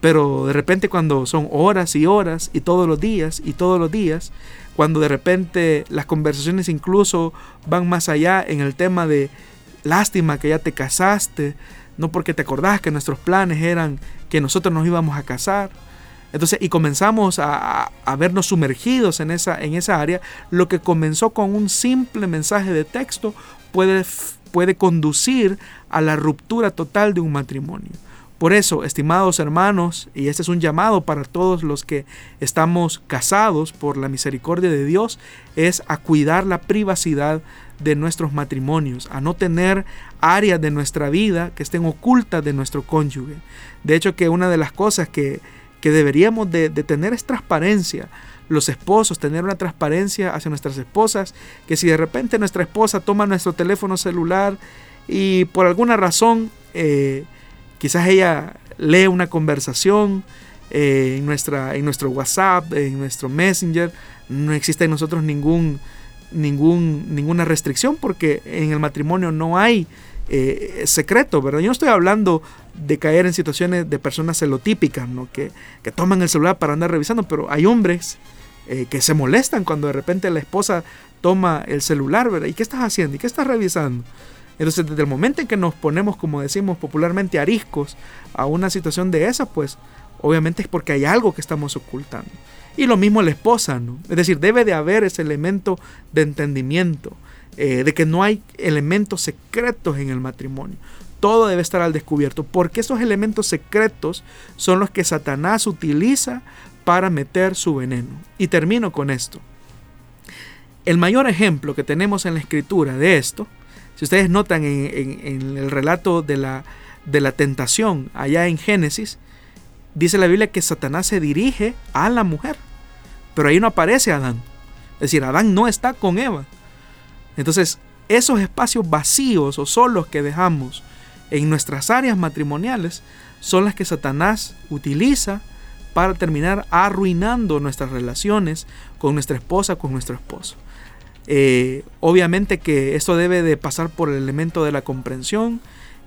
Pero 0.00 0.46
de 0.46 0.54
repente 0.54 0.88
cuando 0.88 1.26
son 1.26 1.46
horas 1.52 1.94
y 1.94 2.06
horas 2.06 2.48
y 2.54 2.62
todos 2.62 2.88
los 2.88 2.98
días 2.98 3.42
y 3.44 3.52
todos 3.52 3.78
los 3.78 3.90
días, 3.90 4.32
cuando 4.74 5.00
de 5.00 5.08
repente 5.08 5.84
las 5.90 6.06
conversaciones 6.06 6.70
incluso 6.70 7.34
van 7.66 7.90
más 7.90 8.08
allá 8.08 8.42
en 8.42 8.62
el 8.62 8.74
tema 8.74 9.06
de 9.06 9.28
lástima 9.82 10.38
que 10.38 10.48
ya 10.48 10.60
te 10.60 10.72
casaste, 10.72 11.56
no 11.96 12.10
porque 12.10 12.34
te 12.34 12.42
acordás 12.42 12.80
que 12.80 12.90
nuestros 12.90 13.18
planes 13.18 13.62
eran 13.62 13.98
que 14.28 14.40
nosotros 14.40 14.72
nos 14.72 14.86
íbamos 14.86 15.16
a 15.16 15.22
casar. 15.22 15.70
Entonces, 16.32 16.58
y 16.60 16.68
comenzamos 16.68 17.38
a, 17.38 17.92
vernos 18.18 18.46
sumergidos 18.46 19.20
en 19.20 19.30
esa, 19.30 19.60
en 19.62 19.74
esa 19.74 20.00
área, 20.00 20.20
lo 20.50 20.66
que 20.66 20.80
comenzó 20.80 21.30
con 21.30 21.54
un 21.54 21.68
simple 21.68 22.26
mensaje 22.26 22.72
de 22.72 22.84
texto 22.84 23.34
puede, 23.70 24.04
puede 24.50 24.74
conducir 24.74 25.58
a 25.90 26.00
la 26.00 26.16
ruptura 26.16 26.72
total 26.72 27.14
de 27.14 27.20
un 27.20 27.30
matrimonio. 27.30 27.90
Por 28.38 28.52
eso, 28.52 28.82
estimados 28.82 29.38
hermanos, 29.38 30.08
y 30.12 30.26
este 30.26 30.42
es 30.42 30.48
un 30.48 30.60
llamado 30.60 31.02
para 31.02 31.22
todos 31.22 31.62
los 31.62 31.84
que 31.84 32.04
estamos 32.40 33.00
casados 33.06 33.72
por 33.72 33.96
la 33.96 34.08
misericordia 34.08 34.70
de 34.70 34.84
Dios, 34.84 35.20
es 35.54 35.84
a 35.86 35.98
cuidar 35.98 36.44
la 36.44 36.60
privacidad 36.60 37.42
de 37.80 37.96
nuestros 37.96 38.32
matrimonios, 38.32 39.08
a 39.10 39.20
no 39.20 39.34
tener 39.34 39.84
áreas 40.20 40.60
de 40.60 40.70
nuestra 40.70 41.10
vida 41.10 41.52
que 41.54 41.62
estén 41.62 41.84
ocultas 41.84 42.44
de 42.44 42.52
nuestro 42.52 42.82
cónyuge. 42.82 43.34
De 43.82 43.94
hecho, 43.94 44.16
que 44.16 44.28
una 44.28 44.48
de 44.48 44.56
las 44.56 44.72
cosas 44.72 45.08
que, 45.08 45.40
deberíamos 45.82 46.50
de, 46.50 46.70
de 46.70 46.82
tener 46.82 47.12
es 47.12 47.24
transparencia 47.24 48.08
los 48.48 48.70
esposos, 48.70 49.18
tener 49.18 49.44
una 49.44 49.56
transparencia 49.56 50.34
hacia 50.34 50.48
nuestras 50.48 50.78
esposas, 50.78 51.34
que 51.66 51.76
si 51.76 51.88
de 51.88 51.96
repente 51.98 52.38
nuestra 52.38 52.62
esposa 52.62 53.00
toma 53.00 53.26
nuestro 53.26 53.52
teléfono 53.52 53.98
celular 53.98 54.56
y 55.08 55.44
por 55.46 55.66
alguna 55.66 55.96
razón 55.98 56.50
eh, 56.72 57.24
Quizás 57.84 58.08
ella 58.08 58.54
lee 58.78 59.08
una 59.08 59.26
conversación 59.26 60.24
eh, 60.70 61.16
en, 61.18 61.26
nuestra, 61.26 61.74
en 61.74 61.84
nuestro 61.84 62.08
WhatsApp, 62.08 62.72
en 62.72 62.98
nuestro 62.98 63.28
Messenger. 63.28 63.92
No 64.30 64.54
existe 64.54 64.84
en 64.84 64.90
nosotros 64.90 65.22
ningún, 65.22 65.78
ningún, 66.34 67.14
ninguna 67.14 67.44
restricción 67.44 67.96
porque 67.96 68.42
en 68.44 68.72
el 68.72 68.78
matrimonio 68.78 69.32
no 69.32 69.58
hay 69.58 69.86
eh, 70.28 70.82
secreto, 70.86 71.42
¿verdad? 71.42 71.60
Yo 71.60 71.66
no 71.66 71.72
estoy 71.72 71.88
hablando 71.88 72.42
de 72.74 72.98
caer 72.98 73.26
en 73.26 73.32
situaciones 73.32 73.88
de 73.88 73.98
personas 73.98 74.38
celotípicas, 74.38 75.08
¿no? 75.08 75.28
Que, 75.32 75.52
que 75.82 75.92
toman 75.92 76.22
el 76.22 76.28
celular 76.28 76.58
para 76.58 76.72
andar 76.72 76.90
revisando, 76.90 77.22
pero 77.24 77.50
hay 77.50 77.66
hombres 77.66 78.18
eh, 78.66 78.86
que 78.88 79.00
se 79.02 79.12
molestan 79.12 79.64
cuando 79.64 79.88
de 79.88 79.92
repente 79.92 80.30
la 80.30 80.40
esposa 80.40 80.84
toma 81.20 81.62
el 81.66 81.82
celular, 81.82 82.30
¿verdad? 82.30 82.48
¿Y 82.48 82.54
qué 82.54 82.62
estás 82.62 82.80
haciendo? 82.80 83.16
¿Y 83.16 83.18
qué 83.18 83.26
estás 83.26 83.46
revisando? 83.46 84.04
Entonces, 84.58 84.86
desde 84.86 85.02
el 85.02 85.08
momento 85.08 85.40
en 85.40 85.46
que 85.46 85.56
nos 85.56 85.74
ponemos, 85.74 86.16
como 86.16 86.40
decimos 86.40 86.78
popularmente, 86.78 87.38
ariscos 87.38 87.96
a 88.32 88.46
una 88.46 88.70
situación 88.70 89.10
de 89.10 89.26
esa, 89.26 89.46
pues 89.46 89.76
obviamente 90.20 90.62
es 90.62 90.68
porque 90.68 90.92
hay 90.92 91.04
algo 91.04 91.34
que 91.34 91.40
estamos 91.40 91.76
ocultando. 91.76 92.30
Y 92.76 92.86
lo 92.86 92.96
mismo 92.96 93.22
la 93.22 93.30
esposa, 93.30 93.78
¿no? 93.78 93.98
Es 94.08 94.16
decir, 94.16 94.40
debe 94.40 94.64
de 94.64 94.74
haber 94.74 95.04
ese 95.04 95.22
elemento 95.22 95.78
de 96.12 96.22
entendimiento, 96.22 97.16
eh, 97.56 97.84
de 97.84 97.94
que 97.94 98.06
no 98.06 98.22
hay 98.22 98.42
elementos 98.58 99.20
secretos 99.20 99.98
en 99.98 100.10
el 100.10 100.20
matrimonio. 100.20 100.76
Todo 101.20 101.46
debe 101.46 101.62
estar 101.62 101.80
al 101.80 101.92
descubierto, 101.92 102.44
porque 102.44 102.80
esos 102.80 103.00
elementos 103.00 103.46
secretos 103.46 104.24
son 104.56 104.80
los 104.80 104.90
que 104.90 105.04
Satanás 105.04 105.66
utiliza 105.66 106.42
para 106.84 107.10
meter 107.10 107.54
su 107.54 107.76
veneno. 107.76 108.10
Y 108.38 108.48
termino 108.48 108.92
con 108.92 109.10
esto. 109.10 109.40
El 110.84 110.98
mayor 110.98 111.28
ejemplo 111.28 111.74
que 111.74 111.84
tenemos 111.84 112.26
en 112.26 112.34
la 112.34 112.40
escritura 112.40 112.96
de 112.98 113.16
esto 113.16 113.46
si 113.96 114.04
ustedes 114.04 114.28
notan 114.28 114.64
en, 114.64 115.56
el 115.56 115.70
relato 115.70 116.22
de 116.22 116.36
la, 116.36 116.64
de 117.04 117.20
la 117.20 117.32
tentación 117.32 118.10
allá 118.12 118.48
en 118.48 118.58
Génesis, 118.58 119.18
dice 119.94 120.18
la 120.18 120.26
Biblia 120.26 120.50
que 120.50 120.62
Satanás 120.62 121.06
se 121.06 121.20
dirige 121.20 121.74
a 121.92 122.08
la 122.08 122.24
mujer, 122.24 122.56
pero 123.34 123.48
ahí 123.48 123.60
no 123.60 123.68
aparece 123.68 124.12
Adán. 124.12 124.42
Es 124.94 125.00
decir, 125.00 125.24
Adán 125.24 125.54
no 125.54 125.68
está 125.68 125.92
con 125.92 126.18
Eva. 126.18 126.44
Entonces, 127.36 127.78
esos 128.08 128.40
espacios 128.40 128.88
vacíos 128.88 129.58
o 129.58 129.66
solos 129.66 130.06
que 130.06 130.22
dejamos 130.22 130.82
en 131.30 131.50
nuestras 131.50 131.90
áreas 131.90 132.16
matrimoniales 132.16 133.02
son 133.40 133.64
las 133.64 133.74
que 133.74 133.84
Satanás 133.84 134.54
utiliza 134.70 135.40
para 135.94 136.14
terminar 136.14 136.66
arruinando 136.70 137.60
nuestras 137.60 137.90
relaciones 137.90 138.66
con 138.98 139.14
nuestra 139.14 139.36
esposa, 139.36 139.76
con 139.76 139.92
nuestro 139.92 140.16
esposo. 140.16 140.56
Eh, 141.26 141.84
obviamente 142.00 142.58
que 142.58 142.96
esto 142.96 143.16
debe 143.16 143.42
de 143.42 143.56
pasar 143.56 143.88
por 143.88 144.10
el 144.10 144.16
elemento 144.16 144.64
de 144.64 144.72
la 144.72 144.82
comprensión 144.82 145.60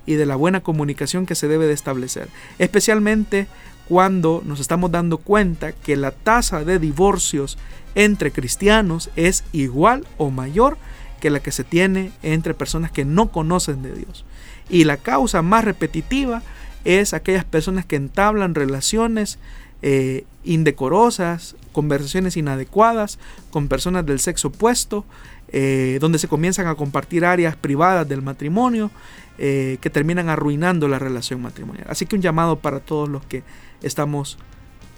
y 0.06 0.14
de 0.14 0.26
la 0.26 0.36
buena 0.36 0.60
comunicación 0.60 1.26
que 1.26 1.34
se 1.34 1.48
debe 1.48 1.66
de 1.66 1.72
establecer, 1.72 2.28
especialmente 2.58 3.46
cuando 3.88 4.42
nos 4.44 4.60
estamos 4.60 4.90
dando 4.90 5.18
cuenta 5.18 5.72
que 5.72 5.96
la 5.96 6.10
tasa 6.10 6.64
de 6.64 6.78
divorcios 6.78 7.58
entre 7.94 8.30
cristianos 8.30 9.10
es 9.16 9.44
igual 9.52 10.06
o 10.18 10.30
mayor 10.30 10.76
que 11.20 11.30
la 11.30 11.40
que 11.40 11.52
se 11.52 11.64
tiene 11.64 12.12
entre 12.22 12.54
personas 12.54 12.92
que 12.92 13.04
no 13.04 13.32
conocen 13.32 13.82
de 13.82 13.94
Dios. 13.94 14.24
Y 14.68 14.84
la 14.84 14.98
causa 14.98 15.42
más 15.42 15.64
repetitiva 15.64 16.42
es 16.84 17.14
aquellas 17.14 17.44
personas 17.44 17.86
que 17.86 17.96
entablan 17.96 18.54
relaciones 18.54 19.38
eh, 19.82 20.24
indecorosas, 20.44 21.56
conversaciones 21.72 22.36
inadecuadas 22.36 23.18
con 23.50 23.68
personas 23.68 24.04
del 24.06 24.20
sexo 24.20 24.48
opuesto, 24.48 25.04
eh, 25.50 25.98
donde 26.00 26.18
se 26.18 26.28
comienzan 26.28 26.66
a 26.66 26.74
compartir 26.74 27.24
áreas 27.24 27.56
privadas 27.56 28.06
del 28.08 28.20
matrimonio 28.20 28.90
eh, 29.38 29.78
que 29.80 29.88
terminan 29.88 30.28
arruinando 30.28 30.88
la 30.88 30.98
relación 30.98 31.40
matrimonial. 31.40 31.86
Así 31.88 32.06
que 32.06 32.16
un 32.16 32.22
llamado 32.22 32.58
para 32.58 32.80
todos 32.80 33.08
los 33.08 33.24
que 33.24 33.42
estamos 33.82 34.38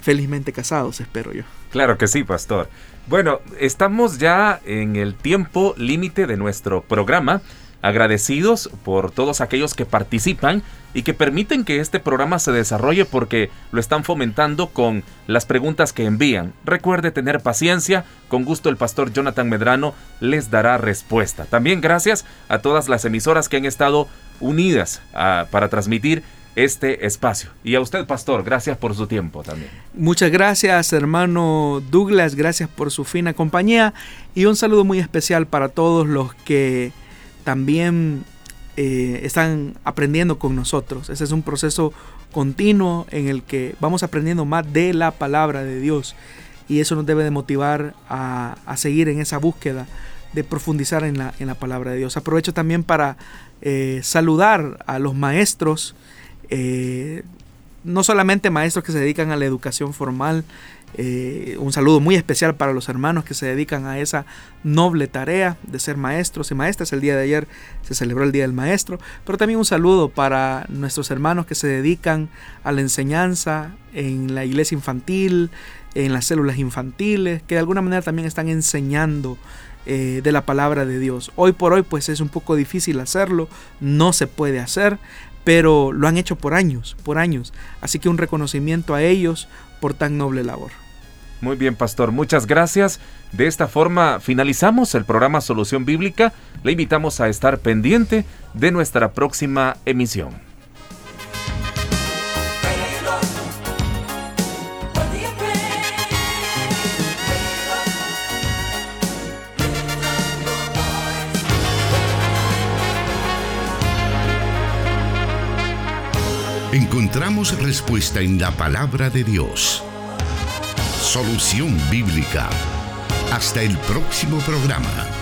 felizmente 0.01 0.53
casados, 0.53 1.01
espero 1.01 1.33
yo. 1.33 1.43
Claro 1.71 1.99
que 1.99 2.09
sí, 2.09 2.25
pastor. 2.25 2.69
Bueno, 3.07 3.41
estamos 3.59 4.19
ya 4.19 4.61
en 4.65 4.97
el 4.97 5.15
tiempo 5.15 5.75
límite 5.77 6.27
de 6.27 6.37
nuestro 6.37 6.83
programa 6.83 7.43
agradecidos 7.83 8.71
por 8.85 9.11
todos 9.11 9.41
aquellos 9.41 9.75
que 9.75 9.87
participan 9.87 10.63
y 10.93 11.03
que 11.03 11.15
permiten 11.15 11.65
que 11.65 11.81
este 11.81 12.01
programa 12.01 12.39
se 12.39 12.53
desarrolle 12.53 13.05
porque 13.05 13.51
lo 13.73 13.81
están 13.81 14.05
fomentando 14.05 14.69
con 14.69 15.05
las 15.27 15.47
preguntas 15.47 15.93
que 15.93 16.05
envían. 16.05 16.53
Recuerde 16.65 17.11
tener 17.11 17.41
paciencia, 17.41 18.05
con 18.29 18.45
gusto 18.45 18.69
el 18.69 18.77
pastor 18.77 19.13
Jonathan 19.13 19.49
Medrano 19.49 19.95
les 20.21 20.51
dará 20.51 20.79
respuesta. 20.79 21.45
También 21.45 21.81
gracias 21.81 22.27
a 22.49 22.59
todas 22.59 22.89
las 22.89 23.05
emisoras 23.05 23.49
que 23.49 23.57
han 23.57 23.65
estado 23.65 24.09
unidas 24.41 25.01
ah, 25.15 25.47
para 25.51 25.69
transmitir 25.69 26.23
este 26.57 27.07
espacio. 27.07 27.51
Y 27.63 27.75
a 27.75 27.81
usted, 27.81 28.07
pastor, 28.07 28.43
gracias 28.43 28.77
por 28.77 28.95
su 28.95 29.07
tiempo 29.07 29.43
también. 29.43 29.71
Muchas 29.95 30.31
gracias, 30.31 30.93
hermano 30.93 31.83
Douglas, 31.91 32.35
gracias 32.35 32.69
por 32.69 32.91
su 32.91 33.05
fina 33.05 33.35
compañía 33.35 33.95
y 34.35 34.47
un 34.47 34.57
saludo 34.57 34.85
muy 34.85 34.99
especial 34.99 35.47
para 35.47 35.69
todos 35.69 36.07
los 36.07 36.35
que 36.35 36.93
también 37.45 38.25
eh, 38.77 39.21
están 39.25 39.75
aprendiendo 39.85 40.39
con 40.39 40.57
nosotros. 40.57 41.11
Ese 41.11 41.25
es 41.25 41.33
un 41.33 41.43
proceso 41.43 41.93
continuo 42.33 43.07
en 43.11 43.29
el 43.29 43.43
que 43.43 43.75
vamos 43.81 44.03
aprendiendo 44.03 44.45
más 44.45 44.73
de 44.73 44.95
la 44.95 45.11
palabra 45.11 45.65
de 45.65 45.81
Dios 45.81 46.15
y 46.69 46.81
eso 46.81 46.95
nos 46.95 47.05
debe 47.05 47.25
de 47.25 47.31
motivar 47.31 47.95
a, 48.09 48.57
seguir 48.77 49.09
en 49.09 49.21
esa 49.21 49.39
búsqueda 49.39 49.87
de 50.33 50.45
profundizar 50.45 51.03
en 51.03 51.19
la, 51.19 51.35
en 51.41 51.49
la 51.49 51.57
palabra 51.57 51.91
de 51.91 51.99
Dios. 51.99 52.17
Aprovecho 52.17 52.55
también 52.55 52.85
para 52.85 53.17
eh, 53.61 54.01
saludar 54.05 54.83
a 54.87 55.01
los 55.01 55.15
maestros, 55.17 55.97
eh, 56.51 57.23
no 57.85 58.05
solamente 58.05 58.51
maestros 58.51 58.85
que 58.85 58.93
se 58.93 58.99
dedican 58.99 59.31
a 59.31 59.37
la 59.37 59.47
educación 59.47 59.95
formal, 59.95 60.45
eh, 60.95 61.57
un 61.61 61.73
saludo 61.73 62.01
muy 62.01 62.17
especial 62.17 62.57
para 62.57 62.73
los 62.73 62.89
hermanos 62.89 63.25
que 63.25 63.35
se 63.35 63.47
dedican 63.47 63.87
a 63.87 64.01
esa 64.01 64.27
noble 64.65 65.07
tarea 65.07 65.57
de 65.63 65.79
ser 65.79 65.97
maestros 65.97 66.51
y 66.51 66.55
maestras. 66.55 66.93
El 66.93 67.01
día 67.01 67.17
de 67.17 67.23
ayer 67.23 67.49
se 67.83 67.95
celebró 67.95 68.25
el 68.25 68.33
Día 68.33 68.43
del 68.43 68.53
Maestro, 68.53 68.99
pero 69.25 69.39
también 69.39 69.59
un 69.59 69.65
saludo 69.65 70.09
para 70.09 70.67
nuestros 70.69 71.11
hermanos 71.11 71.47
que 71.47 71.55
se 71.55 71.69
dedican 71.69 72.29
a 72.65 72.73
la 72.73 72.81
enseñanza 72.81 73.71
en 73.95 74.35
la 74.35 74.45
iglesia 74.45 74.75
infantil, 74.75 75.51
en 75.95 76.13
las 76.13 76.25
células 76.25 76.59
infantiles, 76.59 77.43
que 77.43 77.55
de 77.55 77.61
alguna 77.61 77.83
manera 77.83 78.03
también 78.03 78.27
están 78.27 78.49
enseñando 78.49 79.39
eh, 79.87 80.21
de 80.23 80.33
la 80.33 80.45
palabra 80.45 80.85
de 80.85 80.99
Dios. 80.99 81.33
Hoy 81.37 81.53
por 81.53 81.73
hoy 81.73 81.83
pues 81.83 82.09
es 82.09 82.21
un 82.21 82.29
poco 82.29 82.55
difícil 82.55 83.01
hacerlo, 83.01 83.49
no 83.81 84.13
se 84.13 84.27
puede 84.27 84.61
hacer, 84.61 84.99
pero 85.45 85.93
lo 85.93 86.07
han 86.07 86.17
hecho 86.17 86.37
por 86.37 86.55
años, 86.55 86.97
por 87.05 87.19
años. 87.19 87.53
Así 87.81 87.99
que 87.99 88.09
un 88.09 88.19
reconocimiento 88.19 88.95
a 88.95 89.03
ellos 89.03 89.49
por 89.81 89.95
tan 89.95 90.19
noble 90.19 90.45
labor. 90.45 90.71
Muy 91.41 91.57
bien, 91.57 91.75
pastor, 91.75 92.13
muchas 92.13 92.47
gracias. 92.47 93.01
De 93.33 93.47
esta 93.47 93.67
forma 93.67 94.21
finalizamos 94.21 94.95
el 94.95 95.05
programa 95.05 95.41
Solución 95.41 95.85
Bíblica. 95.85 96.33
Le 96.63 96.73
invitamos 96.73 97.21
a 97.21 97.29
estar 97.29 97.59
pendiente 97.59 98.27
de 98.53 98.73
nuestra 98.73 99.13
próxima 99.13 99.77
emisión. 99.87 100.50
Encontramos 116.73 117.59
respuesta 117.61 118.21
en 118.21 118.39
la 118.39 118.53
palabra 118.53 119.11
de 119.11 119.25
Dios. 119.25 119.83
Solución 121.03 121.77
bíblica. 121.91 122.49
Hasta 123.33 123.63
el 123.63 123.77
próximo 123.79 124.39
programa. 124.39 125.20